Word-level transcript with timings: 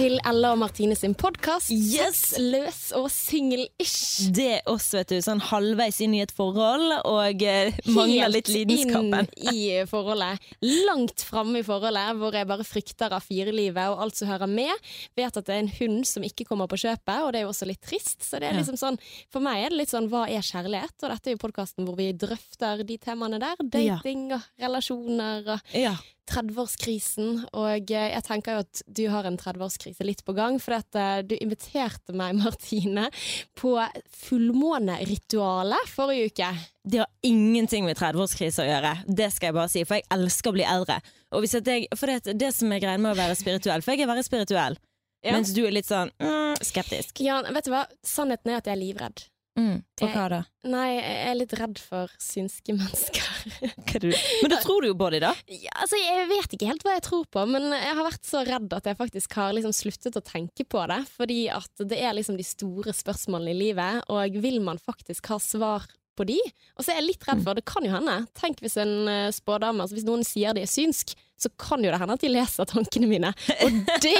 til 0.00 0.16
Ella 0.24 0.54
og 0.54 0.60
Martine 0.62 0.94
sin 0.96 1.12
podkast. 1.18 1.68
Yes! 1.74 2.20
Løs 2.40 2.78
og 2.96 3.10
singel-ish. 3.12 4.30
Det 4.32 4.46
er 4.54 4.70
oss, 4.70 4.86
vet 4.96 5.10
du. 5.12 5.18
Sånn 5.20 5.42
halvveis 5.44 5.98
inn 6.00 6.14
i 6.16 6.22
et 6.24 6.32
forhold 6.32 6.94
og 7.08 7.42
eh, 7.44 7.76
mangler 7.92 8.32
litt 8.32 8.48
lidenskapen. 8.48 9.18
Helt 9.18 9.34
inn 9.42 9.58
i 9.58 9.82
forholdet. 9.90 10.46
Langt 10.88 11.20
framme 11.26 11.60
i 11.60 11.66
forholdet, 11.66 12.14
hvor 12.16 12.36
jeg 12.38 12.48
bare 12.48 12.64
frykter 12.64 13.12
av 13.12 13.26
firelivet 13.26 13.92
og 13.92 14.00
alt 14.06 14.16
som 14.16 14.30
hører 14.30 14.48
med. 14.48 14.72
Vet 15.20 15.36
at 15.36 15.50
det 15.50 15.56
er 15.58 15.64
en 15.66 15.72
hund 15.74 16.08
som 16.08 16.24
ikke 16.24 16.46
kommer 16.48 16.70
på 16.70 16.80
kjøpet, 16.80 17.18
og 17.20 17.34
det 17.34 17.42
er 17.42 17.44
jo 17.44 17.50
også 17.52 17.68
litt 17.68 17.82
trist. 17.84 18.24
Så 18.24 18.40
det 18.40 18.48
er 18.48 18.56
liksom 18.56 18.78
sånn, 18.80 18.96
for 19.28 19.44
meg 19.44 19.66
er 19.66 19.74
det 19.74 19.82
litt 19.82 19.92
sånn 19.92 20.08
hva 20.12 20.24
er 20.32 20.46
kjærlighet? 20.46 20.96
Og 21.02 21.12
dette 21.12 21.28
er 21.28 21.36
jo 21.36 21.42
podkasten 21.44 21.84
hvor 21.84 21.98
vi 22.00 22.08
drøfter 22.16 22.86
de 22.88 22.96
temaene 23.04 23.42
der. 23.42 23.60
Dating 23.68 24.30
og 24.38 24.48
relasjoner 24.64 25.58
og 25.58 25.76
Ja. 25.76 25.92
30-årskrisen, 26.30 27.42
og 27.58 27.90
eh, 27.92 28.08
jeg 28.14 28.22
tenker 28.26 28.56
jo 28.58 28.62
at 28.64 28.82
du 28.86 29.02
har 29.12 29.26
en 29.28 29.38
30-årskrise 29.40 30.06
litt 30.06 30.22
på 30.26 30.34
gang, 30.36 30.58
for 30.62 30.78
at 30.78 30.98
eh, 30.98 31.20
du 31.26 31.34
inviterte 31.40 32.14
meg, 32.16 32.36
Martine, 32.42 33.08
på 33.58 33.74
fullmåneritualet 34.60 35.88
forrige 35.90 36.26
uke. 36.30 36.50
Det 36.84 36.98
har 37.02 37.08
ingenting 37.26 37.84
med 37.84 37.98
30-årskrise 37.98 38.62
å 38.64 38.68
gjøre. 38.68 38.92
Det 39.06 39.30
skal 39.34 39.50
jeg 39.50 39.56
bare 39.58 39.72
si, 39.72 39.82
for 39.88 39.98
jeg 40.00 40.08
elsker 40.16 40.52
å 40.52 40.56
bli 40.56 40.66
eldre. 40.66 41.00
Og 41.34 41.44
hvis 41.44 41.58
at 41.60 41.68
jeg, 41.68 41.88
for 41.96 42.10
det, 42.10 42.36
det 42.40 42.52
som 42.56 42.72
er 42.72 42.82
greia 42.82 42.98
med 43.00 43.12
å 43.12 43.18
være 43.18 43.36
spirituell, 43.38 43.82
for 43.84 43.94
jeg 43.94 44.06
er 44.06 44.10
veldig 44.14 44.26
spirituell, 44.26 44.78
Ja. 45.20 45.34
mens 45.36 45.50
du 45.52 45.60
er 45.66 45.74
litt 45.76 45.84
sånn 45.90 46.08
mm, 46.16 46.62
skeptisk. 46.64 47.20
Ja, 47.20 47.42
vet 47.52 47.66
du 47.68 47.74
hva? 47.74 47.82
Sannheten 48.06 48.54
er 48.54 48.62
at 48.62 48.70
jeg 48.70 48.78
er 48.78 48.80
livredd. 48.80 49.26
Mm. 49.58 49.82
For 50.00 50.08
hva 50.14 50.28
da? 50.32 50.38
Nei, 50.64 50.86
jeg 50.96 51.26
er 51.28 51.36
litt 51.36 51.52
redd 51.58 51.80
for 51.82 52.08
synske 52.22 52.72
mennesker. 52.78 53.19
Du? 54.00 54.08
Men 54.08 54.52
da 54.52 54.60
tror 54.62 54.82
du 54.82 54.88
jo 54.88 54.96
på 54.96 55.08
dem, 55.12 55.24
da? 55.24 55.32
ja, 55.50 55.72
altså, 55.82 55.98
jeg 55.98 56.28
vet 56.30 56.54
ikke 56.54 56.68
helt 56.70 56.84
hva 56.86 56.94
jeg 56.94 57.04
tror 57.04 57.24
på, 57.32 57.42
men 57.50 57.66
jeg 57.74 57.96
har 57.98 58.06
vært 58.06 58.26
så 58.28 58.42
redd 58.46 58.72
at 58.76 58.86
jeg 58.86 58.96
faktisk 58.96 59.34
har 59.36 59.54
liksom 59.56 59.74
sluttet 59.76 60.16
å 60.16 60.24
tenke 60.24 60.64
på 60.64 60.84
det. 60.88 61.00
Fordi 61.18 61.40
at 61.52 61.84
det 61.90 61.98
er 61.98 62.14
liksom 62.16 62.38
de 62.38 62.46
store 62.46 62.94
spørsmålene 62.96 63.52
i 63.52 63.58
livet, 63.58 64.04
og 64.12 64.38
vil 64.40 64.60
man 64.64 64.80
faktisk 64.80 65.32
ha 65.34 65.40
svar 65.42 65.88
på 66.20 66.26
de? 66.28 66.38
Og 66.76 66.84
så 66.84 66.92
er 66.92 67.00
jeg 67.00 67.08
litt 67.10 67.26
redd 67.28 67.42
for, 67.44 67.56
det 67.56 67.66
kan 67.68 67.86
jo 67.86 67.92
hende, 67.94 68.16
tenk 68.38 68.60
hvis 68.64 68.78
en 68.80 68.94
uh, 69.08 69.32
spådame, 69.34 69.82
altså 69.82 69.96
hvis 69.96 70.06
noen 70.08 70.24
sier 70.26 70.56
de 70.56 70.64
er 70.64 70.70
synsk, 70.70 71.14
så 71.40 71.48
kan 71.60 71.80
jo 71.80 71.92
det 71.92 72.00
hende 72.02 72.16
at 72.18 72.24
de 72.24 72.30
leser 72.30 72.68
tankene 72.68 73.08
mine. 73.08 73.32
Og 73.64 73.76
det, 74.04 74.16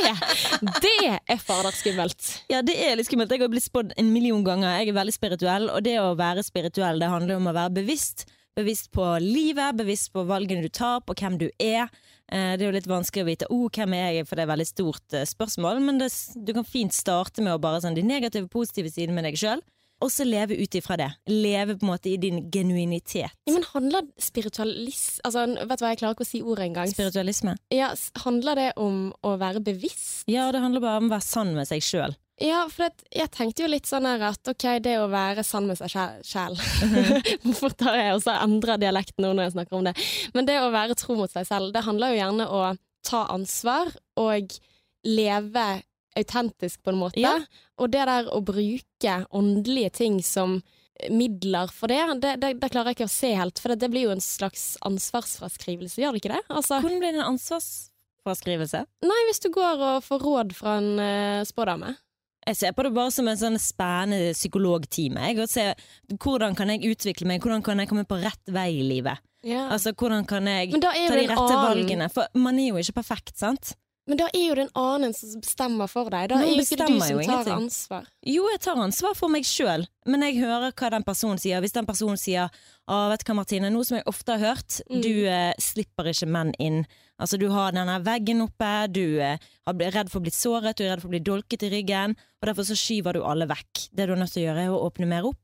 det 0.81 0.97
er 1.11 1.43
faderskummelt. 1.43 2.31
Ja, 2.53 2.63
det 2.65 2.79
er 2.81 2.97
litt 2.97 3.11
skummelt. 3.11 3.33
Jeg 3.35 3.45
har 3.45 3.53
blitt 3.53 3.67
spådd 3.67 3.93
en 4.01 4.13
million 4.15 4.45
ganger. 4.47 4.79
Jeg 4.81 4.95
er 4.95 4.97
veldig 4.97 5.17
spirituell, 5.17 5.69
og 5.69 5.85
det 5.85 5.99
å 6.01 6.15
være 6.17 6.45
spirituell, 6.47 7.03
det 7.03 7.11
handler 7.13 7.37
om 7.37 7.51
å 7.51 7.57
være 7.57 7.77
bevisst. 7.83 8.25
Bevisst 8.59 8.91
på 8.93 9.05
livet, 9.23 9.77
bevisst 9.79 10.11
på 10.13 10.25
valgene 10.27 10.65
du 10.65 10.69
tar, 10.75 11.01
på 11.07 11.15
hvem 11.15 11.39
du 11.39 11.49
er. 11.63 11.87
Eh, 12.33 12.57
Det 12.59 12.65
er 12.65 12.69
jo 12.71 12.77
litt 12.77 12.89
vanskelig 12.91 13.23
å 13.23 13.29
vite 13.29 13.51
oh, 13.51 13.69
hvem 13.71 13.95
er 13.95 14.13
jeg, 14.19 14.27
for 14.27 14.37
det 14.37 14.43
er 14.43 14.49
et 14.49 14.55
veldig 14.55 14.67
stort 14.71 15.15
eh, 15.15 15.27
spørsmål. 15.29 15.79
Men 15.87 16.01
det, 16.03 16.11
du 16.35 16.53
kan 16.57 16.67
fint 16.67 16.95
starte 16.95 17.43
med 17.47 17.55
å 17.55 17.61
bare 17.63 17.81
sånn 17.85 17.95
de 17.95 18.03
negative, 18.07 18.51
positive 18.51 18.91
sidene 18.91 19.15
med 19.15 19.29
deg 19.31 19.39
sjøl, 19.39 19.63
og 20.01 20.09
så 20.09 20.25
leve 20.25 20.57
ut 20.57 20.75
ifra 20.75 20.97
det. 20.97 21.11
Leve 21.29 21.77
på 21.77 21.85
en 21.85 21.91
måte 21.93 22.09
i 22.09 22.17
din 22.17 22.47
genuinitet. 22.51 23.35
Ja, 23.47 23.53
men 23.53 23.67
handler 23.69 24.07
spiritualisme 24.17 25.21
Altså, 25.29 25.43
vet 25.45 25.77
du 25.79 25.85
hva, 25.85 25.91
jeg 25.93 26.01
klarer 26.01 26.17
ikke 26.17 26.25
å 26.25 26.31
si 26.31 26.41
ordet 26.41 26.71
engang. 26.71 26.89
Spiritualisme. 26.91 27.55
Ja, 27.75 27.91
handler 28.25 28.57
det 28.57 28.69
om 28.81 29.11
å 29.21 29.35
være 29.41 29.61
bevisst? 29.63 30.25
Ja, 30.31 30.49
det 30.57 30.63
handler 30.65 30.81
bare 30.85 31.03
om 31.05 31.11
å 31.11 31.15
være 31.15 31.27
sann 31.27 31.53
med 31.55 31.69
seg 31.69 31.85
sjøl. 31.85 32.17
Ja, 32.41 32.63
for 32.73 32.87
det, 32.87 33.05
jeg 33.13 33.29
tenkte 33.35 33.67
jo 33.67 33.69
litt 33.69 33.89
sånn 33.89 34.09
her 34.09 34.23
at 34.31 34.49
ok, 34.49 34.65
det 34.81 34.97
å 34.97 35.11
være 35.13 35.45
sann 35.45 35.67
med 35.69 35.77
seg 35.77 35.93
sjæl 35.93 36.23
sjæl. 36.25 36.57
Hvorfor 37.45 37.75
tar 37.77 37.99
jeg 37.99 38.15
også 38.17 38.37
endra 38.41 38.79
dialekten 38.81 39.27
nå 39.27 39.35
når 39.35 39.51
jeg 39.51 39.57
snakker 39.59 39.77
om 39.77 39.89
det? 39.91 39.95
Men 40.33 40.49
det 40.49 40.57
å 40.63 40.73
være 40.73 40.97
tro 40.97 41.19
mot 41.19 41.33
seg 41.33 41.45
selv, 41.49 41.75
det 41.77 41.85
handler 41.85 42.15
jo 42.15 42.21
gjerne 42.23 42.49
å 42.49 42.63
ta 43.07 43.27
ansvar 43.33 43.93
og 44.21 44.57
leve 45.05 45.69
autentisk 46.17 46.83
på 46.83 46.95
en 46.95 47.01
måte. 47.01 47.21
Ja. 47.21 47.37
Og 47.81 47.93
det 47.93 48.09
der 48.09 48.33
å 48.33 48.41
bruke 48.45 49.17
åndelige 49.37 49.93
ting 50.01 50.21
som 50.25 50.61
midler 51.09 51.71
for 51.73 51.89
det, 51.89 52.01
det, 52.21 52.35
det, 52.43 52.55
det 52.61 52.69
klarer 52.73 52.93
jeg 52.93 53.01
ikke 53.01 53.09
å 53.09 53.13
se 53.13 53.31
helt. 53.37 53.61
For 53.61 53.73
det, 53.73 53.81
det 53.85 53.93
blir 53.93 54.09
jo 54.09 54.17
en 54.17 54.25
slags 54.25 54.75
ansvarsfraskrivelse, 54.85 56.01
gjør 56.03 56.17
det 56.17 56.25
ikke 56.25 56.35
det? 56.35 56.43
Altså, 56.49 56.81
Hvordan 56.83 57.01
blir 57.01 57.15
det 57.15 57.23
en 57.23 57.33
ansvarsfraskrivelse? 57.35 58.85
nei, 59.09 59.21
hvis 59.31 59.45
du 59.45 59.49
går 59.55 59.85
og 59.95 60.05
får 60.05 60.25
råd 60.27 60.55
fra 60.57 60.77
en 60.81 60.93
uh, 61.01 61.49
spådame. 61.49 61.95
Jeg 62.49 62.57
ser 62.57 62.73
på 62.73 62.85
det 62.87 62.93
bare 62.97 63.13
som 63.13 63.29
en 63.29 63.37
sånn 63.39 63.59
spennende 63.61 64.33
psykologtime. 64.33 65.27
Jeg, 65.29 65.41
og 65.45 65.51
ser, 65.53 65.75
hvordan 66.17 66.57
kan 66.57 66.73
jeg 66.73 66.95
utvikle 66.95 67.29
meg, 67.29 67.43
hvordan 67.45 67.65
kan 67.65 67.83
jeg 67.83 67.91
komme 67.91 68.07
på 68.09 68.21
rett 68.23 68.55
vei 68.55 68.71
i 68.79 68.87
livet? 68.87 69.21
Ja. 69.47 69.69
Altså, 69.73 69.95
Hvordan 69.97 70.27
kan 70.29 70.45
jeg 70.49 70.75
ta 70.77 70.91
de 70.93 71.23
rette 71.31 71.55
valgene? 71.57 72.11
For 72.13 72.29
man 72.37 72.59
er 72.61 72.75
jo 72.75 72.81
ikke 72.81 72.99
perfekt, 73.01 73.39
sant? 73.41 73.75
Men 74.09 74.17
da 74.19 74.27
er 74.35 74.43
jo 74.49 74.55
det 74.57 74.63
en 74.65 74.73
annen 74.81 75.13
som 75.15 75.41
bestemmer 75.45 75.87
for 75.91 76.09
deg. 76.11 76.31
Da 76.33 76.39
Noen 76.41 76.49
er 76.49 76.57
jo 76.57 76.63
ikke 76.65 76.79
du 76.89 76.95
som 76.99 77.21
tar 77.21 77.21
ingenting. 77.23 77.53
ansvar. 77.55 78.07
Jo, 78.27 78.47
jeg 78.51 78.61
tar 78.65 78.81
ansvar 78.83 79.15
for 79.15 79.29
meg 79.31 79.45
sjøl, 79.47 79.85
men 80.09 80.25
jeg 80.27 80.41
hører 80.41 80.73
hva 80.73 80.91
den 80.97 81.05
personen 81.07 81.39
sier. 81.39 81.61
Hvis 81.63 81.77
den 81.77 81.87
personen 81.87 82.19
sier 82.19 82.49
ah, 82.89 83.09
vet 83.13 83.23
du 83.23 83.31
hva, 83.31 83.37
Martine, 83.39 83.71
noe 83.71 83.85
som 83.87 83.99
jeg 84.01 84.07
ofte 84.11 84.35
har 84.35 84.55
hørt, 84.55 84.81
Mm. 84.91 85.03
du 85.05 85.13
eh, 85.29 85.53
slipper 85.63 86.09
ikke 86.11 86.27
menn 86.27 86.51
inn. 86.59 86.81
Altså, 87.21 87.39
du 87.39 87.49
har 87.53 87.71
denne 87.77 88.01
veggen 88.03 88.41
oppe, 88.43 88.73
du 88.91 89.21
eh, 89.21 89.37
er 89.69 89.93
redd 89.95 90.11
for 90.11 90.19
å 90.19 90.25
bli 90.25 90.33
såret, 90.35 90.75
du 90.81 90.85
er 90.85 90.95
redd 90.97 91.03
for 91.05 91.09
å 91.13 91.15
bli 91.15 91.21
dolket 91.21 91.63
i 91.63 91.71
ryggen, 91.71 92.17
og 92.41 92.49
derfor 92.49 92.65
så 92.67 92.75
skyver 92.75 93.15
du 93.15 93.23
alle 93.23 93.47
vekk. 93.47 93.91
Det 93.93 94.07
du 94.09 94.13
er 94.17 94.17
nødt 94.25 94.33
til 94.33 94.43
å 94.43 94.47
gjøre, 94.49 94.65
er 94.65 94.75
å 94.75 94.83
åpne 94.91 95.07
mer 95.07 95.29
opp. 95.29 95.39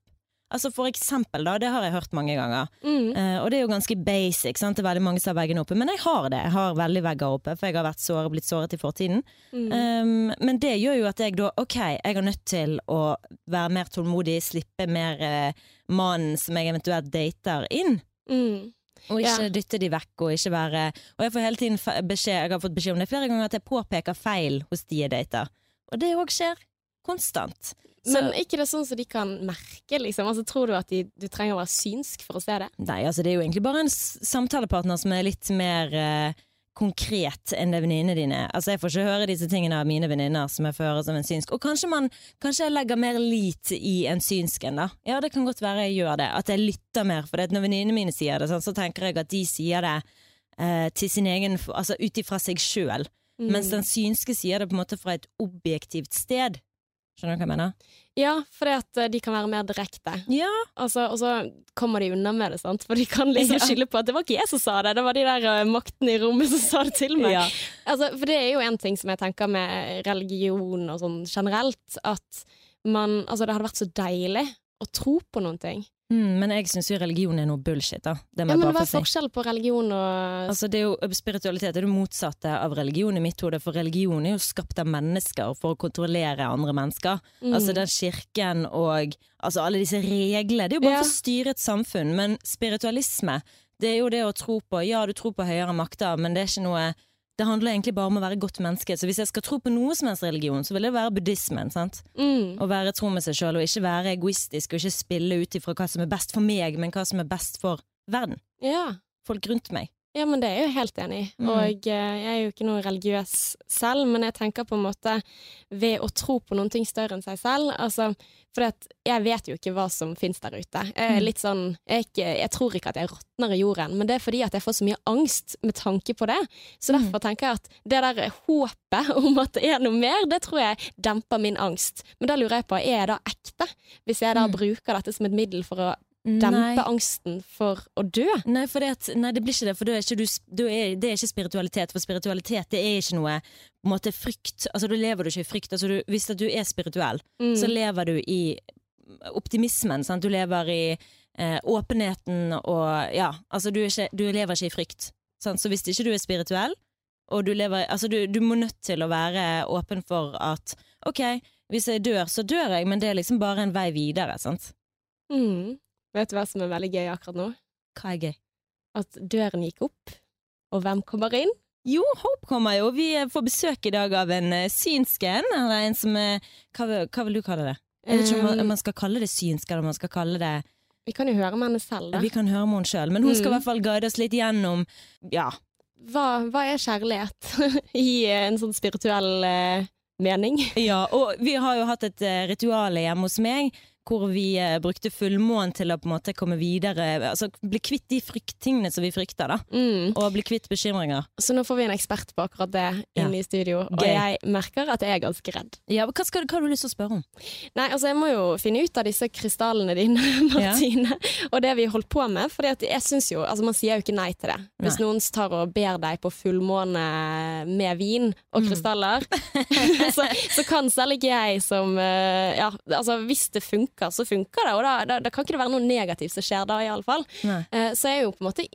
Altså 0.55 0.71
For 0.71 0.87
eksempel, 0.87 1.43
da, 1.43 1.57
det 1.59 1.71
har 1.75 1.83
jeg 1.83 1.95
hørt 1.97 2.13
mange 2.15 2.37
ganger. 2.39 2.69
Mm. 2.85 3.09
Uh, 3.17 3.39
og 3.43 3.49
det 3.51 3.59
er 3.59 3.65
jo 3.65 3.71
ganske 3.73 3.97
basic. 4.07 4.61
Sant? 4.61 4.77
Det 4.79 4.85
er 4.85 4.89
veldig 4.89 5.03
mange 5.03 5.23
som 5.23 5.33
har 5.33 5.41
veggene 5.41 5.65
oppe. 5.65 5.75
Men 5.79 5.91
jeg 5.91 5.99
har 6.05 6.29
det. 6.31 6.39
Jeg 6.45 6.55
har 6.55 6.77
veldig 6.79 7.03
vegger 7.09 7.35
oppe, 7.39 7.57
for 7.59 7.67
jeg 7.67 7.75
har 7.79 7.87
vært 7.89 8.05
såret, 8.05 8.31
blitt 8.31 8.47
såret 8.47 8.77
i 8.77 8.79
fortiden. 8.79 9.25
Mm. 9.51 9.67
Um, 9.75 10.31
men 10.47 10.61
det 10.63 10.77
gjør 10.79 11.01
jo 11.01 11.09
at 11.11 11.23
jeg 11.25 11.35
da 11.41 11.51
Ok, 11.59 11.77
jeg 11.81 12.15
er 12.21 12.23
nødt 12.29 12.45
til 12.47 12.77
å 12.87 13.01
være 13.51 13.75
mer 13.75 13.91
tålmodig, 13.91 14.39
slippe 14.45 14.87
mer 14.87 15.19
uh, 15.19 15.67
mannen 15.91 16.39
som 16.39 16.59
jeg 16.59 16.71
eventuelt 16.71 17.11
dater, 17.11 17.67
inn. 17.75 17.99
Mm. 18.31 18.71
Og 19.11 19.21
ikke 19.23 19.43
Ja. 19.47 19.51
dytte 19.55 19.79
de 19.79 19.91
vekk, 19.93 20.15
og 20.25 20.33
ikke 20.35 20.51
være 20.51 20.81
Og 21.19 21.23
jeg 21.23 21.33
får 21.35 21.45
hele 21.45 21.59
tiden 21.61 21.77
beskjed 22.09 22.35
Jeg 22.41 22.51
har 22.51 22.63
fått 22.63 22.75
beskjed 22.75 22.97
om 22.97 23.03
det 23.03 23.07
flere 23.11 23.29
ganger 23.31 23.45
at 23.45 23.55
jeg 23.55 23.63
påpeker 23.69 24.17
feil 24.19 24.57
hos 24.71 24.83
de 24.91 25.03
jeg 25.05 25.13
dater. 25.13 25.47
Og 25.93 26.01
det 26.03 26.15
òg 26.19 26.33
skjer 26.35 26.59
konstant. 27.07 27.75
Så, 28.07 28.15
Men 28.15 28.29
er 28.31 28.45
ikke 28.45 28.61
det 28.61 28.69
sånn 28.71 28.85
som 28.87 28.99
de 28.99 29.07
kan 29.09 29.33
merke, 29.49 29.99
liksom? 29.99 30.29
Altså, 30.31 30.45
tror 30.47 30.71
du 30.71 30.77
at 30.79 30.91
de, 30.93 31.03
du 31.19 31.27
trenger 31.27 31.57
å 31.57 31.63
være 31.63 31.73
synsk 31.73 32.23
for 32.27 32.39
å 32.39 32.43
se 32.43 32.55
det? 32.63 32.69
nei, 32.79 33.01
altså 33.03 33.25
det 33.27 33.33
er 33.33 33.41
jo 33.41 33.47
egentlig 33.47 33.65
bare 33.67 33.83
en 33.83 33.91
samtalepartner 33.91 35.01
som 35.01 35.15
er 35.17 35.27
litt 35.27 35.51
mer 35.59 35.91
eh, 35.91 36.45
konkret 36.77 37.55
enn 37.57 37.73
det 37.73 37.81
venninnene 37.83 38.15
dine. 38.19 38.43
Altså 38.55 38.75
Jeg 38.75 38.83
får 38.83 38.93
ikke 38.93 39.07
høre 39.09 39.29
disse 39.31 39.49
tingene 39.51 39.81
av 39.81 39.89
mine 39.89 40.11
venninner 40.11 40.51
som 40.53 40.69
jeg 40.69 40.77
får 40.77 40.87
høre 40.91 41.05
som 41.07 41.17
en 41.17 41.27
synsk. 41.27 41.55
Og 41.57 41.63
kanskje, 41.65 41.89
man, 41.91 42.11
kanskje 42.43 42.67
jeg 42.67 42.75
legger 42.77 43.01
mer 43.01 43.19
lit 43.23 43.73
i 43.75 43.97
en 44.11 44.21
synsk 44.23 44.69
enn 44.69 44.83
da. 44.83 44.91
Ja, 45.09 45.19
det 45.25 45.33
kan 45.35 45.49
godt 45.49 45.65
være 45.65 45.89
jeg 45.89 46.03
gjør 46.03 46.21
det. 46.21 46.29
At 46.37 46.53
jeg 46.53 46.63
lytter 46.63 47.09
mer. 47.09 47.27
For 47.31 47.41
når 47.41 47.65
venninnene 47.65 47.97
mine 47.97 48.15
sier 48.15 48.43
det, 48.43 48.51
sånn, 48.53 48.65
så 48.65 48.77
tenker 48.77 49.09
jeg 49.09 49.19
at 49.23 49.33
de 49.33 49.43
sier 49.49 49.89
det 49.89 49.97
eh, 50.61 50.89
til 50.95 51.11
sin 51.11 51.31
egen 51.33 51.57
Altså 51.73 51.97
ut 51.99 52.23
ifra 52.23 52.39
seg 52.43 52.61
sjøl. 52.61 53.09
Mm. 53.41 53.51
Mens 53.57 53.73
den 53.73 53.85
synske 53.85 54.37
sier 54.37 54.61
det 54.61 54.69
på 54.69 54.77
en 54.77 54.85
måte 54.85 55.01
fra 55.01 55.17
et 55.17 55.27
objektivt 55.43 56.13
sted. 56.17 56.61
Skjønner 57.17 57.39
du 57.39 57.41
hva 57.41 57.47
jeg 57.47 57.53
mener? 57.55 57.95
Ja, 58.17 58.33
fordi 58.53 58.73
at 58.77 58.99
eh, 59.01 59.09
de 59.13 59.21
kan 59.25 59.35
være 59.37 59.49
mer 59.49 59.65
direkte. 59.69 60.13
Ja. 60.33 60.51
Altså, 60.81 61.07
og 61.13 61.17
så 61.21 61.33
kommer 61.77 62.01
de 62.05 62.11
unna 62.13 62.33
med 62.37 62.53
det, 62.53 62.61
sant? 62.61 62.85
for 62.85 62.97
de 62.97 63.07
kan 63.09 63.33
liksom 63.37 63.61
skylde 63.65 63.89
på 63.89 64.01
at 64.01 64.09
det 64.09 64.15
var 64.17 64.25
ikke 64.25 64.37
jeg 64.37 64.51
som 64.53 64.61
sa 64.61 64.77
det, 64.85 64.95
det 64.99 65.05
var 65.05 65.17
de 65.17 65.25
der 65.25 65.49
eh, 65.55 65.63
maktene 65.69 66.13
i 66.13 66.21
rommet 66.21 66.53
som 66.53 66.61
sa 66.61 66.85
det 66.89 66.97
til 67.01 67.17
meg. 67.21 67.35
Ja. 67.39 67.47
Altså, 67.89 68.13
for 68.17 68.29
det 68.29 68.37
er 68.37 68.51
jo 68.53 68.63
en 68.65 68.79
ting 68.81 69.01
som 69.01 69.13
jeg 69.13 69.21
tenker 69.25 69.49
med 69.53 70.07
religion 70.09 70.89
og 70.93 71.03
sånn 71.03 71.19
generelt, 71.29 72.01
at 72.05 72.47
man 72.87 73.25
Altså, 73.25 73.43
det 73.43 73.57
hadde 73.57 73.67
vært 73.67 73.81
så 73.81 73.89
deilig 73.99 74.45
å 74.79 74.87
tro 74.95 75.17
på 75.33 75.41
noen 75.43 75.57
ting. 75.59 75.81
Mm, 76.07 76.37
men 76.39 76.53
jeg 76.55 76.69
syns 76.71 76.87
jo 76.93 76.99
religion 77.03 77.39
er 77.43 77.49
noe 77.49 77.59
bullshit, 77.59 77.99
da. 78.05 78.13
Det 78.31 78.45
Ja, 78.45 78.47
men 78.47 78.61
hva 78.61 78.69
er 78.71 78.77
forskjellen 78.79 79.03
forskjell 79.03 79.29
på 79.35 79.43
religion 79.43 79.89
og 79.91 80.51
Altså 80.53 80.69
det 80.71 80.79
er 80.79 80.85
jo, 80.85 80.93
spiritualitet 81.19 81.75
det 81.75 81.81
er 81.83 81.87
det 81.89 81.91
motsatte 81.91 82.53
av 82.53 82.77
religion 82.79 83.17
i 83.19 83.23
mitt 83.25 83.41
hode, 83.43 83.59
for 83.59 83.75
religion 83.75 84.25
er 84.25 84.37
jo 84.37 84.43
skapt 84.45 84.79
av 84.79 84.87
mennesker 84.87 85.57
for 85.59 85.75
å 85.75 85.81
kontrollere 85.83 86.47
andre 86.47 86.73
mennesker. 86.79 87.19
Mm. 87.43 87.55
Altså 87.59 87.75
den 87.75 87.91
kirken 87.91 88.67
og 88.71 89.17
altså 89.43 89.65
alle 89.67 89.83
disse 89.83 89.99
reglene. 89.99 90.69
Det 90.71 90.79
er 90.79 90.81
jo 90.81 90.87
bare 90.87 90.99
Ja. 91.01 91.03
for 91.03 91.11
å 91.11 91.17
styre 91.19 91.51
et 91.57 91.59
samfunn. 91.59 92.15
Men 92.15 92.39
spiritualisme, 92.45 93.43
det 93.81 93.91
er 93.91 93.99
jo 93.99 94.09
det 94.09 94.23
å 94.25 94.33
tro 94.33 94.61
på 94.61 94.87
Ja, 94.87 95.05
du 95.07 95.13
tror 95.13 95.35
på 95.35 95.45
høyere 95.45 95.75
makter, 95.75 96.17
men 96.17 96.35
det 96.35 96.43
er 96.45 96.47
ikke 96.53 96.69
noe 96.69 96.95
det 97.37 97.45
handler 97.45 97.75
egentlig 97.75 97.93
bare 97.97 98.09
om 98.09 98.17
å 98.17 98.23
være 98.25 98.39
godt 98.41 98.61
menneske. 98.65 98.97
Så 98.97 99.09
hvis 99.09 99.21
jeg 99.21 99.29
skal 99.29 99.45
tro 99.45 99.59
på 99.61 99.73
noe 99.73 99.97
som 99.97 100.09
helst 100.09 100.25
religion, 100.25 100.65
så 100.65 100.77
vil 100.77 100.89
det 100.89 100.95
være 100.97 101.13
buddhismen. 101.19 101.73
sant? 101.75 102.01
mm. 102.17 102.57
Å 102.63 102.69
være 102.71 102.95
tro 102.97 103.11
med 103.13 103.25
seg 103.27 103.37
sjøl, 103.37 103.59
og 103.59 103.67
ikke 103.67 103.85
være 103.85 104.15
egoistisk 104.17 104.73
og 104.73 104.81
ikke 104.81 104.95
spille 104.95 105.41
ut 105.43 105.59
ifra 105.59 105.77
hva 105.77 105.89
som 105.91 106.05
er 106.05 106.11
best 106.13 106.33
for 106.37 106.45
meg, 106.45 106.81
men 106.81 106.95
hva 106.95 107.05
som 107.09 107.21
er 107.21 107.29
best 107.29 107.61
for 107.61 107.85
verden. 108.09 108.41
Ja. 108.65 108.87
Folk 109.29 109.49
rundt 109.51 109.69
meg. 109.75 109.93
Ja, 110.17 110.25
men 110.25 110.41
det 110.41 110.49
er 110.49 110.63
jeg 110.63 110.69
jo 110.71 110.75
helt 110.79 110.99
enig 111.05 111.17
i. 111.21 111.25
Mm. 111.45 111.49
Og 111.53 111.87
eh, 111.93 112.15
jeg 112.23 112.31
er 112.33 112.39
jo 112.47 112.53
ikke 112.55 112.65
noe 112.65 112.81
religiøs 112.87 113.33
selv, 113.69 114.07
men 114.09 114.23
jeg 114.25 114.33
tenker 114.39 114.65
på 114.65 114.79
en 114.79 114.87
måte 114.87 115.19
ved 115.77 116.01
å 116.01 116.09
tro 116.17 116.39
på 116.41 116.57
noen 116.57 116.71
ting 116.73 116.87
større 116.89 117.19
enn 117.19 117.25
seg 117.25 117.37
selv. 117.43 117.75
Altså, 117.77 118.15
for 118.57 118.65
jeg 119.05 119.23
vet 119.27 119.51
jo 119.51 119.57
ikke 119.59 119.75
hva 119.77 119.85
som 119.93 120.15
finnes 120.17 120.41
der 120.41 120.57
ute. 120.57 120.85
Jeg, 120.97 121.11
Mm. 121.19 121.21
litt 121.27 121.43
sånn, 121.43 121.77
jeg, 121.87 122.07
ikke, 122.09 122.31
jeg 122.41 122.51
tror 122.57 122.75
ikke 122.79 122.89
at 122.95 122.97
jeg 123.03 123.11
råtner 123.13 123.53
i 123.53 123.61
jorden, 123.61 123.99
men 123.99 124.07
det 124.09 124.15
er 124.17 124.25
fordi 124.25 124.41
at 124.47 124.57
jeg 124.57 124.63
får 124.65 124.79
så 124.79 124.85
mye 124.89 124.97
angst 125.13 125.57
med 125.63 125.75
tanke 125.77 126.15
på 126.17 126.27
det. 126.33 126.41
Så 126.81 126.95
Mm. 126.95 127.03
derfor 127.05 127.21
tenker 127.21 127.47
jeg 127.47 127.61
at 127.61 127.69
det 127.85 128.01
der 128.17 128.33
håpet 128.49 129.11
om 129.21 129.39
at 129.39 129.53
det 129.53 129.65
er 129.69 129.79
noe 129.85 129.93
mer, 129.93 130.25
det 130.27 130.41
tror 130.49 130.61
jeg 130.65 130.93
demper 130.97 131.39
min 131.39 131.57
angst. 131.61 132.03
Men 132.19 132.29
da 132.33 132.37
lurer 132.41 132.63
jeg 132.63 132.69
på, 132.73 132.81
er 132.81 132.97
jeg 133.05 133.07
da 133.13 133.19
ekte? 133.29 133.69
Hvis 134.09 134.21
jeg 134.25 134.35
da 134.35 134.47
Mm. 134.47 134.53
bruker 134.57 134.95
dette 134.97 135.13
som 135.13 135.27
et 135.27 135.33
middel 135.33 135.63
for 135.63 135.77
å 135.77 135.95
dempe 136.27 136.51
Nei. 136.51 136.75
angsten 136.83 137.37
for 137.47 137.79
å 137.97 138.03
dø? 138.03 138.27
Nei, 138.51 138.65
det, 138.67 138.89
at, 138.97 139.11
nei, 139.15 139.31
det 139.33 139.43
blir 139.47 139.55
ikke 139.55 139.69
det, 139.71 139.77
for 139.79 139.89
er 139.95 140.03
ikke 140.03 140.17
du, 140.19 140.25
det 140.99 141.11
er 141.11 141.15
ikke 141.15 141.31
spiritualitet. 141.31 141.93
For 141.95 142.03
spiritualitet 142.03 142.69
det 142.75 142.81
er 142.83 142.99
ikke 142.99 143.19
noe 143.21 143.37
måte 143.87 144.11
frykt. 144.13 144.67
Altså, 144.75 144.89
Da 144.91 144.99
lever 144.99 145.23
du 145.23 145.31
ikke 145.31 145.45
i 145.45 145.51
frykt. 145.53 145.73
Altså, 145.77 145.87
du, 145.93 146.01
hvis 146.11 146.27
du 146.35 146.47
er 146.51 146.67
spirituell, 146.67 147.23
Mm. 147.41 147.55
så 147.57 147.69
lever 147.71 148.05
du 148.11 148.17
i 148.27 148.59
optimismen. 149.39 150.03
Sant? 150.05 150.23
Du 150.23 150.29
lever 150.29 150.69
i 150.73 150.83
eh, 151.39 151.59
åpenheten 151.63 152.57
og 152.59 153.15
Ja, 153.15 153.31
altså 153.53 153.71
du, 153.71 153.81
ikke, 153.87 154.09
du 154.13 154.25
lever 154.33 154.55
ikke 154.57 154.67
i 154.67 154.75
frykt. 154.75 155.11
Sant? 155.43 155.61
Så 155.63 155.69
hvis 155.71 155.85
ikke 155.87 156.05
du 156.09 156.13
er 156.15 156.19
spirituell, 156.23 156.75
og 157.31 157.45
du 157.47 157.53
lever 157.55 157.87
Altså 157.91 158.09
du, 158.09 158.27
du 158.27 158.41
må 158.41 158.55
nødt 158.55 158.77
til 158.83 159.03
å 159.03 159.09
være 159.11 159.67
åpen 159.69 160.03
for 160.07 160.35
at 160.41 160.75
OK, 161.07 161.21
hvis 161.71 161.89
jeg 161.91 162.03
dør, 162.07 162.27
så 162.31 162.43
dør 162.47 162.77
jeg, 162.79 162.87
men 162.87 162.99
det 163.03 163.09
er 163.11 163.15
liksom 163.19 163.39
bare 163.43 163.63
en 163.67 163.73
vei 163.75 163.91
videre. 163.95 164.39
Sant? 164.39 164.73
Mm. 165.33 165.77
Vet 166.17 166.31
du 166.33 166.37
hva 166.39 166.47
som 166.49 166.63
er 166.65 166.71
veldig 166.73 166.91
gøy 166.95 167.07
akkurat 167.13 167.37
nå? 167.39 167.47
Hva 168.01 168.13
er 168.15 168.21
gøy? 168.27 168.35
At 168.97 169.19
døren 169.21 169.65
gikk 169.67 169.83
opp, 169.91 170.15
og 170.73 170.83
hvem 170.85 171.03
kommer 171.05 171.35
inn? 171.37 171.51
Jo, 171.87 172.03
Hope 172.23 172.49
kommer 172.51 172.75
jo. 172.79 172.89
Vi 172.97 173.11
får 173.31 173.45
besøk 173.47 173.87
i 173.87 173.93
dag 173.95 174.15
av 174.19 174.31
en 174.35 174.49
uh, 174.57 174.65
synsken. 174.73 175.45
Eller 175.55 175.85
en 175.87 175.95
som 175.95 176.17
er 176.19 176.41
hva, 176.75 176.87
vil- 176.91 177.05
hva 177.15 177.25
vil 177.29 177.37
du 177.39 177.43
kalle 177.47 177.69
det? 177.69 177.77
Jeg 178.07 178.19
vet 178.23 178.31
ikke 178.33 178.41
om 178.41 178.49
man, 178.49 178.63
om 178.65 178.69
man 178.73 178.81
skal 178.81 178.95
kalle 178.99 179.21
det 179.23 179.29
synsk, 179.31 179.71
eller 179.71 179.85
om 179.85 179.89
man 179.93 179.99
skal 179.99 180.11
kalle 180.15 180.39
det 180.43 180.55
Vi 181.07 181.13
kan 181.15 181.29
jo 181.31 181.35
høre 181.39 181.55
med 181.59 181.69
henne 181.69 181.81
selv, 181.83 182.11
da. 182.15 182.21
Vi 182.23 182.31
kan 182.35 182.49
høre 182.51 182.67
med 182.67 182.81
henne 182.81 182.91
sjøl, 182.91 183.13
men 183.15 183.23
hun 183.27 183.35
skal 183.39 183.47
i 183.47 183.51
Mm. 183.51 183.55
hvert 183.57 183.67
fall 183.69 183.81
guide 183.85 184.07
oss 184.11 184.19
litt 184.19 184.33
gjennom 184.35 184.83
Ja. 185.31 185.51
Hva, 186.11 186.25
hva 186.51 186.65
er 186.73 186.79
kjærlighet 186.83 187.53
i 187.95 188.09
eh, 188.27 188.47
en 188.49 188.59
sånn 188.59 188.75
spirituell 188.75 189.31
uh, 189.47 189.87
mening? 190.23 190.59
ja. 190.79 191.05
Og 191.15 191.39
vi 191.43 191.55
har 191.55 191.79
jo 191.79 191.87
hatt 191.93 192.03
et 192.11 192.23
uh, 192.27 192.47
ritual 192.51 192.99
hjemme 192.99 193.27
hos 193.29 193.39
meg 193.43 193.71
hvor 194.07 194.27
vi 194.33 194.57
eh, 194.61 194.77
brukte 194.83 195.11
fullmånen 195.13 195.75
til 195.77 195.93
å 195.93 195.99
på 196.01 196.09
en 196.09 196.15
måte 196.15 196.35
komme 196.37 196.59
videre. 196.61 197.07
Altså 197.33 197.49
bli 197.61 197.81
kvitt 197.83 198.07
de 198.13 198.21
frykttingene 198.25 198.91
som 198.95 199.05
vi 199.05 199.13
frykter, 199.15 199.51
da. 199.51 199.59
Mm. 199.75 200.15
Og 200.15 200.29
bli 200.35 200.45
kvitt 200.47 200.69
bekymringer. 200.71 201.27
Så 201.41 201.57
nå 201.57 201.65
får 201.67 201.81
vi 201.81 201.87
en 201.89 201.95
ekspert 201.97 202.35
på 202.37 202.47
akkurat 202.47 202.73
det 202.73 202.87
inne 203.19 203.41
i 203.41 203.45
studio, 203.47 203.85
og 203.87 204.03
Gøy. 204.03 204.13
jeg 204.13 204.41
merker 204.57 204.93
at 204.93 205.05
jeg 205.05 205.17
er 205.17 205.25
ganske 205.27 205.57
redd. 205.57 205.79
Ja, 205.93 206.07
hva, 206.09 206.27
skal, 206.29 206.47
hva 206.47 206.59
har 206.59 206.67
du 206.67 206.71
lyst 206.71 206.87
til 206.87 206.93
å 206.93 206.95
spørre 206.95 207.19
om? 207.19 207.25
Nei, 207.79 207.89
altså 207.91 208.11
jeg 208.13 208.19
må 208.21 208.31
jo 208.31 208.45
finne 208.63 208.85
ut 208.87 209.01
av 209.01 209.09
disse 209.09 209.29
krystallene 209.33 209.97
dine, 209.99 210.23
Martine, 210.53 211.19
og 211.51 211.59
det 211.65 211.75
vi 211.81 211.89
holdt 211.91 212.11
på 212.13 212.27
med. 212.31 212.53
For 212.55 212.67
jeg 212.69 213.03
synes 213.05 213.31
jo, 213.33 213.43
altså 213.47 213.67
man 213.67 213.77
sier 213.77 213.99
jo 213.99 214.07
ikke 214.07 214.17
nei 214.17 214.31
til 214.37 214.53
det. 214.53 214.61
Hvis 214.85 215.01
Nei. 215.01 215.07
noen 215.07 215.23
tar 215.37 215.55
og 215.57 215.73
ber 215.75 215.99
deg 216.03 216.21
på 216.23 216.33
fullmåne 216.33 217.07
med 217.67 217.99
vin 218.01 218.31
og 218.53 218.67
Mm. 218.67 218.73
så, 220.17 220.25
så 220.53 220.63
kan 220.67 220.89
selv 220.91 221.17
ikke 221.17 221.31
jeg 221.31 221.63
som 221.65 221.97
eh, 221.99 222.57
Ja, 222.59 222.71
altså 222.99 223.19
hvis 223.27 223.49
det 223.55 223.63
funker, 223.65 223.96
så 224.13 224.27
funker 224.29 224.69
det, 224.69 224.75
og 224.77 224.83
da, 224.87 224.95
da, 225.09 225.19
da 225.25 225.33
kan 225.33 225.45
ikke 225.45 225.57
det 225.57 225.63
være 225.63 225.73
noe 225.73 225.85
negativt 225.85 226.35
som 226.35 226.45
skjer 226.45 226.69
da, 226.69 226.81
iallfall. 226.85 227.27
Uh, 227.43 227.93
så 227.97 228.13
jeg 228.13 228.23
er 228.23 228.27
jo 228.27 228.35
på 228.35 228.45
en 228.45 228.51
måte 228.51 228.67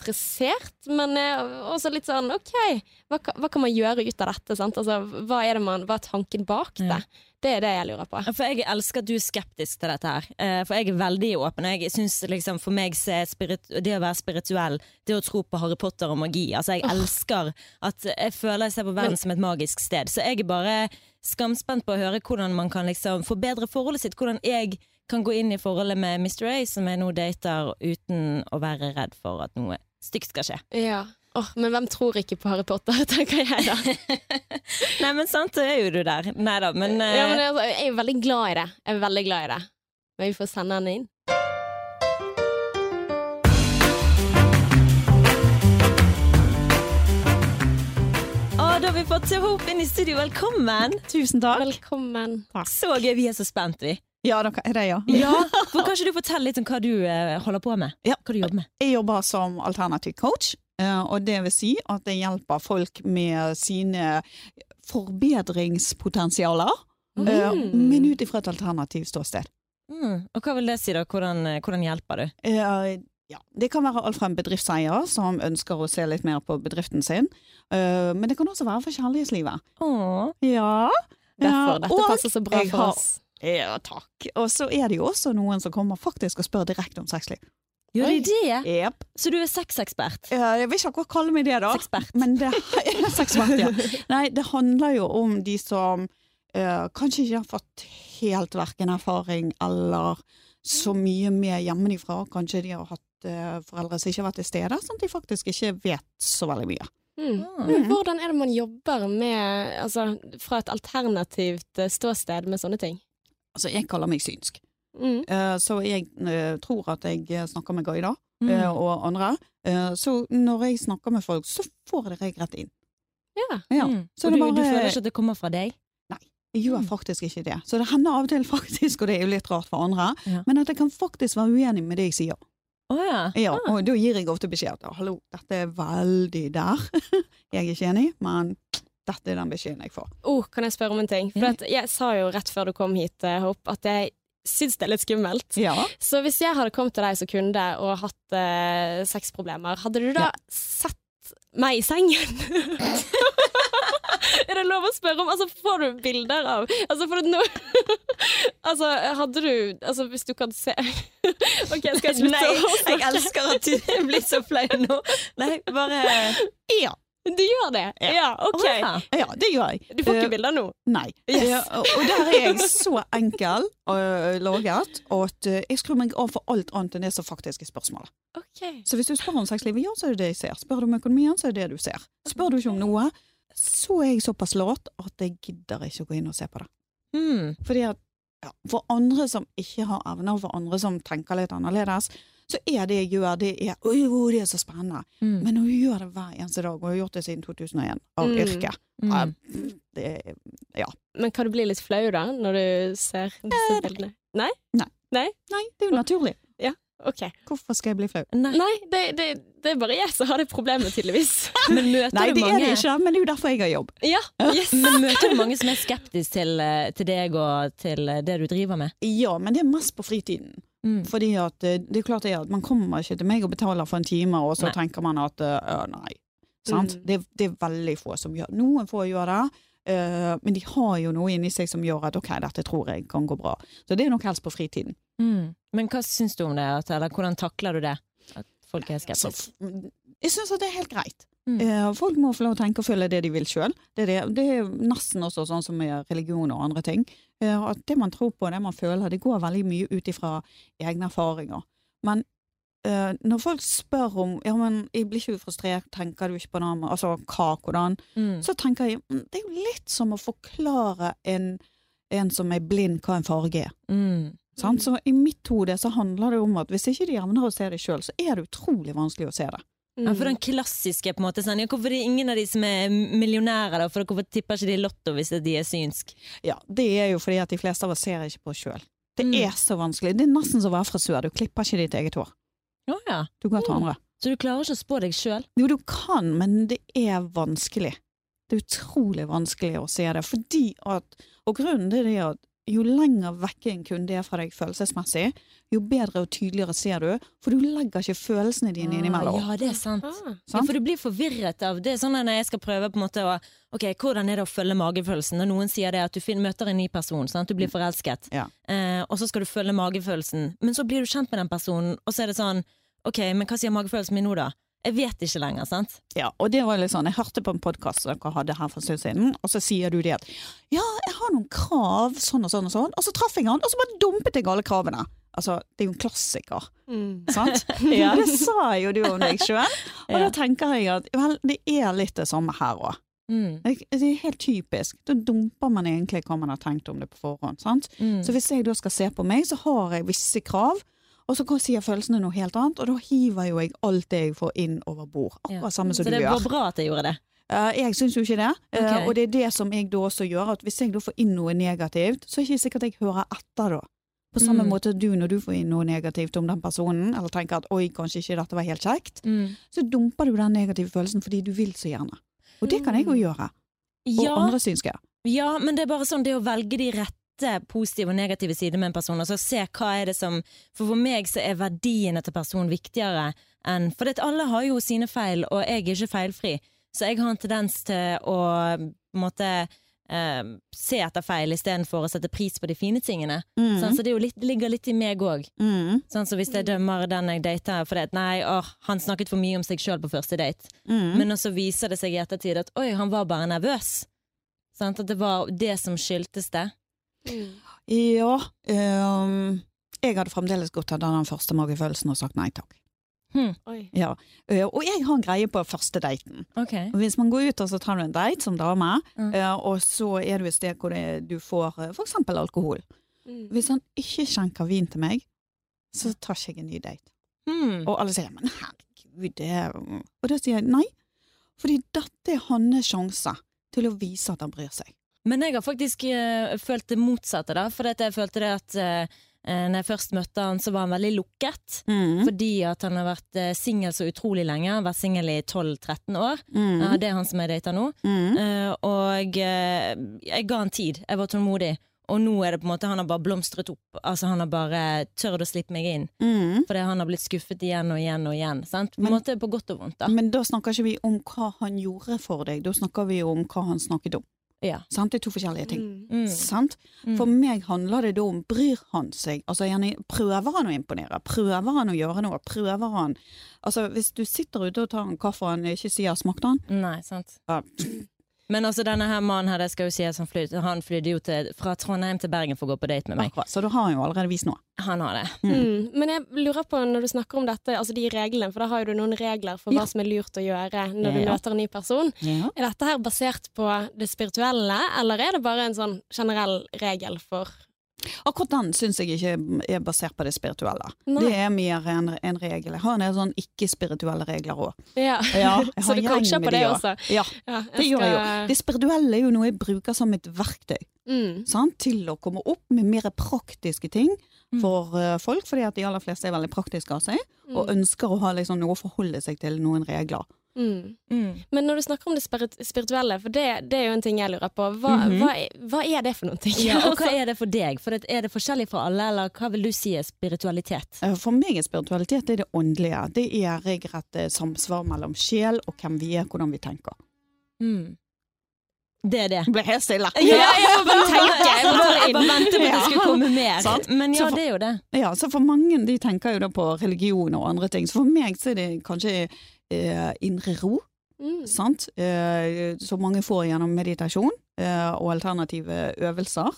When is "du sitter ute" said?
464.16-464.84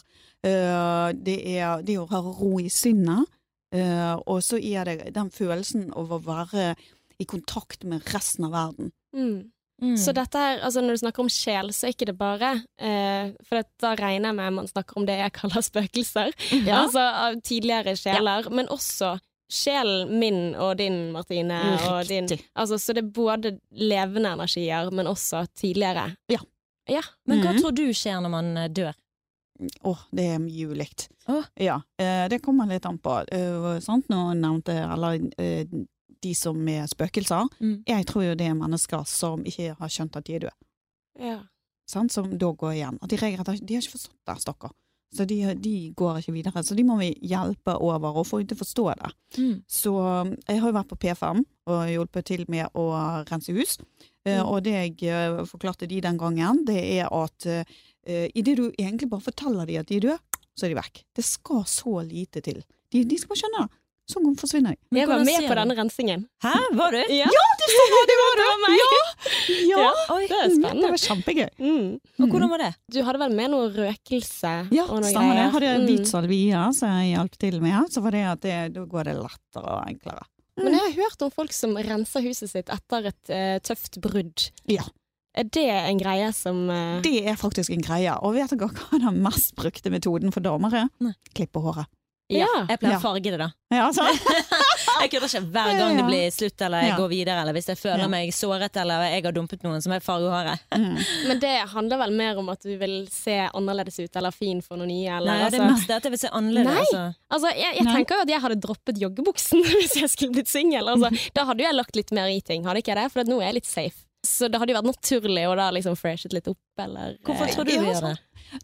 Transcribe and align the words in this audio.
Eh, 0.46 1.08
det, 1.18 1.34
er, 1.58 1.82
det 1.82 1.96
å 1.98 2.04
ha 2.06 2.20
ro 2.22 2.60
i 2.62 2.68
sinnet, 2.70 3.26
eh, 3.74 4.14
og 4.22 4.38
så 4.46 4.60
er 4.62 4.84
det 4.86 5.14
den 5.16 5.30
følelsen 5.34 5.88
av 5.98 6.14
å 6.14 6.20
være 6.22 6.76
i 7.18 7.26
kontakt 7.26 7.82
med 7.82 8.06
resten 8.14 8.46
av 8.46 8.54
verden. 8.54 8.92
Mm. 9.16 9.50
Mm. 9.82 9.96
Så 9.98 10.14
dette 10.14 10.38
her, 10.38 10.60
altså 10.62 10.78
når 10.80 10.94
du 10.94 11.00
snakker 11.02 11.24
om 11.24 11.28
sjel, 11.32 11.72
så 11.74 11.88
er 11.88 11.94
ikke 11.96 12.06
det 12.06 12.14
bare 12.14 12.52
eh, 12.78 13.32
For 13.42 13.64
da 13.82 13.96
regner 13.98 14.30
jeg 14.30 14.36
med 14.38 14.54
man 14.60 14.68
snakker 14.70 15.00
om 15.00 15.06
det 15.08 15.16
jeg 15.18 15.32
kaller 15.40 15.64
spøkelser. 15.66 16.30
Ja. 16.62 16.84
Altså 16.84 17.02
av 17.02 17.40
tidligere 17.42 17.96
sjeler, 17.98 18.46
men 18.54 18.70
også 18.70 19.16
sjelen 19.52 20.14
min 20.18 20.54
og 20.56 20.76
din, 20.80 20.96
Martine. 21.12 21.58
Og 21.90 22.06
din, 22.08 22.28
altså, 22.56 22.78
så 22.80 22.94
det 22.96 23.04
er 23.04 23.10
både 23.14 23.54
levende 23.70 24.32
energier, 24.32 24.90
men 24.90 25.06
også 25.10 25.44
tidligere. 25.54 26.08
Ja. 26.32 26.40
Ja. 26.90 27.02
Men 27.28 27.42
hva 27.44 27.52
Mhm. 27.52 27.60
tror 27.62 27.74
du 27.76 27.84
skjer 27.94 28.20
når 28.24 28.30
man 28.32 28.54
dør? 28.54 28.72
dør? 28.74 28.94
Åh, 29.86 29.98
det 30.10 30.24
er 30.34 30.38
mye 30.42 30.66
ulikt. 30.72 31.08
Oh. 31.30 31.44
Ja, 31.60 31.76
eh, 31.98 32.26
det 32.28 32.40
kommer 32.42 32.66
litt 32.66 32.86
an 32.88 32.98
på. 32.98 33.20
Eh, 33.30 33.78
sant? 33.84 34.08
Nå 34.10 34.32
nevnte 34.34 34.74
eller 34.74 35.20
eh, 35.38 35.66
de 36.22 36.34
som 36.34 36.56
er 36.68 36.86
spøkelser. 36.90 37.46
Mm. 37.60 37.84
Jeg 37.86 38.06
tror 38.06 38.24
jo 38.24 38.34
det 38.34 38.46
er 38.48 38.54
mennesker 38.58 39.04
som 39.06 39.44
ikke 39.44 39.76
har 39.78 39.88
skjønt 39.92 40.16
at 40.16 40.24
de 40.26 40.34
er 40.34 40.38
døde. 40.48 40.56
ja. 41.20 41.40
Sant? 41.92 42.12
Som 42.14 42.38
da 42.38 42.46
går 42.56 42.72
igjen. 42.72 42.98
At 43.02 43.10
de, 43.10 43.16
de 43.16 43.74
har 43.74 43.82
ikke 43.82 43.90
forstått 43.98 44.14
det, 44.26 44.36
stakkar. 44.40 44.70
Så 45.12 45.26
de, 45.28 45.36
de 45.60 45.92
går 45.96 46.22
ikke 46.22 46.32
videre. 46.32 46.62
Så 46.64 46.74
de 46.74 46.84
må 46.88 46.96
vi 46.96 47.10
hjelpe 47.28 47.74
over 47.84 48.16
og 48.22 48.26
få 48.26 48.40
dem 48.40 48.48
til 48.48 48.56
å 48.56 48.62
forstå 48.62 48.84
det. 48.96 49.10
Mm. 49.36 49.56
Så 49.68 49.92
jeg 50.48 50.62
har 50.62 50.70
jo 50.70 50.76
vært 50.78 50.88
på 50.88 51.00
P5 51.02 51.42
og 51.72 51.82
hjulpet 51.92 52.28
til 52.30 52.44
med 52.52 52.72
å 52.78 52.86
rense 53.28 53.52
hus. 53.52 53.78
Eh, 54.24 54.38
Mm. 54.38 54.46
Og 54.46 54.62
det 54.62 54.72
jeg 54.72 55.10
eh, 55.10 55.40
forklarte 55.50 55.88
de 55.90 56.00
den 56.00 56.18
gangen, 56.18 56.64
det 56.64 56.78
er 56.78 57.08
at 57.10 57.46
uh, 57.46 57.64
idet 58.38 58.56
du 58.56 58.68
egentlig 58.78 59.08
bare 59.10 59.24
forteller 59.24 59.66
de 59.66 59.80
at 59.80 59.88
de 59.88 59.96
er 59.98 60.04
døde, 60.06 60.18
så 60.54 60.66
er 60.66 60.72
de 60.72 60.78
vekk. 60.78 61.02
Det 61.16 61.24
skal 61.26 61.64
så 61.66 61.96
lite 62.06 62.40
til. 62.40 62.62
De, 62.92 63.02
de 63.08 63.18
skal 63.18 63.38
skjønne 63.40 63.64
det. 63.64 63.80
Så 64.12 64.20
forsvinner 64.40 64.74
jeg. 64.74 64.78
Jeg 65.00 65.08
var 65.08 65.22
med 65.24 65.46
på 65.48 65.54
denne 65.58 65.76
rensingen. 65.78 66.26
Hæ, 66.44 66.52
var 66.78 66.92
du? 66.92 67.00
Ja, 67.12 67.28
det 67.28 67.70
var 67.78 68.04
det! 68.10 68.16
var 68.42 68.60
meg! 68.66 68.82
Ja! 69.70 69.86
Oi. 70.14 70.26
Det 70.28 70.38
er 70.42 70.76
Det 70.82 70.90
var 70.92 71.00
kjempegøy. 71.06 71.48
Mm. 71.62 71.88
Og 72.20 72.28
hvordan 72.34 72.50
var 72.52 72.62
det? 72.66 72.70
Du 72.92 73.00
hadde 73.06 73.20
vel 73.22 73.34
med 73.38 73.50
noe 73.54 73.70
røkelse 73.72 74.52
Ja, 74.74 74.84
og 74.88 75.00
noe 75.02 75.10
stemmer 75.10 75.36
det. 75.38 75.38
greier? 75.38 75.42
Jeg 75.42 75.52
hadde 75.56 75.72
Mm. 75.72 75.86
hvit 75.88 76.10
salvia 76.10 76.62
som 76.76 76.88
jeg 77.00 77.14
hjalp 77.16 77.38
til 77.40 77.60
med, 77.64 77.90
så 77.94 78.02
var 78.04 78.10
det 78.16 78.24
at 78.28 78.40
det, 78.44 78.56
da 78.74 78.84
går 78.84 79.04
det 79.08 79.14
lettere 79.18 79.76
og 79.76 79.86
enklere. 79.88 80.24
Men 80.60 80.74
jeg 80.76 80.82
har 80.84 80.96
hørt 81.06 81.22
om 81.24 81.30
folk 81.32 81.52
som 81.56 81.76
renser 81.80 82.20
huset 82.26 82.50
sitt 82.52 82.68
etter 82.68 83.06
et 83.08 83.30
uh, 83.32 83.56
tøft 83.64 83.96
brudd. 84.04 84.50
Ja. 84.68 84.84
Er 85.34 85.46
det 85.48 85.64
en 85.64 85.96
greie 85.96 86.26
som 86.36 86.66
uh... 86.68 87.00
Det 87.00 87.22
er 87.24 87.38
faktisk 87.40 87.72
en 87.72 87.80
greie. 87.80 88.12
Og 88.20 88.34
vet 88.36 88.52
dere 88.52 88.68
hva 88.68 88.98
den 89.00 89.22
mest 89.24 89.54
brukte 89.56 89.88
metoden 89.94 90.30
for 90.34 90.44
damer 90.44 90.74
er? 90.84 91.14
Klippe 91.32 91.62
håret. 91.64 91.88
Ja. 92.40 92.48
Jeg 92.68 92.80
pleier 92.80 92.96
å 92.96 93.02
farge 93.02 93.30
det, 93.34 93.38
da. 93.40 93.48
Ja, 93.72 93.86
altså. 93.88 94.04
Jeg 95.02 95.10
kødder 95.12 95.28
ikke 95.28 95.40
hver 95.54 95.70
gang 95.78 95.96
det 95.98 96.04
blir 96.06 96.30
slutt, 96.34 96.60
eller 96.66 96.82
jeg 96.84 96.90
Ja. 96.92 96.96
går 96.98 97.08
videre, 97.12 97.36
eller 97.42 97.56
hvis 97.56 97.68
jeg 97.72 97.78
føler 97.80 98.04
Ja. 98.04 98.08
meg 98.12 98.32
såret, 98.36 98.76
eller 98.82 99.04
jeg 99.10 99.24
har 99.24 99.32
dumpet 99.32 99.62
noen 99.64 99.82
som 99.82 99.92
jeg 99.92 100.02
farger 100.04 100.30
håret. 100.34 100.60
Mm. 100.76 100.98
Men 101.28 101.38
det 101.42 101.54
handler 101.72 101.98
vel 102.04 102.12
mer 102.12 102.38
om 102.38 102.48
at 102.52 102.60
du 102.62 102.76
vil 102.78 103.08
se 103.10 103.38
annerledes 103.54 103.98
ut, 104.02 104.16
eller 104.16 104.30
fin 104.36 104.60
for 104.62 104.76
noen 104.76 104.88
nye, 104.92 105.16
eller 105.18 105.32
Nei, 105.32 105.38
det 105.50 105.60
altså. 105.60 105.62
er 105.62 105.72
mest 105.72 105.86
det 105.88 105.96
at 105.96 106.02
jeg 106.08 106.12
vil 106.16 106.22
se 106.24 106.28
annerledes. 106.32 106.66
Nei. 106.66 106.78
Altså. 106.82 107.02
Altså, 107.32 107.52
jeg, 107.56 107.74
jeg 107.76 107.84
Nei. 107.88 107.94
tenker 107.96 108.14
jo 108.14 108.22
at 108.28 108.28
jeg 108.36 108.40
hadde 108.46 108.60
droppet 108.68 109.02
joggebuksen 109.02 109.62
hvis 109.80 109.96
jeg 110.02 110.08
skulle 110.12 110.32
blitt 110.38 110.48
singel. 110.52 110.88
Altså, 110.88 111.10
da 111.36 111.44
hadde 111.48 111.62
jeg 111.64 111.74
lagt 111.74 111.96
litt 111.96 112.12
mer 112.12 112.26
i 112.32 112.40
ting, 112.40 112.64
hadde 112.64 112.82
ikke 112.84 112.94
jeg 112.94 113.02
det? 113.04 113.10
For 113.12 113.20
at 113.24 113.28
nå 113.32 113.40
er 113.40 113.50
jeg 113.52 113.62
litt 113.62 113.70
safe. 113.70 114.04
Så 114.22 114.46
det 114.46 114.54
hadde 114.60 114.70
jo 114.70 114.76
vært 114.78 114.86
naturlig 114.86 115.42
å 115.50 115.54
da 115.58 115.64
liksom 115.74 115.96
freshet 115.98 116.30
litt 116.32 116.46
opp, 116.46 116.60
eller 116.78 117.16
Hvorfor 117.26 117.42
eh, 117.48 117.54
tror 117.56 117.66
du 117.66 117.72
vi 117.72 117.78
gjør 117.82 118.04
det? 118.06 118.12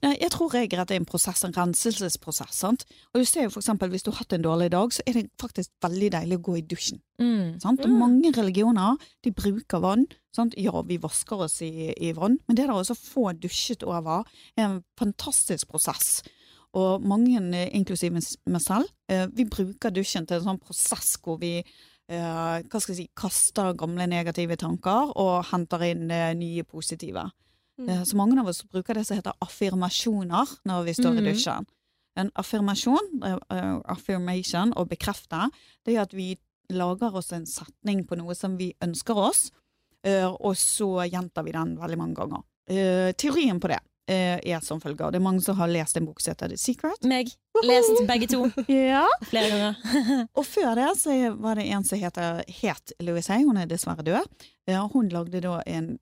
Jeg 0.03 0.31
tror 0.31 0.53
jeg 0.55 0.73
at 0.75 0.89
det 0.91 0.97
er 0.97 1.01
en 1.01 1.09
prosess, 1.09 1.45
en 1.45 1.55
renselsesprosess. 1.57 2.55
Sant? 2.61 2.85
Og 3.15 3.21
du 3.23 3.25
ser 3.25 3.47
jo 3.47 3.51
for 3.55 3.63
eksempel 3.63 3.91
hvis 3.91 4.05
du 4.05 4.11
har 4.11 4.19
hatt 4.23 4.35
en 4.37 4.45
dårlig 4.45 4.71
dag, 4.75 4.93
så 4.93 5.03
er 5.07 5.13
det 5.17 5.31
faktisk 5.41 5.71
veldig 5.83 6.11
deilig 6.13 6.39
å 6.39 6.45
gå 6.51 6.57
i 6.59 6.65
dusjen. 6.69 7.01
Mm. 7.23 7.59
Sant? 7.63 7.81
Og 7.81 7.89
Mm. 7.89 7.99
mange 7.99 8.33
religioner 8.37 8.97
de 9.25 9.33
bruker 9.33 9.81
vann. 9.81 10.07
Sant? 10.35 10.55
Ja, 10.59 10.83
vi 10.83 10.99
vasker 10.99 11.41
oss 11.47 11.61
i, 11.63 11.95
i 11.97 12.13
vann, 12.13 12.39
men 12.47 12.57
det 12.57 12.67
der 12.67 12.75
å 12.75 12.85
få 12.95 13.33
dusjet 13.41 13.83
over 13.83 14.25
er 14.57 14.65
en 14.65 14.83
fantastisk 14.99 15.69
prosess. 15.69 16.23
Og 16.75 17.01
mange, 17.03 17.41
inklusiv 17.73 18.13
meg 18.13 18.23
meg 18.47 18.61
selv, 18.61 18.89
eh, 19.09 19.27
vi 19.33 19.45
bruker 19.45 19.91
dusjen 19.91 20.27
til 20.29 20.37
en 20.37 20.45
sånn 20.45 20.61
prosess 20.61 21.17
hvor 21.25 21.39
vi 21.41 21.65
eh, 22.11 22.63
hva 22.63 22.81
skal 22.81 22.95
jeg 22.95 23.07
si, 23.07 23.11
kaster 23.17 23.75
gamle 23.75 24.07
negative 24.07 24.57
tanker 24.57 25.13
og 25.17 25.47
henter 25.51 25.83
inn 25.91 26.11
eh, 26.11 26.35
nye 26.35 26.63
positive. 26.65 27.31
Mm. 27.79 27.89
Eh, 27.89 28.03
Så 28.05 28.17
mange 28.17 28.41
av 28.41 28.49
oss 28.49 28.63
bruker 28.65 28.95
det 28.95 29.07
som 29.07 29.17
heter 29.17 29.33
affirmasjoner 29.45 30.57
når 30.67 30.85
vi 30.85 30.95
står 30.99 31.19
i 31.19 31.27
dusjen. 31.33 31.67
En 32.19 32.31
affirmasjon, 32.35 33.23
eh, 33.25 33.39
eh, 33.57 33.81
affirmation, 33.85 34.73
å 34.75 34.87
bekrefte, 34.89 35.51
det 35.85 35.95
er 35.97 36.03
at 36.03 36.13
vi 36.13 36.37
lager 36.71 37.15
oss 37.15 37.33
en 37.33 37.47
setning 37.47 38.05
på 38.05 38.19
noe 38.19 38.35
som 38.35 38.57
vi 38.57 38.75
ønsker 38.83 39.17
oss, 39.17 39.51
og 40.05 40.55
så 40.55 41.09
gjentar 41.11 41.45
vi 41.45 41.53
den 41.53 41.77
veldig 41.77 41.97
mange 41.99 42.15
ganger. 42.15 42.43
Teorien 43.17 43.59
på 43.61 43.69
det 43.69 43.81
er 44.15 44.61
som 44.65 44.81
følger. 44.81 45.11
Det 45.13 45.19
er 45.21 45.25
mange 45.25 45.43
som 45.45 45.57
har 45.59 45.69
lest 45.69 45.97
en 46.01 46.07
bok 46.09 46.21
som 46.21 46.33
heter 46.33 46.49
The 46.49 46.57
Secret. 46.59 47.05
Meg. 47.05 47.31
Lest 47.67 48.01
begge 48.09 48.29
to 48.31 48.47
Ja. 48.73 49.05
flere 49.29 49.51
ganger. 49.51 50.27
Og 50.39 50.47
før 50.47 50.75
det 50.79 50.89
så 51.01 51.17
var 51.37 51.59
det 51.61 51.67
en 51.75 51.85
som 51.85 51.99
heter, 52.01 52.43
het 52.63 52.93
Louise 53.01 53.33
Hay, 53.33 53.45
hun 53.45 53.57
er 53.61 53.67
dessverre 53.71 54.05
død. 54.07 54.27
Eh, 54.69 54.89
Hun 54.93 55.09
lagde 55.09 55.41
da 55.41 55.59
en 55.67 55.95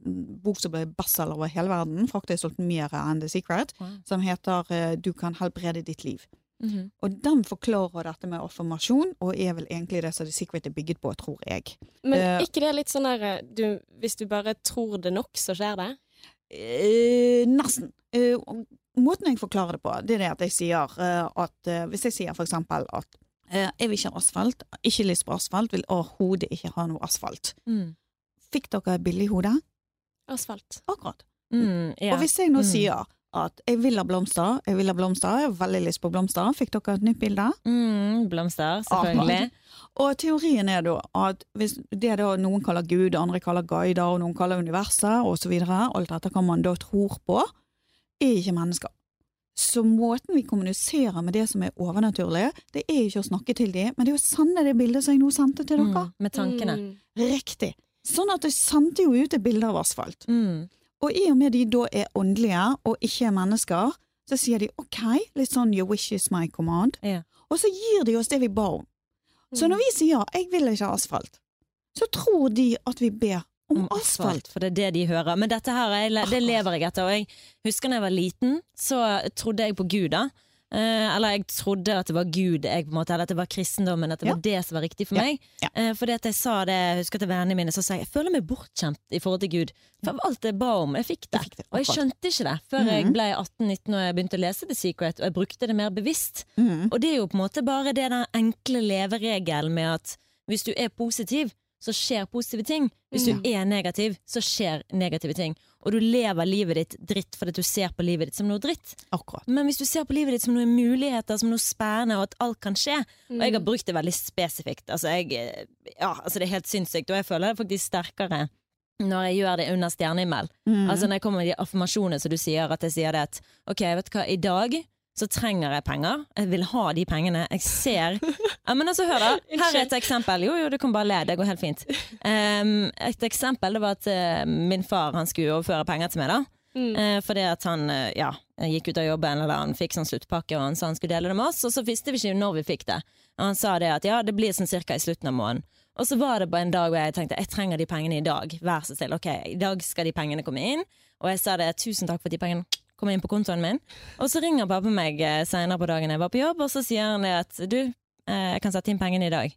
bok 0.43 0.59
som 0.61 0.73
ble 0.75 0.85
bestselger 0.87 1.35
over 1.39 1.47
hele 1.53 1.69
verden, 1.71 2.09
faktisk 2.11 2.43
solgt 2.47 2.59
mer 2.59 2.89
enn 2.95 3.21
The 3.23 3.29
Secret, 3.31 3.73
Wow. 3.81 3.95
som 4.07 4.21
heter 4.27 4.67
eh, 4.75 4.97
Du 4.97 5.13
kan 5.13 5.35
helbrede 5.39 5.83
ditt 5.87 6.05
liv. 6.05 6.27
Mhm. 6.63 6.87
Og 7.05 7.19
den 7.23 7.43
forklarer 7.45 8.07
dette 8.09 8.27
med 8.27 8.41
affirmasjon, 8.41 9.11
og 9.21 9.35
er 9.37 9.53
vel 9.59 9.67
egentlig 9.69 10.01
det 10.07 10.15
som 10.17 10.25
The 10.25 10.33
Secret 10.33 10.67
er 10.67 10.73
bygget 10.73 11.01
på, 11.05 11.13
tror 11.21 11.37
jeg. 11.47 11.77
Men 12.03 12.19
Eh, 12.19 12.43
ikke 12.47 12.63
det 12.65 12.75
litt 12.75 12.89
sånn 12.89 13.05
der 13.05 13.23
eh, 13.23 13.43
du, 13.43 13.79
Hvis 14.01 14.17
du 14.17 14.25
bare 14.27 14.55
tror 14.65 14.97
det 14.99 15.13
nok, 15.13 15.29
så 15.37 15.53
skjer 15.55 15.77
det? 15.77 15.91
Eh, 16.51 17.45
nesten. 17.51 17.93
Eh, 18.15 18.37
måten 18.97 19.27
jeg 19.29 19.39
forklarer 19.41 19.77
det 19.77 19.83
på, 19.83 19.93
det 20.07 20.15
er 20.17 20.19
det 20.25 20.31
at 20.33 20.45
jeg 20.47 20.53
sier 20.55 20.93
eh, 21.03 21.29
at 21.43 21.67
eh, 21.71 21.87
Hvis 21.91 22.05
jeg 22.07 22.13
sier 22.15 22.35
for 22.39 22.47
eksempel 22.47 22.87
at 22.95 23.07
eh, 23.51 23.69
jeg 23.81 23.89
vil 23.91 23.99
ikke 23.99 24.13
ha 24.15 24.21
asfalt, 24.23 24.63
ikke 24.87 25.07
lyst 25.11 25.27
på 25.27 25.35
asfalt, 25.35 25.73
vil 25.75 25.85
overhodet 25.89 26.49
ikke 26.55 26.71
ha 26.77 26.87
noe 26.87 27.03
asfalt. 27.05 27.55
Mm. 27.67 27.97
Fikk 28.53 28.71
dere 28.71 28.99
billig 29.03 29.29
hode? 29.33 29.53
Asfalt. 30.31 30.81
Akkurat. 30.89 31.23
Mm, 31.55 31.93
ja. 32.01 32.15
Og 32.15 32.19
hvis 32.23 32.39
jeg 32.39 32.51
nå 32.51 32.63
Mm. 32.63 32.67
sier 32.71 33.05
at 33.37 33.61
jeg 33.69 33.81
vil 33.83 33.99
ha 34.01 34.05
blomster, 34.07 34.59
jeg 34.67 34.79
vil 34.79 34.91
ha 34.91 34.95
blomster, 34.97 35.43
jeg 35.43 35.51
har 35.51 35.57
veldig 35.61 35.83
lyst 35.85 36.01
på 36.03 36.11
blomster. 36.13 36.49
Fikk 36.57 36.73
dere 36.75 36.97
et 36.97 37.07
nytt 37.07 37.21
bilde? 37.21 37.47
Mm, 37.69 38.27
blomster, 38.33 38.83
selvfølgelig. 38.89 39.51
Og 40.03 40.17
teorien 40.21 40.69
er 40.73 40.85
da 40.85 40.99
at 41.27 41.47
hvis 41.57 41.79
det 41.91 42.19
da 42.21 42.33
noen 42.41 42.65
kaller 42.65 42.87
Gud, 42.87 43.17
andre 43.17 43.41
kaller 43.45 43.65
guider, 43.67 44.05
og 44.05 44.21
noen 44.23 44.37
kaller 44.37 44.61
universet 44.61 45.25
osv., 45.25 45.57
alt 45.67 46.13
dette 46.13 46.33
kan 46.35 46.47
man 46.47 46.65
da 46.65 46.75
tror 46.81 47.19
på, 47.25 47.41
er 48.21 48.39
ikke 48.41 48.57
mennesker. 48.57 48.93
Så 49.57 49.81
måten 49.89 50.37
vi 50.37 50.45
kommuniserer 50.45 51.23
med 51.25 51.33
det 51.33 51.47
som 51.49 51.63
er 51.65 51.73
overnaturlig, 51.81 52.51
det 52.77 52.85
er 52.85 53.07
ikke 53.07 53.23
å 53.23 53.29
snakke 53.31 53.57
til 53.57 53.73
dem, 53.73 53.95
men 53.97 54.05
det 54.05 54.13
er 54.13 54.19
å 54.19 54.21
sende 54.21 54.65
det 54.67 54.77
bildet 54.77 55.07
som 55.07 55.17
jeg 55.17 55.23
nå 55.23 55.31
sendte 55.33 55.65
til 55.65 55.81
dere. 55.81 56.05
Mm, 56.05 56.17
med 56.21 56.35
tankene. 56.37 56.77
Mm. 56.77 56.91
Riktig. 57.33 57.73
Sånn 58.07 58.31
at 58.35 58.45
jeg 58.45 58.55
sendte 58.55 59.07
jo 59.07 59.17
ut 59.17 59.33
et 59.33 59.43
bilde 59.43 59.67
av 59.67 59.81
asfalt. 59.81 60.29
Mm. 60.29 60.67
Og 61.03 61.13
i 61.13 61.27
og 61.31 61.37
med 61.37 61.53
de 61.53 61.65
da 61.71 61.87
er 61.93 62.07
åndelige 62.17 62.77
og 62.85 62.97
ikke 63.05 63.27
er 63.29 63.35
mennesker, 63.37 63.97
så 64.29 64.37
sier 64.41 64.59
de 64.59 64.69
ok, 64.81 65.03
litt 65.37 65.53
sånn 65.53 65.75
your 65.75 65.87
wish 65.89 66.13
is 66.13 66.31
my 66.31 66.49
command, 66.51 66.97
Ja. 67.03 67.23
og 67.51 67.59
så 67.59 67.69
gir 67.71 68.05
de 68.05 68.17
oss 68.17 68.29
det 68.29 68.41
vi 68.41 68.49
ba 68.49 68.69
om. 68.81 68.87
Så 69.55 69.69
når 69.71 69.79
vi 69.79 69.91
sier 69.95 70.25
jeg 70.35 70.49
vil 70.51 70.67
ikke 70.73 70.87
ha 70.89 70.95
asfalt, 70.97 71.39
så 71.97 72.09
tror 72.13 72.49
de 72.53 72.77
at 72.87 72.99
vi 73.01 73.11
ber 73.11 73.45
om, 73.71 73.85
Om 73.85 73.89
asfalt. 73.99 74.49
For 74.49 74.61
det 74.61 74.67
er 74.73 74.75
det 74.77 74.95
de 74.95 75.07
hører. 75.07 75.37
Men 75.37 75.49
dette 75.51 75.71
her, 75.75 76.09
det 76.31 76.43
lever 76.43 76.73
jeg 76.77 76.83
etter. 76.87 77.03
Og 77.05 77.11
jeg 77.11 77.27
husker 77.65 77.89
da 77.89 77.95
jeg 77.97 78.03
var 78.03 78.11
liten, 78.15 78.61
så 78.79 78.99
trodde 79.35 79.65
jeg 79.65 79.75
på 79.77 79.83
Gud, 79.89 80.09
da. 80.11 80.29
Eh, 80.75 81.15
eller 81.15 81.37
jeg 81.37 81.45
trodde 81.47 81.95
at 81.95 82.07
det 82.11 82.15
var 82.17 82.25
Gud, 82.25 82.65
jeg, 82.67 82.87
måte, 82.91 83.13
eller 83.15 83.23
at 83.23 83.29
det 83.31 83.37
var 83.39 83.47
kristendommen, 83.47 84.11
at 84.11 84.19
det 84.19 84.27
Ja. 84.27 84.35
var 84.35 84.41
det 84.43 84.65
som 84.67 84.75
var 84.75 84.83
riktig 84.83 85.07
for 85.07 85.15
Ja. 85.17 85.23
meg. 85.23 85.41
Ja. 85.63 85.69
Eh, 85.77 85.93
fordi 85.95 86.13
at 86.15 86.23
jeg 86.25 86.35
sa 86.35 86.65
det, 86.65 86.73
jeg 86.75 86.99
husker 87.05 87.19
til 87.21 87.29
vennene 87.29 87.55
mine, 87.55 87.71
så 87.71 87.83
sa 87.85 87.95
jeg 87.95 88.01
jeg 88.07 88.09
føler 88.13 88.33
meg 88.33 88.47
bortkjent 88.49 88.99
i 89.13 89.19
forhold 89.21 89.41
til 89.41 89.49
Gud. 89.51 89.73
For 90.05 90.19
alt 90.25 90.41
jeg 90.43 90.59
ba 90.59 90.73
om, 90.83 90.97
jeg 90.97 91.07
fikk 91.07 91.31
det. 91.31 91.41
Fikk 91.41 91.57
det, 91.57 91.67
og 91.71 91.79
jeg 91.79 91.87
skjønte 91.87 92.27
ikke 92.27 92.45
det 92.51 92.61
før 92.69 92.85
jeg 92.91 93.05
Mhm. 93.07 93.13
ble 93.13 93.33
18-19 93.37 93.95
og 93.95 94.01
jeg 94.03 94.15
begynte 94.17 94.37
å 94.37 94.41
lese 94.43 94.67
The 94.67 94.75
Secret, 94.75 95.21
og 95.21 95.25
jeg 95.27 95.35
brukte 95.35 95.67
det 95.69 95.77
mer 95.77 95.91
bevisst. 95.91 96.45
Mm. 96.59 96.89
Og 96.91 97.01
det 97.01 97.11
er 97.13 97.17
jo 97.19 97.27
på 97.29 97.35
en 97.39 97.41
måte 97.49 97.65
bare 97.65 97.93
det 97.95 98.11
den 98.11 98.27
enkle 98.35 98.83
leveregelen 98.83 99.71
med 99.73 99.95
at 99.95 100.17
hvis 100.51 100.65
du 100.65 100.73
er 100.77 100.89
positiv, 100.89 101.53
så 101.81 101.93
skjer 101.93 102.27
positive 102.27 102.65
ting. 102.65 102.91
Hvis 103.17 103.29
du 103.29 103.49
er 103.49 103.65
negativ, 103.69 104.19
så 104.29 104.43
skjer 104.45 104.85
negative 104.93 105.35
ting. 105.37 105.57
Og 105.87 105.95
du 105.95 106.01
lever 106.03 106.49
livet 106.49 106.79
ditt 106.81 106.97
dritt 107.13 107.39
fordi 107.39 107.55
du 107.57 107.63
ser 107.67 107.93
på 107.95 108.05
livet 108.07 108.31
ditt 108.31 108.39
som 108.41 108.49
noe 108.51 108.61
dritt. 108.63 108.97
Akkurat. 109.15 109.47
Men 109.47 109.69
hvis 109.69 109.79
du 109.79 109.87
ser 109.87 110.07
på 110.09 110.17
livet 110.17 110.35
ditt 110.35 110.47
som 110.47 110.57
noen 110.57 110.75
muligheter, 110.75 111.39
som 111.39 111.53
noe 111.53 111.63
spennende, 111.63 112.19
og 112.19 112.27
at 112.27 112.37
alt 112.43 112.59
kan 112.65 112.79
skje 112.79 112.99
Og 113.31 113.43
jeg 113.45 113.55
har 113.55 113.65
brukt 113.65 113.87
det 113.87 113.95
veldig 113.95 114.15
spesifikt. 114.15 114.89
Altså, 114.91 115.15
jeg, 115.15 115.31
eh, 115.33 115.93
ja, 115.95 116.13
altså 116.17 116.41
det 116.41 116.49
er 116.49 116.57
helt 116.57 116.71
sinnssykt, 116.71 117.11
og 117.13 117.21
jeg 117.21 117.29
føler 117.29 117.53
det 117.53 117.61
faktisk 117.63 117.93
sterkere 117.93 118.47
når 118.97 119.27
jeg 119.29 119.39
gjør 119.43 119.61
det 119.61 119.71
under 119.75 119.93
stjernehimmel. 119.93 120.47
Mm. 120.65 120.91
Altså 120.91 121.07
når 121.07 121.19
jeg 121.19 121.23
kommer 121.27 121.43
med 121.43 121.51
de 121.51 121.57
affirmasjonene 121.61 122.21
som 122.23 122.33
du 122.33 122.39
sier, 122.41 122.73
at 122.73 122.87
jeg 122.87 122.95
sier 122.95 123.13
det 123.13 123.27
at 123.29 123.41
ok, 123.69 123.83
vet 123.99 124.09
du 124.09 124.17
hva, 124.17 124.25
i 124.25 124.39
dag 124.41 124.77
så 125.17 125.29
trenger 125.33 125.73
jeg 125.73 125.85
penger. 125.87 126.25
Jeg 126.37 126.51
vil 126.51 126.67
ha 126.71 126.83
de 126.97 127.05
pengene. 127.09 127.47
Jeg 127.51 127.63
ser 127.65 128.19
ja, 128.21 128.75
Men 128.75 128.91
altså, 128.93 129.07
hør, 129.09 129.23
da. 129.23 129.31
Her 129.63 129.71
er 129.71 129.87
et 129.87 129.97
eksempel. 129.97 130.45
Jo, 130.45 130.59
jo, 130.61 130.69
du 130.73 130.77
kan 130.83 130.93
bare 130.93 131.09
le. 131.09 131.23
Det 131.31 131.39
går 131.39 131.49
helt 131.49 131.63
fint. 131.63 131.87
Um, 132.21 132.91
et 133.01 133.25
eksempel 133.25 133.79
det 133.79 133.83
var 133.85 133.97
at 133.97 134.11
uh, 134.11 134.45
min 134.45 134.85
far 134.85 135.17
han 135.17 135.31
skulle 135.31 135.57
overføre 135.57 135.89
penger 135.89 136.13
til 136.13 136.25
meg. 136.25 136.35
da 136.35 136.43
Mm. 136.77 136.97
Eh, 136.97 137.21
fordi 137.25 137.41
at 137.41 137.63
han 137.65 137.91
eh, 137.91 138.11
ja, 138.19 138.35
gikk 138.61 138.89
ut 138.89 138.99
av 138.99 139.07
jobben, 139.07 139.41
eller 139.41 139.63
han 139.63 139.73
fikk 139.75 139.95
sånn 139.97 140.09
sluttpakke, 140.09 140.59
og 140.59 140.65
han 140.67 140.77
sa 140.77 140.91
han 140.91 140.99
skulle 140.99 141.15
dele 141.15 141.31
det 141.33 141.37
med 141.39 141.49
oss, 141.49 141.63
og 141.65 141.73
så 141.73 141.85
visste 141.87 142.13
vi 142.13 142.21
ikke 142.21 142.37
når 142.37 142.59
vi 142.59 142.65
fikk 142.75 142.85
det. 142.91 142.99
Og 143.39 143.49
han 143.49 143.57
sa 143.57 143.79
det 143.81 143.89
at 143.95 144.05
ja, 144.05 144.21
det 144.25 144.37
blir 144.37 144.53
sånn 144.53 144.69
cirka 144.69 144.97
i 144.97 145.01
slutten 145.01 145.31
av 145.33 145.37
måneden. 145.39 145.65
Og 145.97 146.05
så 146.05 146.19
var 146.21 146.43
det 146.43 146.51
på 146.53 146.59
en 146.61 146.73
dag 146.75 146.91
hvor 146.93 147.01
jeg 147.01 147.15
tenkte 147.17 147.39
jeg 147.41 147.49
trenger 147.49 147.81
de 147.81 147.87
pengene 147.89 148.19
i 148.21 148.25
dag. 148.25 148.53
Vær 148.61 148.85
så 148.85 148.93
snill. 148.93 149.15
Ok, 149.17 149.31
i 149.49 149.57
dag 149.57 149.81
skal 149.81 150.05
de 150.05 150.13
pengene 150.13 150.45
komme 150.45 150.61
inn. 150.61 150.83
Og 151.25 151.31
jeg 151.33 151.41
sa 151.41 151.55
det, 151.57 151.71
tusen 151.81 152.11
takk 152.11 152.21
for 152.21 152.29
de 152.29 152.37
pengene 152.41 152.69
kom 152.97 153.11
inn 153.13 153.23
på 153.23 153.31
kontoen 153.31 153.63
min. 153.63 153.81
Og 154.21 154.31
så 154.33 154.41
ringer 154.45 154.69
pappa 154.71 154.93
meg 154.93 155.19
seinere 155.21 155.47
senere 155.51 155.81
på 155.81 155.89
dagen 155.91 156.13
jeg 156.13 156.23
var 156.23 156.33
på 156.33 156.41
jobb, 156.41 156.63
og 156.67 156.73
så 156.73 156.83
sier 156.85 157.13
han 157.15 157.27
det 157.27 157.35
at 157.43 157.63
du, 157.71 157.81
eh, 158.29 158.49
jeg 158.57 158.63
kan 158.65 158.75
sette 158.75 158.93
inn 158.93 159.01
pengene 159.01 159.29
i 159.29 159.35
dag. 159.35 159.57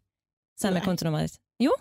Send 0.59 0.75
meg 0.75 0.83
kontonummeret 0.87 1.31
ditt. 1.31 1.41
Jo. 1.63 1.73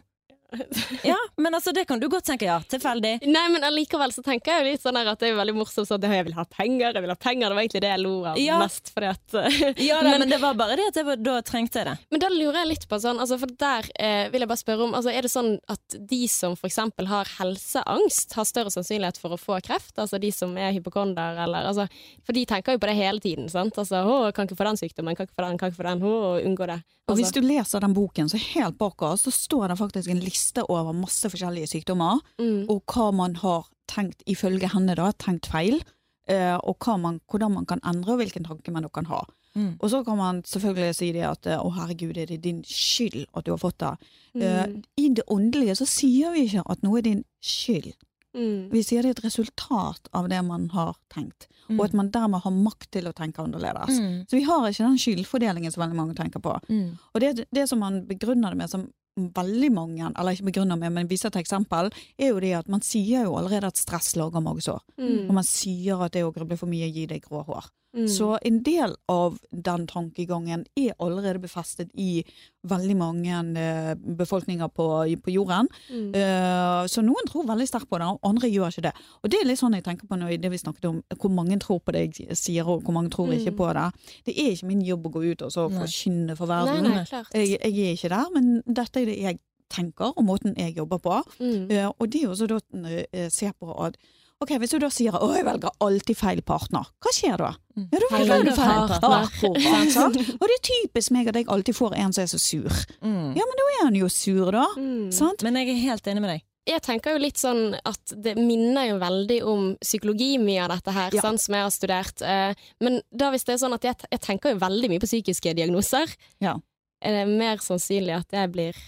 Ja, 1.04 1.16
men 1.36 1.54
altså 1.54 1.72
det 1.76 1.84
kan 1.88 2.00
du 2.00 2.08
godt 2.08 2.24
tenke, 2.24 2.46
ja. 2.48 2.56
Tilfeldig. 2.72 3.18
Nei, 3.28 3.44
men 3.52 3.64
allikevel 3.66 4.12
så 4.14 4.22
tenker 4.24 4.54
jeg 4.54 4.64
jo 4.64 4.72
litt 4.72 4.84
sånn 4.84 4.96
at 5.00 5.20
det 5.20 5.28
er 5.30 5.36
veldig 5.36 5.54
morsomt 5.58 5.88
sånn 5.88 6.00
at 6.00 6.16
jeg 6.16 6.26
vil 6.28 6.36
ha 6.38 6.44
penger, 6.48 6.94
jeg 6.96 7.04
vil 7.04 7.12
ha 7.12 7.18
penger. 7.20 7.44
Det 7.50 7.58
var 7.58 7.64
egentlig 7.64 7.82
det 7.84 7.90
jeg 7.92 8.02
lo 8.02 8.14
av 8.30 8.40
Ja. 8.40 8.58
mest, 8.62 8.92
fordi 8.94 9.10
at 9.12 9.36
Ja 9.84 10.00
da, 10.04 10.14
men, 10.16 10.28
det 10.30 10.40
var 10.40 10.56
bare 10.58 10.78
det 10.80 10.88
at 10.92 11.00
jeg 11.00 11.08
var, 11.08 11.20
da 11.20 11.36
trengte 11.44 11.82
jeg 11.82 11.90
det. 11.90 11.96
Men 12.14 12.24
da 12.24 12.30
lurer 12.32 12.60
jeg 12.62 12.70
litt 12.72 12.88
på 12.88 13.00
sånn, 13.02 13.20
altså 13.20 13.38
for 13.42 13.52
der 13.60 13.90
eh, 14.00 14.30
vil 14.32 14.44
jeg 14.44 14.50
bare 14.50 14.62
spørre 14.64 14.88
om 14.88 14.96
altså 14.98 15.12
Er 15.12 15.26
det 15.26 15.32
sånn 15.32 15.52
at 15.68 15.98
de 16.10 16.20
som 16.32 16.56
eksempel 16.68 17.08
har 17.12 17.28
helseangst, 17.38 18.36
har 18.38 18.48
større 18.48 18.72
sannsynlighet 18.72 19.20
for 19.20 19.36
å 19.36 19.40
få 19.40 19.60
kreft? 19.64 19.94
Altså 20.00 20.20
de 20.22 20.32
som 20.34 20.56
er 20.58 20.72
hypokonder, 20.76 21.42
eller 21.44 21.68
altså 21.68 21.88
For 22.24 22.36
de 22.36 22.46
tenker 22.48 22.76
jo 22.76 22.82
på 22.82 22.88
det 22.90 22.96
hele 22.98 23.20
tiden, 23.24 23.48
sant? 23.52 23.76
Altså 23.78 24.00
å, 24.04 24.20
kan 24.32 24.48
ikke 24.48 24.58
få 24.58 24.70
den 24.70 24.80
sykdommen, 24.80 25.16
kan 25.18 25.28
ikke 25.28 25.36
få 25.36 25.44
den, 25.44 25.60
kan 25.60 25.72
ikke 25.72 25.82
få 25.82 25.88
den, 25.90 26.06
å, 26.08 26.14
unngå 26.40 26.68
det. 26.72 26.80
Og 27.08 27.16
hvis 27.16 27.30
Altså, 27.30 27.40
du 27.40 27.46
leser 27.48 27.80
den 27.80 27.94
boken, 27.96 28.28
så 28.28 28.36
helt 28.40 28.76
bak 28.80 29.02
oss, 29.02 29.22
så 29.24 29.32
står 29.32 29.72
det 29.72 29.78
faktisk 29.80 30.12
en 30.12 30.20
liste 30.20 30.37
over 30.68 30.94
masse 30.96 31.30
forskjellige 31.30 31.72
sykdommer, 31.74 32.22
mm, 32.40 32.66
og 32.72 32.82
hva 32.92 33.10
man 33.14 33.36
har 33.42 33.68
tenkt, 33.88 34.22
ifølge 34.26 34.70
henne 34.72 34.96
da, 34.98 35.10
tenkt 35.16 35.48
feil, 35.50 35.80
eh, 36.28 36.56
og 36.58 36.78
hva 36.84 36.98
man, 37.00 37.20
hvordan 37.30 37.56
man 37.56 37.68
kan 37.68 37.82
endre, 37.86 38.14
og 38.14 38.22
hvilken 38.22 38.48
tanke 38.48 38.74
man 38.74 38.88
kan 38.94 39.08
ha. 39.10 39.24
Mm. 39.58 39.76
Og 39.80 39.90
så 39.90 40.02
kan 40.04 40.18
man 40.18 40.42
selvfølgelig 40.46 40.94
si 40.94 41.12
det 41.16 41.24
at 41.26 41.46
eh, 41.48 41.60
å 41.60 41.72
herregud, 41.74 42.18
er 42.18 42.30
det 42.30 42.42
din 42.44 42.60
skyld 42.68 43.24
at 43.34 43.46
du 43.46 43.54
har 43.54 43.62
fått 43.62 43.80
det? 43.82 43.94
Mm. 44.34 44.42
Uh, 44.42 44.66
I 45.00 45.08
det 45.18 45.24
åndelige 45.32 45.78
så 45.80 45.88
sier 45.88 46.34
vi 46.36 46.46
ikke 46.46 46.66
at 46.68 46.84
noe 46.86 47.00
er 47.00 47.08
din 47.08 47.24
skyld. 47.42 47.94
mm, 48.36 48.68
Vi 48.74 48.82
sier 48.86 49.02
det 49.02 49.14
er 49.14 49.18
et 49.18 49.24
resultat 49.24 50.10
av 50.14 50.28
det 50.30 50.40
man 50.46 50.68
har 50.76 50.94
tenkt, 51.14 51.48
og 51.72 51.82
at 51.88 51.96
man 51.96 52.12
dermed 52.14 52.44
har 52.44 52.54
makt 52.54 52.90
til 52.94 53.08
å 53.08 53.14
tenke 53.16 53.42
annerledes. 53.42 53.98
Mm. 53.98 54.14
Så 54.28 54.38
vi 54.38 54.44
har 54.46 54.68
ikke 54.68 54.86
den 54.86 55.02
skyldfordelingen 55.02 55.74
som 55.74 55.82
veldig 55.82 55.98
mange 55.98 56.16
tenker 56.16 56.44
på. 56.44 56.54
Mm. 56.68 56.94
Og 57.14 57.24
det, 57.24 57.48
det 57.50 57.66
som 57.68 57.82
man 57.82 58.04
begrunner 58.06 58.54
det 58.54 58.62
med, 58.62 58.70
som 58.70 58.86
veldig 59.34 59.70
mange, 59.74 60.10
eller 60.14 60.36
ikke 60.36 60.48
begrunner 60.50 60.78
med, 60.80 60.92
men 60.94 61.10
viser 61.10 61.32
til 61.34 61.42
eksempel, 61.42 61.90
er 62.18 62.32
jo 62.32 62.40
det 62.40 62.52
at 62.60 62.68
man 62.68 62.84
sier 62.86 63.26
jo 63.26 63.36
allerede 63.40 63.70
at 63.72 63.80
stress 63.80 64.14
lager 64.16 64.40
magesår. 64.44 64.80
mm, 64.98 65.28
Og 65.28 65.34
man 65.34 65.44
sier 65.44 66.04
at 66.04 66.12
det 66.16 66.24
å 66.24 66.32
gruble 66.32 66.56
for 66.56 66.70
mye 66.70 66.88
gir 66.92 67.08
deg 67.10 67.22
grå 67.26 67.44
hår. 67.48 67.68
Mm. 67.96 68.08
Så 68.08 68.38
en 68.42 68.62
del 68.62 68.94
av 69.08 69.38
den 69.50 69.86
tankegangen 69.86 70.64
er 70.76 70.94
allerede 70.98 71.40
befestet 71.42 71.90
i 71.94 72.24
veldig 72.68 72.96
mange 72.98 73.38
eh, 73.56 73.94
befolkninger 73.94 74.68
på, 74.68 74.86
på 75.24 75.30
jorden. 75.32 75.68
Mm. 75.88 76.10
Uh, 76.12 76.84
så 76.90 77.02
noen 77.06 77.28
tror 77.30 77.46
veldig 77.48 77.68
sterkt 77.70 77.88
på 77.88 77.98
det, 77.98 78.08
og 78.10 78.18
andre 78.28 78.50
gjør 78.50 78.74
ikke 78.74 78.86
det. 78.88 78.94
Og 79.22 79.30
det 79.32 79.40
er 79.40 79.48
litt 79.48 79.60
sånn 79.62 79.76
jeg 79.78 79.86
tenker 79.86 80.10
på 80.10 80.18
når 80.18 80.36
det 80.42 80.50
vi 80.52 80.60
snakket 80.60 80.90
om, 80.90 81.00
hvor 81.16 81.32
mange 81.32 81.58
tror 81.62 81.80
på 81.80 81.94
det 81.96 82.04
jeg 82.08 82.36
sier, 82.36 82.68
og 82.68 82.82
hvor 82.84 82.96
mange 82.98 83.10
tror 83.14 83.32
ikke 83.32 83.52
Mm. 83.54 83.56
på 83.56 83.72
det. 83.74 83.86
Det 84.26 84.34
er 84.36 84.50
ikke 84.52 84.66
min 84.66 84.84
jobb 84.84 85.06
å 85.06 85.14
gå 85.14 85.24
ut 85.32 85.42
og 85.42 85.52
så 85.54 85.68
Nei. 85.68 85.78
forkynne 85.80 86.36
for 86.36 86.46
verden. 86.50 86.84
nei, 86.84 87.04
klart. 87.04 87.32
Jeg, 87.34 87.58
jeg 87.62 87.86
er 87.86 87.96
ikke 87.96 88.08
der, 88.12 88.32
men 88.34 88.62
dette 88.66 89.00
er 89.00 89.06
det 89.06 89.18
jeg 89.22 89.38
tenker, 89.70 90.12
og 90.16 90.24
måten 90.24 90.54
jeg 90.56 90.76
jobber 90.76 90.98
på. 90.98 91.22
Mm. 91.40 91.70
Eh, 91.70 91.88
og 91.88 92.10
det 92.10 92.22
er 92.22 92.28
jo 92.28 92.36
så 92.36 92.46
da 92.48 92.56
uh, 92.56 93.28
se 93.28 93.50
på 93.52 93.74
at 93.84 93.96
Ok, 94.40 94.52
Hvis 94.62 94.70
du 94.70 94.78
da 94.78 94.88
sier 94.94 95.16
å, 95.18 95.28
jeg 95.34 95.42
velger 95.48 95.72
alltid 95.82 96.16
feil 96.18 96.40
partner, 96.46 96.86
hva 97.02 97.10
skjer 97.14 97.40
da? 97.40 97.48
Mm. 97.74 97.86
Ja, 97.90 97.98
da 97.98 98.08
Feil 98.12 98.28
velger 98.30 98.46
du 98.46 98.52
feil 98.54 98.92
partner. 98.92 99.88
Sant? 99.96 100.18
Og 100.38 100.44
det 100.46 100.54
er 100.58 100.62
typisk 100.68 101.10
meg 101.14 101.30
at 101.32 101.38
jeg 101.40 101.48
alltid 101.50 101.74
får 101.74 101.96
en 101.98 102.14
som 102.14 102.22
er 102.22 102.30
så 102.30 102.38
sur. 102.38 102.68
Mm. 103.02 103.32
Ja, 103.34 103.42
men 103.48 103.58
da 103.58 103.66
er 103.72 103.82
han 103.88 103.98
jo 103.98 104.10
sur, 104.14 104.52
da. 104.54 104.62
Mm. 104.78 105.08
Sant? 105.14 105.42
Men 105.46 105.58
jeg 105.58 105.72
er 105.74 105.80
helt 105.88 106.06
enig 106.12 106.22
med 106.22 106.32
deg. 106.36 106.44
jeg 106.68 106.82
tenker 106.84 107.14
jo 107.16 107.20
litt 107.22 107.38
sånn 107.40 107.74
at 107.88 108.12
det 108.12 108.34
minner 108.36 108.90
jo 108.90 108.96
veldig 109.00 109.38
om 109.48 109.68
psykologi, 109.82 110.34
mye 110.38 110.66
av 110.66 110.74
dette 110.76 110.92
her, 110.92 111.14
Ja. 111.16 111.22
sånn, 111.24 111.38
som 111.40 111.54
jeg 111.56 111.64
har 111.64 111.70
studert. 111.72 112.22
Eh, 112.22 112.54
Men 112.84 113.00
da 113.10 113.30
hvis 113.32 113.44
det 113.48 113.54
er 113.56 113.62
sånn 113.66 113.74
at 113.74 113.82
jeg, 113.88 113.96
jeg 114.12 114.20
tenker 114.20 114.52
jo 114.52 114.58
veldig 114.60 114.90
mye 114.92 115.00
på 115.00 115.08
psykiske 115.08 115.54
diagnoser, 115.56 116.14
Ja. 116.44 116.54
Er 117.00 117.12
det 117.14 117.38
mer 117.38 117.60
sannsynlig 117.62 118.14
at 118.16 118.34
jeg 118.34 118.50
blir 118.54 118.78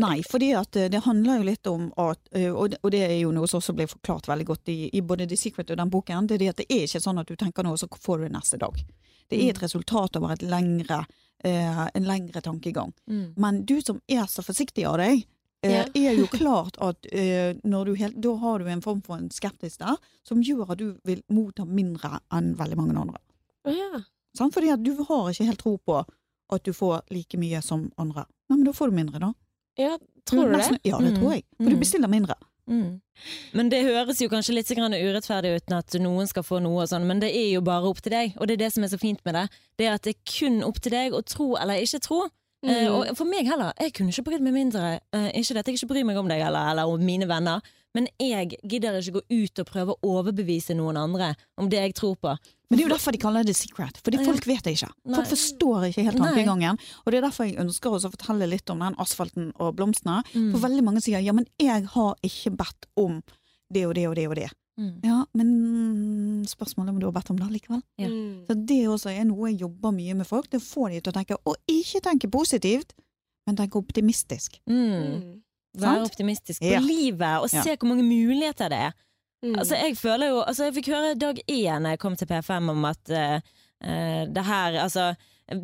Nei, 0.00 0.20
fordi 0.28 0.50
eh, 0.52 0.88
det 0.92 1.02
handler 1.06 1.40
jo 1.40 1.46
litt 1.48 1.68
om 1.70 1.88
at 2.00 2.20
eh, 2.36 2.52
Og 2.52 2.90
det, 2.92 3.02
er 3.02 3.16
jo 3.18 3.32
noe 3.34 3.48
som 3.48 3.62
også 3.62 3.74
blir 3.76 3.88
forklart 3.90 4.28
veldig 4.28 4.46
godt 4.46 4.72
i, 4.72 4.78
i 4.92 5.00
både 5.00 5.28
The 5.28 5.38
Secret 5.40 5.70
og 5.72 5.78
den 5.80 5.92
boken. 5.92 6.28
Det 6.28 6.40
er 6.40 6.52
at 6.52 6.60
det 6.60 6.68
er 6.68 6.84
ikke 6.84 7.02
sånn 7.02 7.22
at 7.22 7.30
du 7.30 7.36
tenker 7.36 7.64
noe, 7.66 7.78
så 7.80 7.88
får 7.88 8.18
du 8.18 8.26
det 8.26 8.34
neste 8.36 8.60
dag. 8.60 8.76
Det 9.26 9.38
er 9.40 9.54
et 9.54 9.62
resultat 9.62 10.18
over 10.20 10.34
et 10.34 10.44
lengre, 10.46 11.00
eh, 11.44 11.80
en 11.86 12.06
lengre 12.06 12.42
tankegang. 12.44 12.92
Mm. 13.10 13.32
Men 13.42 13.64
du 13.66 13.80
som 13.82 13.98
er 14.06 14.28
så 14.30 14.44
forsiktig 14.46 14.86
av 14.86 15.00
deg, 15.02 15.24
Ja. 15.66 15.82
er 15.98 16.12
jo 16.14 16.28
klart 16.30 16.76
at 16.84 17.08
helt, 17.10 18.20
da 18.22 18.34
har 18.38 18.58
du 18.60 18.68
en 18.70 18.82
form 18.84 19.00
for 19.02 19.16
en 19.16 19.30
skeptisk 19.34 19.80
der, 19.80 19.96
som 20.22 20.44
gjør 20.44 20.70
at 20.70 20.78
du 20.78 20.92
vil 21.02 21.24
motta 21.32 21.64
mindre 21.64 22.20
enn 22.30 22.52
veldig 22.54 22.76
mange 22.76 23.00
andre. 23.00 23.18
Ja. 23.66 24.04
Fordi 24.36 24.70
at 24.70 24.84
du 24.84 24.92
har 25.08 25.32
ikke 25.32 25.48
helt 25.48 25.58
tro 25.64 25.74
på 25.78 26.04
at 26.52 26.62
du 26.64 26.72
får 26.72 27.02
like 27.10 27.36
mye 27.38 27.62
som 27.62 27.90
andre. 27.98 28.26
Nei, 28.50 28.56
men 28.58 28.64
da 28.64 28.72
får 28.72 28.90
du 28.90 28.96
mindre, 28.96 29.18
da. 29.20 29.32
ja, 29.78 29.96
tror 30.24 30.46
du 30.50 30.56
det? 30.56 30.80
Ja, 30.84 30.98
det 30.98 31.12
Mm. 31.14 31.18
tror 31.20 31.32
jeg. 31.34 31.44
For 31.58 31.64
du 31.70 31.76
Mm. 31.76 31.80
bestiller 31.80 32.08
mindre. 32.08 32.34
Mm. 32.68 33.00
Men 33.54 33.68
det 33.68 33.84
høres 33.84 34.18
jo 34.20 34.28
kanskje 34.28 34.54
litt 34.54 34.68
grann 34.68 34.92
urettferdig 34.92 35.56
ut 35.56 35.72
at 35.72 35.92
noen 36.00 36.26
skal 36.26 36.42
få 36.42 36.60
noe 36.60 36.82
og 36.82 36.88
sånn, 36.88 37.06
men 37.06 37.20
det 37.20 37.30
er 37.34 37.52
jo 37.54 37.60
bare 37.60 37.84
opp 37.86 38.00
til 38.02 38.10
deg, 38.10 38.34
og 38.40 38.48
det 38.48 38.54
er 38.54 38.64
det 38.64 38.72
som 38.72 38.82
er 38.84 38.88
så 38.88 38.98
fint 38.98 39.20
med 39.24 39.34
det. 39.34 39.48
Det 39.78 39.86
er 39.86 39.92
at 39.94 40.02
det 40.02 40.16
er 40.16 40.32
kun 40.38 40.62
opp 40.64 40.80
til 40.80 40.90
deg 40.90 41.12
å 41.12 41.22
tro 41.24 41.54
eller 41.56 41.74
ikke 41.74 42.00
tro. 42.00 42.28
Mm. 42.64 42.70
Uh, 42.70 42.92
og 43.10 43.16
for 43.16 43.24
meg 43.24 43.46
heller, 43.46 43.72
jeg 43.78 43.92
kunne 43.92 44.08
ikke 44.10 44.24
brydd 44.24 44.40
meg 44.42 44.52
mindre. 44.54 44.98
Uh, 45.14 45.30
ikke 45.30 45.54
det 45.54 45.58
at 45.58 45.66
jeg 45.66 45.74
ikke 45.78 45.88
bryr 45.92 46.04
meg 46.04 46.16
om 46.16 46.26
deg 46.26 46.40
eller, 46.40 46.70
eller 46.72 46.82
om 46.90 46.98
mine 47.00 47.28
venner, 47.28 47.60
men 47.96 48.10
jeg 48.20 48.58
gidder 48.60 48.98
ikke 49.00 49.16
gå 49.16 49.22
ut 49.32 49.62
og 49.62 49.70
prøve 49.70 49.96
å 49.96 50.12
overbevise 50.18 50.76
noen 50.76 50.98
andre 51.00 51.32
om 51.56 51.70
det 51.72 51.80
jeg 51.80 51.96
tror 51.96 52.18
på. 52.20 52.34
Men 52.66 52.78
det 52.78 52.82
er 52.82 52.88
jo 52.88 52.94
derfor 52.96 53.14
de 53.14 53.22
kaller 53.22 53.46
det 53.46 53.54
secret, 53.56 54.00
fordi 54.04 54.20
folk 54.26 54.46
vet 54.48 54.64
det 54.66 54.74
ikke. 54.74 54.90
Nei. 55.06 55.14
Folk 55.20 55.30
forstår 55.30 55.88
ikke 55.88 56.04
helt 56.08 56.20
tankegangen. 56.20 56.80
Og 57.04 57.12
det 57.12 57.20
er 57.20 57.26
derfor 57.28 57.46
jeg 57.46 57.60
ønsker 57.62 57.94
også 57.94 58.10
å 58.10 58.14
fortelle 58.16 58.48
litt 58.50 58.74
om 58.74 58.82
den 58.82 58.98
asfalten 59.02 59.52
og 59.62 59.76
blomstene. 59.78 60.20
Mm. 60.34 60.50
For 60.50 60.64
veldig 60.66 60.84
mange 60.86 61.02
sier 61.04 61.22
ja, 61.22 61.34
men 61.36 61.46
jeg 61.62 61.86
har 61.94 62.14
ikke 62.26 62.56
bedt 62.58 62.88
om 62.98 63.20
det 63.72 63.86
og 63.86 63.94
det 63.98 64.06
og 64.10 64.16
det 64.18 64.26
og 64.30 64.38
det. 64.40 64.50
Mm. 64.76 64.98
Ja, 65.06 65.22
men 65.32 66.44
spørsmålet 66.50 66.90
er 66.90 66.96
om 66.96 67.00
du 67.00 67.06
har 67.08 67.14
bedt 67.16 67.30
om 67.32 67.38
det 67.40 67.48
likevel. 67.54 67.80
Ja. 68.02 68.10
Mm. 68.10 68.44
Så 68.48 68.58
det 68.68 68.82
også 68.90 69.14
er 69.14 69.24
noe 69.28 69.52
jeg 69.52 69.62
jobber 69.62 69.94
mye 69.96 70.18
med 70.18 70.28
folk. 70.28 70.50
Det 70.52 70.60
får 70.62 70.92
de 70.92 71.00
til 71.00 71.14
å 71.14 71.16
tenke, 71.16 71.38
og 71.46 71.56
ikke 71.70 72.02
tenke 72.04 72.32
positivt, 72.32 72.92
men 73.46 73.56
tenke 73.56 73.78
optimistisk. 73.78 74.58
Mm. 74.68 75.45
Være 75.76 76.00
Sant? 76.00 76.10
optimistisk 76.10 76.60
på 76.62 76.70
Ja. 76.72 76.80
livet 76.80 77.40
og 77.42 77.48
Ja. 77.52 77.62
se 77.62 77.76
hvor 77.76 77.88
mange 77.88 78.02
muligheter 78.06 78.68
det 78.72 78.78
er. 78.88 78.92
Mm. 79.44 79.54
Altså, 79.58 79.76
jeg 79.76 79.96
føler 79.96 80.28
jo 80.32 80.40
Altså, 80.46 80.64
jeg 80.64 80.74
fikk 80.74 80.86
høre 80.94 81.14
dag 81.14 81.40
én 81.48 81.82
da 81.84 81.88
jeg 81.90 81.98
kom 81.98 82.16
til 82.16 82.26
P5 82.26 82.70
om 82.70 82.84
at 82.88 83.10
uh, 83.10 83.40
eh, 83.84 84.24
det 84.32 84.44
her 84.44 84.78
Altså, 84.82 85.14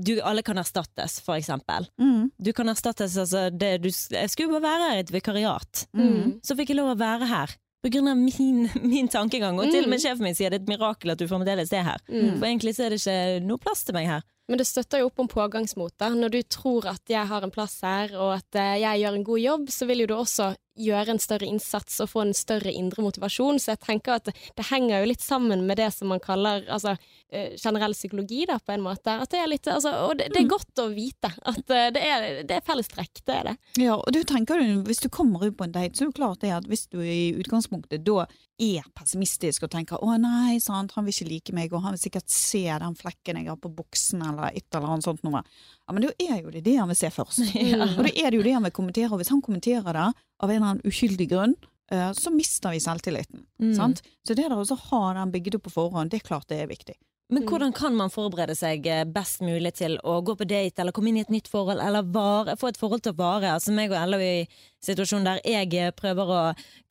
du, 0.04 0.20
alle 0.22 0.42
kan 0.42 0.56
erstattes, 0.58 1.20
for 1.20 1.34
eksempel. 1.34 1.88
Mm. 1.98 2.30
Du 2.38 2.52
kan 2.52 2.68
erstattes, 2.68 3.16
altså 3.18 3.50
det, 3.50 3.80
du, 3.82 3.88
Jeg 4.12 4.30
skulle 4.30 4.52
bare 4.60 4.62
være 4.62 4.90
her 4.90 4.96
i 4.96 5.00
et 5.00 5.10
vikariat. 5.12 5.86
Mm. 5.94 6.38
Så 6.44 6.54
fikk 6.54 6.68
jeg 6.70 6.76
lov 6.76 6.92
å 6.94 6.98
være 7.00 7.26
her. 7.26 7.56
På 7.82 7.90
grunn 7.90 8.06
av 8.12 8.16
min, 8.16 8.68
min 8.92 9.08
tankegang. 9.08 9.58
Og 9.58 9.72
til 9.72 9.82
og 9.84 9.90
med 9.90 9.98
Mm. 9.98 10.04
sjefen 10.04 10.22
min 10.22 10.34
sier 10.38 10.50
det 10.50 10.60
er 10.60 10.62
et 10.62 10.68
mirakel 10.78 11.10
at 11.10 11.18
du 11.18 11.26
fremdeles 11.26 11.72
er 11.72 11.82
her. 11.82 11.98
Mm. 12.08 12.38
For 12.38 12.46
egentlig 12.46 12.76
så 12.76 12.84
er 12.84 12.90
det 12.90 13.00
ikke 13.02 13.42
noe 13.48 13.58
plass 13.58 13.82
til 13.84 13.94
meg 13.94 14.06
her. 14.06 14.22
Men 14.52 14.60
det 14.60 14.66
støtter 14.68 15.00
jo 15.00 15.06
opp 15.08 15.20
om 15.22 15.28
pågangsmot. 15.32 16.02
Når 16.12 16.32
du 16.34 16.42
tror 16.44 16.90
at 16.90 17.08
jeg 17.08 17.24
har 17.30 17.40
en 17.40 17.52
plass 17.54 17.78
her, 17.80 18.10
og 18.20 18.34
at 18.34 18.58
eh, 18.60 18.82
jeg 18.82 19.00
gjør 19.00 19.14
en 19.16 19.24
god 19.24 19.40
jobb, 19.40 19.70
så 19.72 19.88
vil 19.88 20.02
jo 20.04 20.08
du 20.10 20.12
også 20.18 20.50
gjøre 20.78 21.14
en 21.14 21.20
større 21.20 21.48
innsats 21.48 22.00
og 22.02 22.10
få 22.12 22.22
en 22.24 22.34
større 22.36 22.72
indre 22.72 23.04
motivasjon. 23.04 23.60
Så 23.60 23.74
jeg 23.74 23.82
tenker 23.84 24.16
at 24.16 24.28
det, 24.28 24.34
det 24.56 24.66
henger 24.70 25.02
jo 25.02 25.10
litt 25.10 25.24
sammen 25.24 25.66
med 25.68 25.80
det 25.80 25.90
som 25.94 26.12
man 26.12 26.22
kaller 26.22 26.64
altså, 26.72 26.94
eh, 27.32 27.56
generell 27.60 27.96
psykologi, 27.96 28.44
da, 28.48 28.58
på 28.58 28.74
en 28.74 28.84
måte. 28.84 29.16
At 29.24 29.32
det 29.34 29.42
er 29.42 29.50
litt, 29.52 29.68
altså, 29.68 29.94
og 30.08 30.16
det, 30.20 30.30
det 30.32 30.42
er 30.42 30.52
godt 30.52 30.84
å 30.84 30.88
vite 30.92 31.32
at 31.32 31.74
eh, 31.74 31.90
det 31.94 32.04
er, 32.06 32.28
det 32.48 32.58
er 32.58 32.64
fellestrekk. 32.66 33.24
Det 33.26 33.36
er 33.36 33.50
det. 33.50 33.56
Ja, 33.82 33.98
og 33.98 34.08
du 34.14 34.22
tenker 34.28 34.60
jo, 34.62 34.80
Hvis 34.86 35.02
du 35.02 35.10
kommer 35.12 35.44
ut 35.44 35.58
på 35.58 35.66
en 35.66 35.74
date, 35.74 35.96
så 35.96 36.06
er 36.06 36.12
det 36.12 36.20
klart 36.20 36.40
det 36.42 36.54
at 36.56 36.68
hvis 36.70 36.86
du 36.92 37.00
i 37.02 37.34
utgangspunktet 37.38 38.04
da 38.06 38.26
er 38.62 38.84
pessimistisk 38.94 39.64
og 39.66 39.72
tenker 39.72 39.98
'å 39.98 40.16
nei, 40.20 40.58
sant, 40.62 40.92
han 40.94 41.04
vil 41.04 41.14
ikke 41.14 41.28
like 41.28 41.54
meg', 41.56 41.72
og 41.72 41.82
han 41.82 41.96
vil 41.96 42.02
sikkert 42.04 42.30
se 42.30 42.62
den 42.62 42.94
flekken 42.94 43.40
jeg 43.40 43.48
har 43.48 43.56
på 43.56 43.72
buksen, 43.74 44.22
eller 44.22 44.52
et 44.52 44.66
eller 44.72 44.92
annet 44.92 45.04
sånt 45.08 45.22
noe. 45.24 45.42
Ja, 45.86 45.92
Men 45.92 46.02
da 46.06 46.12
er 46.20 46.42
jo 46.42 46.50
det 46.50 46.64
det 46.64 46.76
han 46.78 46.88
vil 46.88 46.96
se 46.96 47.10
først. 47.10 47.42
Ja. 47.72 47.84
Og 47.84 48.04
det 48.04 48.14
er 48.18 48.30
det 48.30 48.38
jo 48.38 48.42
det 48.42 48.54
han 48.54 48.64
vil 48.64 48.74
kommentere. 48.74 49.10
Og 49.12 49.20
hvis 49.20 49.30
han 49.32 49.42
kommenterer 49.42 49.92
det 49.92 50.08
av 50.42 50.50
en 50.50 50.56
eller 50.56 50.74
annen 50.74 50.88
uskyldig 50.88 51.28
grunn, 51.30 51.54
eh, 51.92 52.10
så 52.18 52.32
mister 52.34 52.74
vi 52.74 52.82
selvtilliten. 52.82 53.46
Mm. 53.62 53.74
Sant? 53.78 54.02
Så 54.26 54.34
det 54.34 54.48
der 54.48 54.58
å 54.58 54.80
ha 54.90 55.02
den 55.18 55.32
bygget 55.34 55.58
opp 55.58 55.68
på 55.68 55.76
forhånd, 55.78 56.10
det 56.10 56.22
er 56.22 56.28
klart 56.28 56.48
det 56.50 56.62
er 56.64 56.70
viktig. 56.70 56.98
Men 57.32 57.42
Mm. 57.42 57.48
hvordan 57.48 57.72
kan 57.72 57.94
man 57.96 58.10
forberede 58.12 58.54
seg 58.58 58.86
eh, 58.86 59.04
best 59.08 59.40
mulig 59.40 59.72
til 59.78 59.96
å 60.04 60.18
gå 60.22 60.34
på 60.36 60.44
date, 60.46 60.78
eller 60.82 60.92
komme 60.92 61.08
inn 61.08 61.16
i 61.16 61.24
et 61.24 61.30
nytt 61.32 61.48
forhold, 61.48 61.80
eller 61.80 62.02
vare, 62.12 62.56
få 62.60 62.68
et 62.68 62.76
forhold 62.76 63.00
til 63.02 63.14
å 63.14 63.16
vare? 63.22 63.54
Altså 63.54 63.72
meg 63.72 63.90
og 63.90 63.96
Ella 63.96 64.18
er 64.20 64.42
i 64.42 64.48
situasjonen 64.82 65.24
der 65.24 65.40
jeg 65.46 65.72
eh, 65.78 65.92
prøver 65.96 66.28
å 66.28 66.40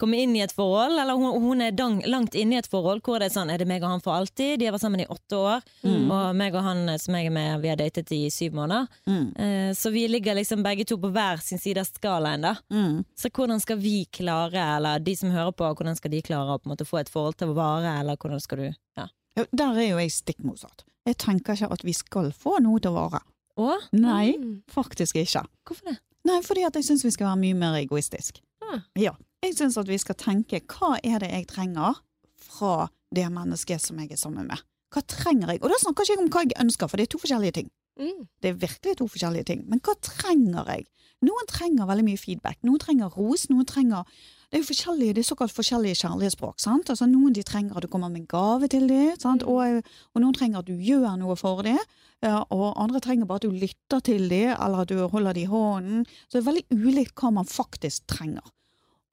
komme 0.02 0.18
inn 0.24 0.34
i 0.36 0.42
et 0.42 0.52
forhold, 0.56 0.98
eller 0.98 1.14
hun, 1.20 1.38
hun 1.44 1.62
er 1.62 1.76
dang, 1.78 2.00
langt 2.10 2.34
inne 2.40 2.56
i 2.58 2.62
et 2.62 2.70
forhold 2.72 3.04
hvor 3.06 3.20
det 3.22 3.28
er 3.30 3.36
sånn, 3.36 3.52
er 3.54 3.62
det 3.62 3.68
meg 3.70 3.84
og 3.86 3.90
han 3.94 4.02
for 4.02 4.16
alltid? 4.18 4.58
De 4.60 4.66
har 4.66 4.74
vært 4.74 4.82
sammen 4.88 5.04
i 5.04 5.10
åtte 5.14 5.38
år, 5.38 5.62
Mm. 5.84 6.10
og 6.12 6.36
meg 6.36 6.56
og 6.56 6.64
han 6.64 6.90
eh, 6.90 6.98
som 6.98 7.14
jeg 7.20 7.30
er 7.30 7.36
med, 7.38 7.62
vi 7.62 7.70
har 7.70 7.78
datet 7.78 8.12
i 8.18 8.22
syv 8.34 8.54
måneder. 8.58 8.88
Eh, 9.38 9.72
så 9.78 9.92
vi 9.94 10.08
ligger 10.08 10.36
liksom 10.42 10.64
begge 10.66 10.86
to 10.90 10.98
på 10.98 11.12
hver 11.14 11.38
sin 11.42 11.60
side 11.62 11.78
av 11.78 11.86
skalaen 11.86 12.42
da. 12.42 12.56
Mm. 12.74 13.04
Så 13.16 13.30
hvordan 13.30 13.62
skal 13.62 13.78
vi 13.78 14.06
klare, 14.12 14.58
eller 14.78 15.00
de 15.00 15.16
som 15.16 15.30
hører 15.30 15.52
på, 15.54 15.70
hvordan 15.76 15.96
skal 16.02 16.12
de 16.12 16.22
klare 16.26 16.56
å 16.56 16.60
på 16.62 16.66
en 16.70 16.74
måte 16.76 16.88
få 16.88 17.00
et 17.00 17.10
forhold 17.14 17.38
til 17.38 17.50
å 17.54 17.58
vare, 17.62 18.00
eller 18.00 18.18
hvordan 18.18 18.42
skal 18.42 18.58
du, 18.58 18.70
ja. 18.98 19.08
Ja, 19.38 19.46
der 19.52 19.78
er 19.80 19.88
jo 19.90 19.98
jeg 20.02 20.12
stikk 20.12 20.44
motsatt. 20.44 20.84
Jeg 21.08 21.18
tenker 21.18 21.54
ikke 21.56 21.72
at 21.72 21.84
vi 21.88 21.94
skal 21.94 22.32
få 22.36 22.58
noe 22.62 22.80
til 22.84 22.92
å 22.92 22.98
vare. 23.10 23.22
Å, 23.58 23.78
Nei, 23.94 24.34
Mm. 24.38 24.62
faktisk 24.72 25.16
ikke. 25.16 25.46
hvorfor 25.66 25.86
det? 25.92 25.98
Nei, 26.26 26.40
fordi 26.42 26.66
at 26.66 26.74
jeg 26.76 26.84
syns 26.86 27.04
vi 27.04 27.12
skal 27.12 27.28
være 27.28 27.40
mye 27.42 27.56
mer 27.56 27.74
egoistisk. 27.86 28.42
Ah. 28.62 28.82
Ja. 28.96 29.12
Jeg 29.44 29.56
syns 29.56 29.78
at 29.78 29.88
vi 29.88 29.98
skal 29.98 30.16
tenke 30.16 30.60
hva 30.62 31.00
er 31.04 31.20
det 31.20 31.32
jeg 31.32 31.48
trenger 31.48 31.96
fra 32.38 32.90
det 33.14 33.26
mennesket 33.32 33.82
som 33.82 33.98
jeg 34.00 34.12
er 34.12 34.16
sammen 34.18 34.48
med. 34.48 34.62
Hva 34.94 35.02
trenger 35.08 35.48
jeg? 35.48 35.64
Og 35.64 35.70
da 35.70 35.76
snakker 35.82 36.06
jeg 36.06 36.18
ikke 36.18 36.24
om 36.24 36.30
hva 36.30 36.44
jeg 36.44 36.62
ønsker, 36.66 36.90
for 36.90 36.98
det 36.98 37.04
er 37.08 37.12
to 37.12 37.18
forskjellige 37.18 37.54
ting. 37.54 37.72
Mm. 38.00 38.28
Det 38.42 38.50
er 38.52 38.68
virkelig 38.68 38.98
to 38.98 39.08
forskjellige 39.08 39.46
ting. 39.46 39.66
Men 39.68 39.80
hva 39.80 39.96
trenger 40.02 40.66
jeg? 40.68 40.86
Noen 41.24 41.48
trenger 41.48 41.86
veldig 41.88 42.06
mye 42.06 42.18
feedback. 42.20 42.58
Noen 42.64 42.80
trenger 42.80 43.10
ros. 43.16 43.48
Noen 43.50 43.66
trenger 43.66 44.06
Det 44.52 44.58
er 44.58 44.66
jo 44.66 44.68
forskjellige, 44.68 45.14
det 45.16 45.22
er 45.22 45.30
såkalt 45.30 45.54
forskjellige 45.56 45.96
kjærlighetsspråk. 46.02 46.58
sant? 46.60 46.90
Altså 46.92 47.06
Noen 47.08 47.32
de 47.32 47.44
trenger 47.48 47.78
at 47.78 47.86
du 47.86 47.88
kommer 47.88 48.10
med 48.12 48.26
en 48.26 48.32
gave 48.34 48.68
til 48.68 48.84
dem, 48.90 49.14
sant? 49.16 49.46
Mm. 49.48 49.52
Og, 49.54 49.94
og 50.12 50.22
noen 50.22 50.36
trenger 50.36 50.60
at 50.60 50.68
du 50.68 50.74
gjør 50.76 51.14
noe 51.22 51.38
for 51.40 51.64
dem. 51.64 51.80
Og 52.52 52.66
andre 52.76 53.00
trenger 53.00 53.30
bare 53.30 53.40
at 53.40 53.48
du 53.48 53.56
lytter 53.56 54.04
til 54.04 54.28
dem, 54.28 54.52
eller 54.52 54.84
at 54.84 54.92
du 54.92 55.00
holder 55.08 55.40
dem 55.40 55.46
i 55.48 55.52
hånden. 55.54 56.04
Så 56.28 56.36
det 56.36 56.42
er 56.42 56.50
veldig 56.50 56.82
ulikt 56.84 57.16
hva 57.16 57.32
man 57.32 57.48
faktisk 57.48 58.04
trenger. 58.12 58.44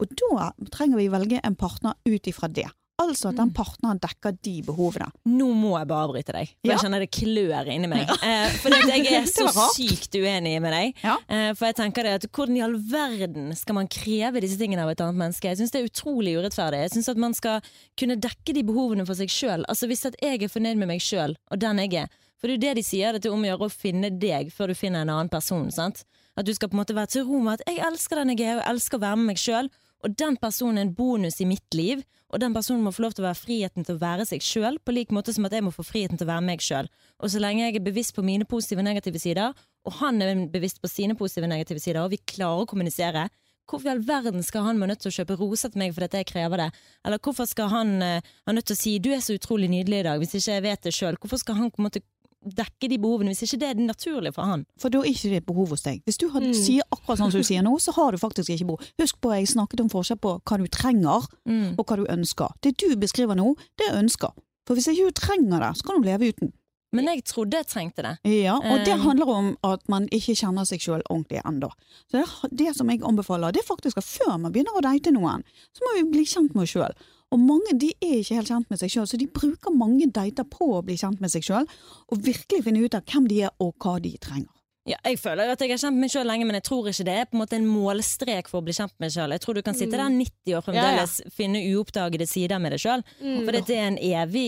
Og 0.03 0.11
da 0.19 0.51
trenger 0.75 0.99
vi 0.99 1.09
velge 1.15 1.41
en 1.47 1.59
partner 1.59 1.95
ut 2.03 2.27
ifra 2.27 2.51
det. 2.51 2.67
Altså 2.99 3.29
at 3.31 3.37
den 3.39 3.53
partneren 3.55 4.01
dekker 4.03 4.35
de 4.43 4.57
behovene. 4.67 5.07
Nå 5.31 5.47
må 5.55 5.77
jeg 5.79 5.87
bare 5.87 6.09
avbryte 6.09 6.33
deg, 6.35 6.49
for 6.51 6.67
Ja. 6.67 6.73
jeg 6.75 6.83
kjenner 6.83 6.99
det 7.05 7.11
klør 7.15 7.69
inni 7.71 7.87
meg. 7.93 8.09
Ja. 8.09 8.49
for 8.59 8.71
jeg 8.75 9.07
er 9.13 9.25
så 9.39 9.47
sykt 9.77 10.17
uenig 10.19 10.57
med 10.61 10.73
deg. 10.75 10.95
Ja. 11.05 11.15
Eh, 11.31 11.53
for 11.55 11.67
jeg 11.69 11.77
tenker 11.79 12.03
det 12.03 12.15
at 12.19 12.27
Hvordan 12.33 12.57
i 12.59 12.63
all 12.67 12.75
verden 12.75 13.55
skal 13.55 13.75
man 13.79 13.87
kreve 13.89 14.41
disse 14.43 14.59
tingene 14.59 14.83
av 14.83 14.91
et 14.91 15.01
annet 15.01 15.15
menneske? 15.21 15.47
Jeg 15.47 15.61
syns 15.61 15.71
det 15.71 15.83
er 15.85 15.87
utrolig 15.93 16.35
urettferdig. 16.41 16.81
Jeg 16.89 16.91
syns 16.97 17.09
at 17.15 17.17
man 17.23 17.35
skal 17.39 17.61
kunne 17.97 18.17
dekke 18.19 18.53
de 18.59 18.63
behovene 18.67 19.07
for 19.07 19.15
seg 19.15 19.31
sjøl. 19.31 19.63
Altså, 19.69 19.87
hvis 19.87 20.05
at 20.11 20.19
jeg 20.21 20.43
er 20.43 20.49
fornøyd 20.51 20.77
med 20.83 20.89
meg 20.91 21.01
sjøl, 21.01 21.37
og 21.53 21.59
den 21.63 21.79
jeg 21.79 21.95
er 22.03 22.09
For 22.39 22.47
det 22.47 22.55
er 22.55 22.59
jo 22.59 22.65
det 22.67 22.75
de 22.79 22.83
sier, 22.87 23.13
det 23.19 23.27
er 23.27 23.33
om 23.35 23.43
å 23.43 23.49
gjøre 23.49 23.67
å 23.67 23.71
finne 23.75 24.11
deg 24.19 24.53
før 24.55 24.69
du 24.71 24.75
finner 24.79 25.03
en 25.03 25.11
annen 25.11 25.29
person. 25.31 25.71
sant? 25.75 26.05
At 26.39 26.47
du 26.47 26.53
skal 26.55 26.69
på 26.71 26.75
en 26.79 26.83
måte 26.85 26.95
være 26.95 27.11
til 27.11 27.25
ro 27.27 27.41
med 27.43 27.59
at 27.61 27.67
'jeg 27.67 27.79
elsker 27.83 28.15
den 28.15 28.37
jeg 28.37 28.47
er, 28.47 28.57
og 28.59 28.63
jeg 28.63 28.75
elsker 28.75 28.99
å 28.99 29.01
være 29.01 29.17
med 29.17 29.27
meg 29.27 29.37
sjøl', 29.39 29.71
og 30.05 30.17
den 30.17 30.37
personen 30.37 30.79
er 30.79 30.83
en 30.83 30.95
bonus 30.95 31.41
i 31.41 31.45
mitt 31.45 31.75
liv. 31.75 32.05
Og 32.29 32.43
den 32.43 32.53
personen 32.53 32.85
må 32.85 32.93
få 32.93 33.07
lov 33.07 33.15
til 33.17 33.25
å 33.25 33.29
være 33.31 33.41
friheten 33.41 33.87
til 33.87 33.97
å 33.97 34.03
være 34.03 34.27
seg 34.29 34.45
sjøl, 34.45 34.77
på 34.85 34.93
lik 34.93 35.13
måte 35.17 35.33
som 35.33 35.47
at 35.49 35.55
jeg 35.57 35.65
må 35.65 35.73
få 35.73 35.85
friheten 35.87 36.21
til 36.21 36.29
å 36.29 36.33
være 36.35 36.45
meg 36.45 36.65
sjøl. 36.65 36.91
Og 37.23 37.33
så 37.33 37.41
lenge 37.41 37.65
jeg 37.65 37.79
er 37.79 37.87
bevisst 37.87 38.15
på 38.17 38.25
mine 38.27 38.45
positive 38.49 38.85
og 38.85 38.89
negative 38.91 39.23
sider, 39.23 39.57
og 39.89 39.97
han 40.03 40.21
er 40.25 40.45
bevisst 40.53 40.83
på 40.83 40.91
sine 40.93 41.17
positive 41.17 41.49
og 41.49 41.55
negative 41.55 41.81
sider, 41.81 42.03
og 42.05 42.13
vi 42.13 42.21
klarer 42.29 42.67
å 42.67 42.69
kommunisere, 42.69 43.29
hvorfor 43.69 43.89
i 43.89 43.93
all 43.95 44.05
verden 44.05 44.45
skal 44.45 44.65
han 44.65 44.81
være 44.81 44.93
nødt 44.93 45.03
til 45.05 45.13
å 45.13 45.17
kjøpe 45.19 45.39
roser 45.41 45.73
til 45.73 45.83
meg 45.83 45.97
fordi 45.97 46.21
jeg 46.21 46.29
krever 46.31 46.63
det? 46.63 46.69
Eller 47.05 47.21
hvorfor 47.25 47.49
skal 47.49 47.73
han 47.73 47.97
uh, 48.01 48.53
nødt 48.53 48.69
til 48.71 48.77
å 48.77 48.81
si 48.81 48.99
'du 48.99 49.11
er 49.13 49.21
så 49.25 49.37
utrolig 49.37 49.69
nydelig 49.69 50.01
i 50.01 50.07
dag', 50.09 50.21
hvis 50.23 50.37
ikke 50.39 50.55
jeg 50.57 50.65
vet 50.65 50.85
det 50.85 50.95
sjøl? 50.97 51.19
Hvorfor 51.21 51.41
skal 51.41 51.55
han 51.61 51.71
på 51.71 51.83
en 51.83 51.89
måte 51.89 52.05
dekke 52.49 52.89
de 52.89 52.99
behovene, 52.99 53.33
hvis 53.35 53.43
ikke 53.47 53.59
det 53.61 53.69
er 53.71 53.75
naturlig 53.83 54.33
for 54.35 54.43
han? 54.45 54.67
For 54.79 54.89
da 54.91 54.99
er 55.01 55.11
ikke 55.13 55.31
det 55.31 55.37
et 55.43 55.47
behov 55.47 55.69
hos 55.75 55.83
deg. 55.83 56.03
Hvis 56.05 56.19
du 56.19 56.29
har, 56.31 56.41
Mm. 56.41 56.55
sier 56.55 56.83
akkurat 56.93 57.19
sånn 57.19 57.31
som 57.33 57.41
du 57.41 57.45
sier 57.45 57.63
nå, 57.63 57.75
så 57.81 57.93
har 57.95 58.13
du 58.13 58.19
faktisk 58.19 58.51
ikke 58.51 58.67
behov. 58.67 58.81
Husk 58.99 59.21
på 59.21 59.33
jeg 59.37 59.47
snakket 59.49 59.81
om 59.81 59.89
forskjell 59.89 60.19
på 60.21 60.41
hva 60.43 60.59
du 60.59 60.67
trenger 60.69 61.27
Mm. 61.47 61.75
og 61.79 61.87
hva 61.87 61.97
du 61.97 62.05
ønsker. 62.07 62.49
Det 62.63 62.77
du 62.79 62.97
beskriver 62.97 63.37
nå, 63.37 63.57
det 63.77 63.89
er 63.91 64.03
ønsker. 64.03 64.33
For 64.67 64.75
hvis 64.75 64.89
ikke 64.89 65.07
du 65.07 65.13
trenger 65.13 65.61
det, 65.61 65.77
så 65.79 65.83
kan 65.85 66.01
du 66.01 66.07
leve 66.09 66.29
uten. 66.33 66.53
Men 66.91 67.05
jeg 67.05 67.23
trodde 67.25 67.53
jeg 67.53 67.67
trengte 67.67 67.97
det. 68.03 68.19
Ja, 68.25 68.57
og 68.57 68.85
det 68.85 68.95
Um. 68.95 69.01
handler 69.01 69.29
om 69.29 69.57
at 69.63 69.87
man 69.91 70.09
ikke 70.09 70.33
kjenner 70.35 70.65
seg 70.65 70.81
sjøl 70.81 71.03
ordentlig 71.11 71.43
ennå. 71.45 71.71
Så 72.11 72.25
det, 72.25 72.57
det 72.57 72.77
som 72.77 72.89
jeg 72.89 73.01
anbefaler, 73.03 73.53
det 73.53 73.61
er 73.61 73.75
faktisk 73.75 73.99
at 73.99 74.05
før 74.05 74.41
man 74.41 74.53
begynner 74.53 74.73
å 74.75 74.81
date 74.81 75.13
noen, 75.13 75.43
så 75.77 75.81
må 75.85 75.97
vi 76.03 76.11
bli 76.11 76.25
kjent 76.25 76.55
med 76.55 76.63
oss 76.63 76.73
sjøl. 76.73 76.95
Og 77.31 77.39
mange 77.41 77.75
de 77.79 77.91
er 78.01 78.21
ikke 78.23 78.39
helt 78.39 78.49
kjent 78.49 78.71
med 78.71 78.79
seg 78.81 78.91
sjøl, 78.95 79.07
så 79.11 79.19
de 79.21 79.27
bruker 79.27 79.75
mange 79.77 80.07
dater 80.11 80.45
på 80.49 80.71
å 80.79 80.85
bli 80.85 80.97
kjent 80.97 81.21
med 81.21 81.31
seg 81.31 81.43
sjøl, 81.45 81.67
og 82.09 82.23
virkelig 82.25 82.63
finne 82.65 82.81
ut 82.85 82.95
av 82.97 83.03
hvem 83.05 83.27
de 83.29 83.43
er 83.45 83.51
og 83.61 83.75
hva 83.85 83.99
de 84.01 84.15
trenger. 84.17 84.49
Ja, 84.89 84.97
jeg 85.05 85.19
føler 85.21 85.45
jo 85.45 85.53
at 85.53 85.61
jeg 85.61 85.69
har 85.75 85.81
kjent 85.83 86.01
meg 86.01 86.09
sjøl 86.09 86.25
lenge, 86.25 86.47
men 86.49 86.57
jeg 86.57 86.65
tror 86.65 86.87
ikke 86.89 87.05
det 87.05 87.15
er 87.21 87.27
på 87.29 87.37
en 87.37 87.43
måte 87.43 87.57
en 87.59 87.67
målstrek 87.69 88.49
for 88.49 88.63
å 88.63 88.65
bli 88.65 88.73
kjent 88.73 88.95
med 88.97 89.11
deg 89.11 89.19
sjøl. 89.19 89.35
Jeg 89.37 89.43
tror 89.45 89.55
du 89.59 89.63
kan 89.67 89.77
sitte 89.77 89.99
der 90.01 90.09
90 90.09 90.55
år 90.57 90.65
fremdeles, 90.65 91.19
finne 91.37 91.61
uoppdagede 91.75 92.25
sider 92.27 92.59
med 92.65 92.73
deg 92.73 92.81
sjøl. 92.81 93.05
Mm. 93.21 93.43
For 93.45 93.53
det 93.59 93.77
er 93.77 93.85
en 93.91 93.99
evig 94.01 94.47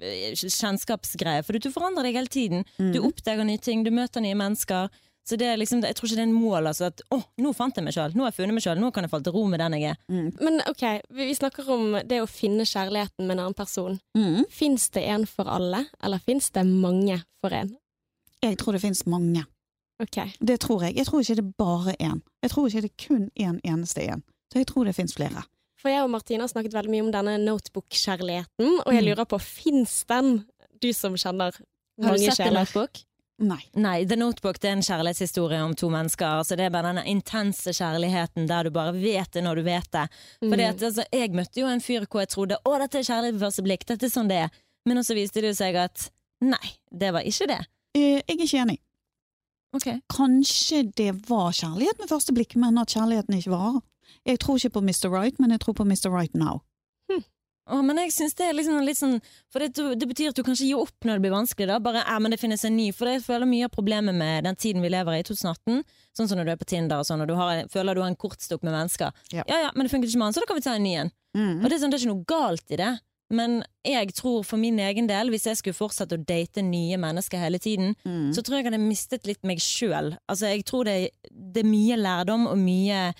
eh, 0.00 0.32
kjennskapsgreie. 0.32 1.44
For 1.44 1.58
du 1.60 1.68
forandrer 1.74 2.08
deg 2.08 2.16
hele 2.16 2.32
tiden. 2.32 2.64
Du 2.78 3.00
Mhm. 3.02 3.10
oppdager 3.12 3.44
nye 3.44 3.58
ting, 3.60 3.82
du 3.84 3.90
møter 3.90 4.20
nye 4.24 4.34
mennesker. 4.34 4.88
Så 5.28 5.36
det 5.36 5.44
er 5.50 5.58
liksom, 5.60 5.82
jeg 5.84 5.92
tror 5.98 6.08
ikke 6.08 6.16
det 6.16 6.22
er 6.24 6.28
en 6.30 6.38
mål 6.40 6.70
altså, 6.70 6.86
at 6.88 7.02
å, 7.12 7.18
nå 7.44 7.50
fant 7.52 7.76
jeg 7.76 7.84
meg 7.84 7.92
sjøl, 7.92 8.14
nå 8.16 8.24
har 8.24 8.30
jeg 8.32 8.36
funnet 8.38 8.56
meg 8.56 8.64
sjøl, 8.64 8.78
nå 8.80 8.88
kan 8.96 9.04
jeg 9.04 9.10
falle 9.12 9.26
til 9.26 9.34
ro 9.34 9.42
med 9.52 9.60
den 9.60 9.74
jeg 9.76 9.90
er. 9.90 9.98
Men 10.40 10.62
ok, 10.70 10.84
vi, 11.12 11.26
vi 11.28 11.34
snakker 11.36 11.68
om 11.74 11.98
det 12.08 12.22
å 12.24 12.28
finne 12.30 12.64
kjærligheten 12.64 13.26
med 13.28 13.34
en 13.36 13.42
annen 13.44 13.58
person. 13.58 13.98
Mm. 14.16 14.46
Fins 14.48 14.88
det 14.96 15.02
en 15.12 15.26
for 15.28 15.50
alle, 15.52 15.82
eller 16.00 16.22
fins 16.24 16.48
det 16.56 16.64
mange 16.64 17.20
for 17.44 17.52
en? 17.52 17.74
Jeg 18.40 18.56
tror 18.62 18.72
det 18.78 18.80
finnes 18.86 19.04
mange. 19.10 19.44
Ok. 20.00 20.16
Det 20.40 20.56
tror 20.62 20.86
jeg. 20.86 20.96
Jeg 20.96 21.06
tror 21.10 21.20
ikke 21.26 21.36
det 21.40 21.44
er 21.44 21.54
bare 21.58 21.94
én. 21.98 22.20
Jeg 22.46 22.50
tror 22.54 22.68
ikke 22.70 22.82
det 22.86 22.90
er 22.94 23.06
kun 23.08 23.24
én 23.36 23.60
eneste 23.66 24.04
én. 24.08 24.20
Så 24.48 24.60
jeg 24.62 24.68
tror 24.70 24.86
det 24.88 24.94
finnes 24.96 25.12
flere. 25.18 25.42
For 25.78 25.90
jeg 25.92 26.02
og 26.06 26.10
Martine 26.10 26.42
har 26.46 26.50
snakket 26.50 26.72
veldig 26.74 26.90
mye 26.94 27.04
om 27.04 27.10
denne 27.14 27.34
notebook-kjærligheten, 27.44 28.80
og 28.86 28.92
jeg 28.94 29.02
Mm. 29.02 29.08
lurer 29.10 29.24
på, 29.26 29.38
fins 29.42 30.04
den, 30.08 30.44
du 30.80 30.92
som 30.92 31.14
kjenner 31.14 31.52
Har 31.52 32.14
du 32.14 32.22
mange 32.22 32.30
sett 32.32 32.46
en 32.46 32.54
notebook? 32.54 33.02
Nei. 33.38 33.60
Nei, 33.78 34.04
The 34.04 34.16
Notebook 34.18 34.58
det 34.58 34.66
er 34.68 34.72
en 34.76 34.82
kjærlighetshistorie 34.82 35.60
om 35.62 35.74
to 35.78 35.86
mennesker. 35.94 36.40
Altså, 36.40 36.56
det 36.58 36.64
er 36.66 36.72
bare 36.74 36.88
denne 36.90 37.04
intense 37.06 37.70
kjærligheten 37.70 38.48
der 38.50 38.66
du 38.66 38.70
bare 38.74 38.92
vet 38.96 39.30
det 39.36 39.44
når 39.46 39.60
du 39.60 39.62
vet 39.68 39.90
det. 39.94 40.06
Fordi 40.42 40.64
Mm. 40.64 40.70
at, 40.70 40.82
altså, 40.82 41.04
Jeg 41.12 41.30
møtte 41.30 41.60
jo 41.60 41.66
en 41.70 41.80
fyr 41.80 42.06
hvor 42.06 42.20
jeg 42.24 42.28
trodde 42.34 42.56
å, 42.66 42.78
dette 42.82 42.98
er 42.98 43.06
kjærlighet 43.06 43.34
ved 43.38 43.44
første 43.46 43.62
blikk, 43.62 43.86
dette 43.86 44.06
er 44.06 44.10
sånn 44.10 44.28
det 44.28 44.40
er. 44.42 44.50
Men 44.86 44.98
også 44.98 45.14
viste 45.14 45.40
det 45.40 45.54
seg 45.56 45.76
at 45.76 46.10
nei, 46.42 46.74
det 46.90 47.12
var 47.12 47.22
ikke 47.22 47.46
det. 47.46 47.60
Eh, 47.94 48.22
Jeg 48.26 48.38
er 48.40 48.44
ikke 48.44 48.62
enig. 48.66 48.78
Okay. 49.76 50.00
Kanskje 50.10 50.82
det 50.96 51.28
var 51.28 51.52
kjærlighet 51.52 51.98
med 52.00 52.08
første 52.08 52.32
blikk, 52.34 52.56
men 52.56 52.78
at 52.78 52.88
kjærligheten 52.88 53.36
ikke 53.38 53.52
varer. 53.54 53.80
Jeg 54.26 54.38
tror 54.40 54.56
ikke 54.56 54.70
på 54.80 54.82
Mr. 54.82 55.10
Right, 55.12 55.38
men 55.38 55.50
jeg 55.50 55.60
tror 55.60 55.74
på 55.74 55.84
Mr. 55.86 56.10
Right 56.10 56.34
Now. 56.34 56.62
Å, 57.68 57.78
men 57.84 57.98
jeg 58.00 58.12
synes 58.14 58.34
det 58.38 58.46
er 58.48 58.54
liksom 58.56 58.78
litt 58.86 58.96
sånn 58.98 59.16
For 59.52 59.60
det, 59.60 59.74
det 60.00 60.06
betyr 60.08 60.30
at 60.30 60.38
du 60.38 60.42
kanskje 60.46 60.70
gir 60.70 60.80
opp 60.80 61.04
når 61.04 61.18
det 61.18 61.24
blir 61.26 61.34
vanskelig. 61.34 61.66
da 61.68 61.78
Bare, 61.84 62.00
ja, 62.06 62.18
men 62.18 62.32
det 62.32 62.38
finnes 62.40 62.64
en 62.64 62.76
ny 62.78 62.86
For 62.96 63.10
jeg 63.12 63.20
føler 63.26 63.48
mye 63.50 63.66
av 63.68 63.74
problemet 63.74 64.16
med 64.16 64.44
den 64.48 64.56
tiden 64.56 64.80
vi 64.84 64.88
lever 64.92 65.18
i, 65.20 65.24
2018, 65.28 65.82
sånn 66.16 66.30
som 66.30 66.38
når 66.40 66.48
du 66.48 66.52
er 66.54 66.60
på 66.62 66.68
Tinder 66.72 67.02
og 67.02 67.08
sånn, 67.08 67.20
og 67.24 67.28
du 67.28 67.34
har, 67.38 67.64
føler 67.72 67.94
du 67.94 68.00
har 68.04 68.08
en 68.12 68.16
kortstokk 68.18 68.64
med 68.64 68.72
mennesker. 68.74 69.12
Ja. 69.34 69.44
ja, 69.46 69.60
ja, 69.66 69.70
men 69.76 69.84
det 69.86 69.92
funker 69.92 70.08
ikke 70.08 70.18
med 70.22 70.30
han, 70.30 70.36
så 70.38 70.42
da 70.42 70.48
kan 70.50 70.58
vi 70.58 70.64
ta 70.66 70.74
en 70.78 70.82
ny 70.88 70.94
en. 71.04 71.12
Mm. 71.36 71.52
Og 71.60 71.68
det 71.68 71.76
er, 71.76 71.82
sånn, 71.84 71.92
det 71.92 72.00
er 72.00 72.04
ikke 72.06 72.14
noe 72.16 72.28
galt 72.32 72.74
i 72.74 72.80
det. 72.80 72.90
Men 73.28 73.58
jeg 73.84 74.14
tror 74.16 74.40
for 74.48 74.56
min 74.56 74.78
egen 74.80 75.06
del, 75.10 75.28
hvis 75.28 75.44
jeg 75.50 75.58
skulle 75.60 75.76
fortsette 75.76 76.16
å 76.16 76.22
date 76.24 76.62
nye 76.64 76.96
mennesker 76.96 77.42
hele 77.42 77.60
tiden, 77.60 77.92
Mm. 78.08 78.30
så 78.32 78.40
tror 78.40 78.56
jeg 78.56 78.64
jeg 78.64 78.72
hadde 78.72 78.86
mistet 78.88 79.26
litt 79.28 79.44
meg 79.44 79.60
sjøl. 79.60 80.14
Altså, 80.26 80.48
jeg 80.48 80.64
tror 80.64 80.88
det, 80.88 80.94
det 81.28 81.60
er 81.62 81.68
mye 81.68 81.98
lærdom 82.00 82.46
og 82.48 82.56
mye 82.58 83.10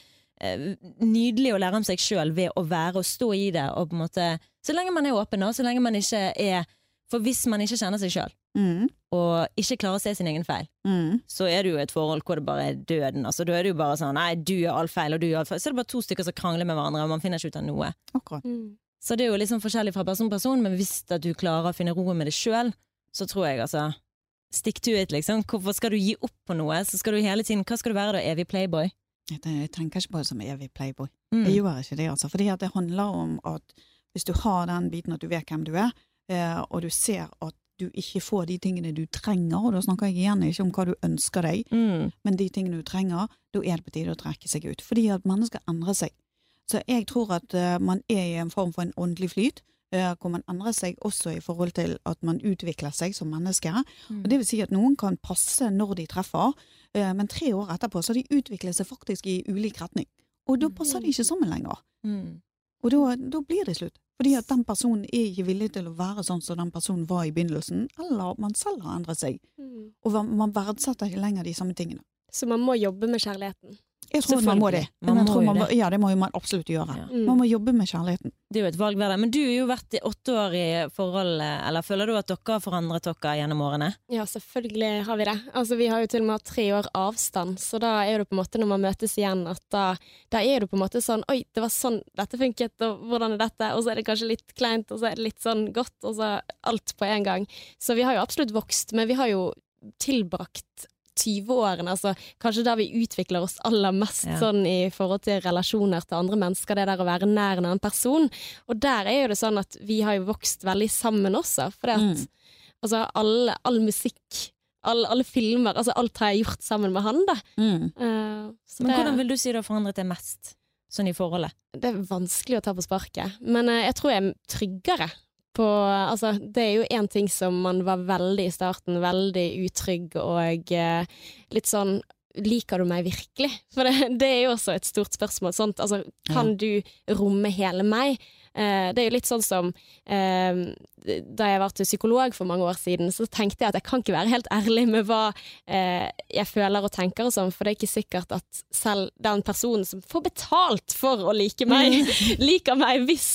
nydelig 0.40 1.52
å 1.54 1.60
lære 1.60 1.76
om 1.80 1.84
seg 1.86 1.98
sjøl 2.02 2.32
ved 2.36 2.50
å 2.56 2.64
være 2.68 2.96
og 3.00 3.04
stå 3.06 3.28
i 3.36 3.50
det. 3.54 3.66
Og 3.76 3.90
på 3.90 3.96
en 3.98 4.02
måte, 4.04 4.26
så 4.64 4.74
lenge 4.76 4.92
man 4.94 5.06
er 5.06 5.16
åpen, 5.18 5.40
da. 5.40 5.50
Så 5.52 5.64
lenge 5.66 5.80
man 5.84 5.94
ikke 5.98 6.32
er 6.36 6.64
For 7.08 7.20
hvis 7.24 7.46
man 7.48 7.62
ikke 7.64 7.78
kjenner 7.80 7.96
seg 7.96 8.10
sjøl, 8.12 8.32
Mm. 8.54 8.88
og 9.16 9.48
ikke 9.56 9.78
klarer 9.80 9.96
å 9.96 10.00
se 10.02 10.12
sin 10.14 10.26
egen 10.26 10.44
feil, 10.44 10.66
Mm. 10.86 11.22
så 11.26 11.46
er 11.48 11.62
det 11.62 11.70
jo 11.72 11.78
et 11.78 11.90
forhold 11.90 12.22
hvor 12.22 12.34
det 12.36 12.44
bare 12.44 12.66
er 12.68 12.74
døden. 12.74 13.24
Altså, 13.24 13.46
da 13.46 13.54
er 13.54 13.62
det 13.62 13.70
jo 13.72 13.78
bare 13.78 13.96
sånn 13.96 14.12
Nei, 14.12 14.34
du 14.34 14.52
gjør 14.52 14.74
all 14.76 14.88
feil, 14.88 15.14
og 15.14 15.20
du 15.20 15.26
gjør 15.26 15.38
all 15.38 15.44
feil. 15.46 15.58
Så 15.58 15.68
er 15.68 15.72
det 15.72 15.76
bare 15.76 15.88
to 15.88 16.02
stykker 16.02 16.24
som 16.24 16.32
krangler 16.34 16.66
med 16.66 16.76
hverandre, 16.76 17.00
og 17.02 17.08
man 17.08 17.20
finner 17.20 17.38
ikke 17.38 17.46
ut 17.48 17.56
av 17.56 17.64
noe. 17.64 17.94
Akkurat. 18.14 18.44
Mm. 18.44 18.76
Så 19.00 19.16
det 19.16 19.24
er 19.24 19.30
jo 19.32 19.38
liksom 19.38 19.60
forskjellig 19.62 19.94
fra 19.94 20.04
person 20.04 20.28
til 20.28 20.36
person, 20.36 20.62
men 20.62 20.76
hvis 20.76 21.04
at 21.10 21.22
du 21.22 21.32
klarer 21.32 21.72
å 21.72 21.74
finne 21.74 21.94
roen 21.96 22.14
med 22.18 22.26
det 22.26 22.34
sjøl, 22.34 22.74
så 23.10 23.24
tror 23.26 23.46
jeg 23.48 23.60
altså 23.60 23.94
Stick 24.52 24.80
to 24.82 24.90
it, 24.90 25.08
liksom. 25.10 25.44
Hvorfor 25.44 25.74
skal 25.74 25.90
du 25.90 25.96
gi 25.96 26.14
opp 26.22 26.32
på 26.46 26.54
noe? 26.56 26.84
Så 26.84 26.98
skal 26.98 27.12
du 27.14 27.22
hele 27.22 27.42
tiden 27.42 27.64
Hva 27.64 27.78
skal 27.78 27.92
du 27.92 27.98
være 27.98 28.12
da? 28.12 28.18
Evig 28.20 28.48
playboy? 28.48 28.90
Jeg, 29.30 29.70
tenker 29.70 30.00
ikke 30.00 30.12
på 30.12 30.18
det 30.22 30.26
som 30.26 30.40
evig 30.40 30.70
playboy. 30.72 31.08
Mm. 31.34 31.44
Jeg 31.44 31.54
gjør 31.58 31.80
ikke 31.82 31.96
det, 31.96 32.10
altså. 32.10 32.28
Fordi 32.32 32.50
det 32.60 32.70
handler 32.74 33.04
om 33.22 33.40
at 33.44 33.74
hvis 34.12 34.24
du 34.24 34.32
har 34.32 34.66
den 34.66 34.90
biten 34.90 35.12
at 35.12 35.20
du 35.20 35.28
vet 35.28 35.48
hvem 35.48 35.64
du 35.64 35.74
er, 35.76 35.90
eh, 36.30 36.60
og 36.70 36.82
du 36.82 36.88
ser 36.90 37.28
at 37.44 37.54
du 37.78 37.90
ikke 37.94 38.20
får 38.20 38.46
de 38.46 38.58
tingene 38.58 38.90
du 38.92 39.04
trenger, 39.06 39.58
og 39.60 39.72
da 39.72 39.80
snakker 39.84 40.08
jeg 40.08 40.16
igjen 40.16 40.42
ikke 40.42 40.64
om 40.64 40.72
hva 40.74 40.84
du 40.88 40.94
ønsker 41.06 41.42
deg, 41.42 41.64
Mm. 41.70 42.10
men 42.24 42.36
de 42.36 42.48
tingene 42.48 42.76
du 42.76 42.82
trenger, 42.82 43.28
da 43.54 43.60
er 43.60 43.76
det 43.76 43.84
på 43.84 43.90
tide 43.94 44.10
å 44.10 44.18
trekke 44.18 44.48
seg 44.48 44.64
ut. 44.66 44.82
Fordi 44.82 45.08
at 45.14 45.24
mennesker 45.24 45.60
endrer 45.68 45.94
seg. 45.94 46.10
Så 46.68 46.82
jeg 46.88 47.06
tror 47.06 47.30
at 47.32 47.54
uh, 47.54 47.78
man 47.78 48.02
er 48.10 48.24
i 48.24 48.34
en 48.42 48.50
form 48.50 48.72
for 48.72 48.82
en 48.82 48.92
åndelig 48.96 49.30
flyt, 49.30 49.60
eh, 49.62 49.64
hvor 49.90 50.32
man 50.34 50.44
endrer 50.50 50.74
seg 50.76 50.98
også 51.06 51.32
i 51.36 51.40
forhold 51.40 51.72
til 51.78 51.96
at 52.08 52.18
man 52.26 52.40
utvikler 52.44 52.92
seg 52.92 53.14
som 53.16 53.30
menneske. 53.32 53.72
Mm. 54.08 54.22
Og 54.22 54.28
det 54.30 54.40
vil 54.40 54.48
si 54.48 54.60
at 54.64 54.74
noen 54.74 54.96
kan 55.00 55.16
passe 55.16 55.70
når 55.72 55.94
de 56.00 56.08
treffer, 56.10 56.52
eh, 56.94 57.12
men 57.16 57.30
tre 57.30 57.54
år 57.56 57.72
etterpå 57.76 58.02
så 58.02 58.12
har 58.12 58.20
de 58.20 58.40
utviklet 58.40 58.76
seg 58.76 58.88
faktisk 58.88 59.26
i 59.26 59.40
ulik 59.48 59.80
retning. 59.80 60.08
Og 60.48 60.60
da 60.60 60.68
passer 60.72 61.00
de 61.00 61.08
ikke 61.12 61.24
sammen 61.28 61.50
lenger. 61.52 61.80
Mm. 62.04 62.40
Og 62.84 62.92
da, 62.94 63.16
da 63.16 63.40
blir 63.44 63.64
det 63.68 63.78
slutt. 63.80 63.98
Fordi 64.18 64.34
at 64.34 64.48
den 64.50 64.64
personen 64.66 65.04
er 65.04 65.28
ikke 65.28 65.46
villig 65.46 65.72
til 65.76 65.86
å 65.86 65.94
være 65.94 66.24
sånn 66.26 66.40
som 66.42 66.58
den 66.58 66.72
personen 66.74 67.04
var 67.06 67.24
i 67.24 67.32
begynnelsen, 67.34 67.86
eller 68.02 68.38
man 68.42 68.56
selv 68.58 68.82
har 68.82 68.98
endret 68.98 69.20
seg. 69.20 69.38
Mm. 69.60 69.92
Og 70.04 70.16
man 70.26 70.54
verdsetter 70.54 71.06
ikke 71.06 71.22
lenger 71.22 71.46
de 71.46 71.54
samme 71.54 71.76
tingene. 71.78 72.02
Så 72.32 72.48
man 72.50 72.60
må 72.60 72.74
jobbe 72.76 73.08
med 73.08 73.22
kjærligheten. 73.22 73.78
Jeg 74.12 74.24
tror 74.24 74.40
man 74.46 74.60
må 74.60 74.70
det. 74.72 74.86
Man 75.04 75.18
må 75.20 75.40
man 75.44 75.58
må, 75.58 75.66
det. 75.68 75.76
ja, 75.76 75.88
det 75.92 75.98
må 76.00 76.10
man 76.16 76.32
absolutt 76.36 76.70
gjøre. 76.72 76.94
Ja. 76.96 77.06
Mm. 77.10 77.24
Man 77.28 77.40
må 77.42 77.46
jobbe 77.48 77.74
med 77.76 77.88
kjærligheten. 77.90 78.32
Det 78.48 78.60
er 78.60 78.64
jo 78.64 78.70
et 78.70 78.78
valg 78.80 78.96
hver 79.00 79.12
dag. 79.12 79.20
Men 79.20 79.32
du 79.34 79.40
har 79.42 79.52
jo 79.52 79.66
vært 79.68 79.96
i 79.98 80.00
åtte 80.08 80.36
år 80.42 80.56
i 80.56 80.66
forhold, 80.96 81.42
eller 81.44 81.84
føler 81.84 82.08
du 82.08 82.14
at 82.16 82.30
dere 82.30 82.56
har 82.56 82.64
forandret 82.64 83.08
dere 83.10 83.34
gjennom 83.42 83.60
årene? 83.66 83.90
Ja, 84.12 84.24
selvfølgelig 84.28 84.92
har 85.08 85.20
vi 85.20 85.28
det. 85.28 85.36
Altså, 85.52 85.78
vi 85.80 85.90
har 85.92 86.04
jo 86.04 86.10
til 86.14 86.24
og 86.24 86.30
med 86.30 86.38
hatt 86.38 86.48
tre 86.48 86.66
år 86.78 86.90
avstand, 86.96 87.60
så 87.60 87.82
da 87.84 87.92
er 88.08 88.22
det 88.22 88.28
på 88.30 88.36
en 88.36 88.42
måte 88.42 88.62
når 88.62 88.72
man 88.72 88.84
møtes 88.88 89.18
igjen, 89.20 89.44
at 89.50 89.62
da, 89.74 89.84
da 90.32 90.42
er 90.42 90.64
det 90.64 90.72
på 90.72 90.78
en 90.78 90.84
måte 90.86 91.04
sånn 91.04 91.26
Oi, 91.28 91.42
det 91.52 91.60
var 91.60 91.72
sånn 91.74 92.00
dette 92.16 92.40
funket, 92.40 92.76
og 92.86 93.04
hvordan 93.10 93.36
er 93.36 93.42
dette? 93.44 93.72
Og 93.76 93.84
så 93.84 93.92
er 93.92 94.00
det 94.00 94.08
kanskje 94.08 94.32
litt 94.32 94.56
kleint, 94.56 94.88
og 94.94 95.02
så 95.02 95.10
er 95.10 95.18
det 95.18 95.28
litt 95.28 95.42
sånn 95.44 95.68
godt, 95.76 95.98
og 96.08 96.16
så 96.16 96.38
alt 96.72 96.96
på 96.96 97.08
en 97.08 97.26
gang. 97.26 97.48
Så 97.76 97.98
vi 97.98 98.06
har 98.06 98.16
jo 98.16 98.24
absolutt 98.24 98.54
vokst, 98.56 98.96
men 98.96 99.10
vi 99.10 99.18
har 99.18 99.28
jo 99.34 99.50
tilbrakt 100.00 100.88
20-årene, 101.18 101.92
altså 101.94 102.12
kanskje 102.42 102.64
da 102.66 102.74
vi 102.78 102.86
utvikler 103.02 103.42
oss 103.44 103.58
aller 103.68 103.92
mest 103.96 104.26
Ja. 104.28 104.38
sånn 104.40 104.64
i 104.66 104.90
forhold 104.94 105.22
til 105.26 105.40
relasjoner 105.44 106.04
til 106.06 106.18
andre 106.20 106.36
mennesker, 106.40 106.74
det 106.78 106.86
der 106.88 107.02
å 107.02 107.06
være 107.08 107.26
nær 107.28 107.58
en 107.58 107.66
annen 107.72 107.82
person. 107.82 108.28
Og 108.68 108.80
der 108.80 109.06
er 109.10 109.22
jo 109.22 109.28
det 109.34 109.38
sånn 109.40 109.58
at 109.60 109.76
vi 109.82 110.00
har 110.06 110.16
jo 110.18 110.28
vokst 110.30 110.62
veldig 110.64 110.90
sammen 110.90 111.34
også, 111.38 111.70
for 111.74 111.90
at 111.96 112.00
Mm. 112.00 112.26
altså 112.82 113.04
all, 113.14 113.50
all 113.64 113.80
musikk, 113.80 114.50
all, 114.84 115.04
alle 115.06 115.24
filmer, 115.24 115.74
altså 115.74 115.92
alt 115.96 116.16
har 116.18 116.30
jeg 116.32 116.44
gjort 116.44 116.62
sammen 116.62 116.92
med 116.94 117.02
han, 117.02 117.24
da. 117.26 117.34
Mm. 117.58 117.92
Uh, 117.98 118.52
Men 118.80 118.86
det, 118.86 118.94
hvordan 118.96 119.16
vil 119.18 119.28
du 119.28 119.36
si 119.36 119.50
det 119.52 119.56
har 119.60 119.66
forandret 119.66 119.96
deg 119.98 120.06
mest? 120.06 120.54
Sånn 120.90 121.08
i 121.10 121.12
forholdet? 121.12 121.52
det 121.78 121.84
er 121.90 121.98
vanskelig 122.08 122.56
å 122.58 122.62
ta 122.64 122.72
på 122.74 122.82
sparket, 122.82 123.34
men 123.44 123.68
uh, 123.68 123.82
jeg 123.84 123.94
tror 123.98 124.10
jeg 124.10 124.22
er 124.22 124.34
tryggere. 124.48 125.10
På, 125.58 125.66
altså, 125.88 126.36
det 126.38 126.62
er 126.62 126.74
jo 126.76 126.86
én 126.94 127.08
ting 127.10 127.26
som 127.32 127.56
man 127.64 127.82
var 127.86 128.04
veldig 128.06 128.46
i 128.46 128.54
starten, 128.54 129.00
veldig 129.02 129.48
utrygg 129.66 130.14
og 130.22 130.72
eh, 130.74 131.18
litt 131.54 131.70
sånn 131.70 131.98
Liker 132.38 132.78
du 132.78 132.86
meg 132.86 133.02
virkelig? 133.02 133.48
For 133.74 133.88
det, 133.88 134.12
det 134.20 134.26
er 134.28 134.42
jo 134.44 134.52
også 134.52 134.76
et 134.76 134.86
stort 134.86 135.16
spørsmål. 135.16 135.50
Sånt. 135.56 135.80
Altså, 135.82 136.04
kan 136.28 136.52
du 136.60 136.84
romme 137.18 137.50
hele 137.50 137.82
meg? 137.82 138.20
Eh, 138.58 138.90
det 138.94 139.02
er 139.02 139.08
jo 139.08 139.14
litt 139.14 139.28
sånn 139.28 139.42
som 139.44 139.68
eh, 140.08 140.60
Da 141.36 141.48
jeg 141.50 141.60
var 141.62 141.74
til 141.76 141.86
psykolog 141.86 142.34
for 142.34 142.48
mange 142.48 142.66
år 142.66 142.78
siden, 142.80 143.12
så 143.14 143.26
tenkte 143.26 143.64
jeg 143.64 143.72
at 143.72 143.78
jeg 143.78 143.86
kan 143.86 144.02
ikke 144.02 144.16
være 144.16 144.32
helt 144.32 144.50
ærlig 144.54 144.84
med 144.90 145.06
hva 145.08 145.28
eh, 145.66 146.08
jeg 146.34 146.48
føler 146.50 146.84
og 146.84 146.94
tenker 146.94 147.28
og 147.28 147.34
sånn, 147.34 147.52
for 147.54 147.64
det 147.64 147.74
er 147.74 147.78
ikke 147.78 147.90
sikkert 147.90 148.34
at 148.38 148.62
selv 148.74 149.12
den 149.22 149.44
personen 149.46 149.86
som 149.88 150.02
får 150.02 150.26
betalt 150.30 150.96
for 150.96 151.26
å 151.26 151.34
like 151.36 151.68
meg, 151.70 152.00
liker 152.48 152.78
meg 152.78 153.06
hvis 153.08 153.30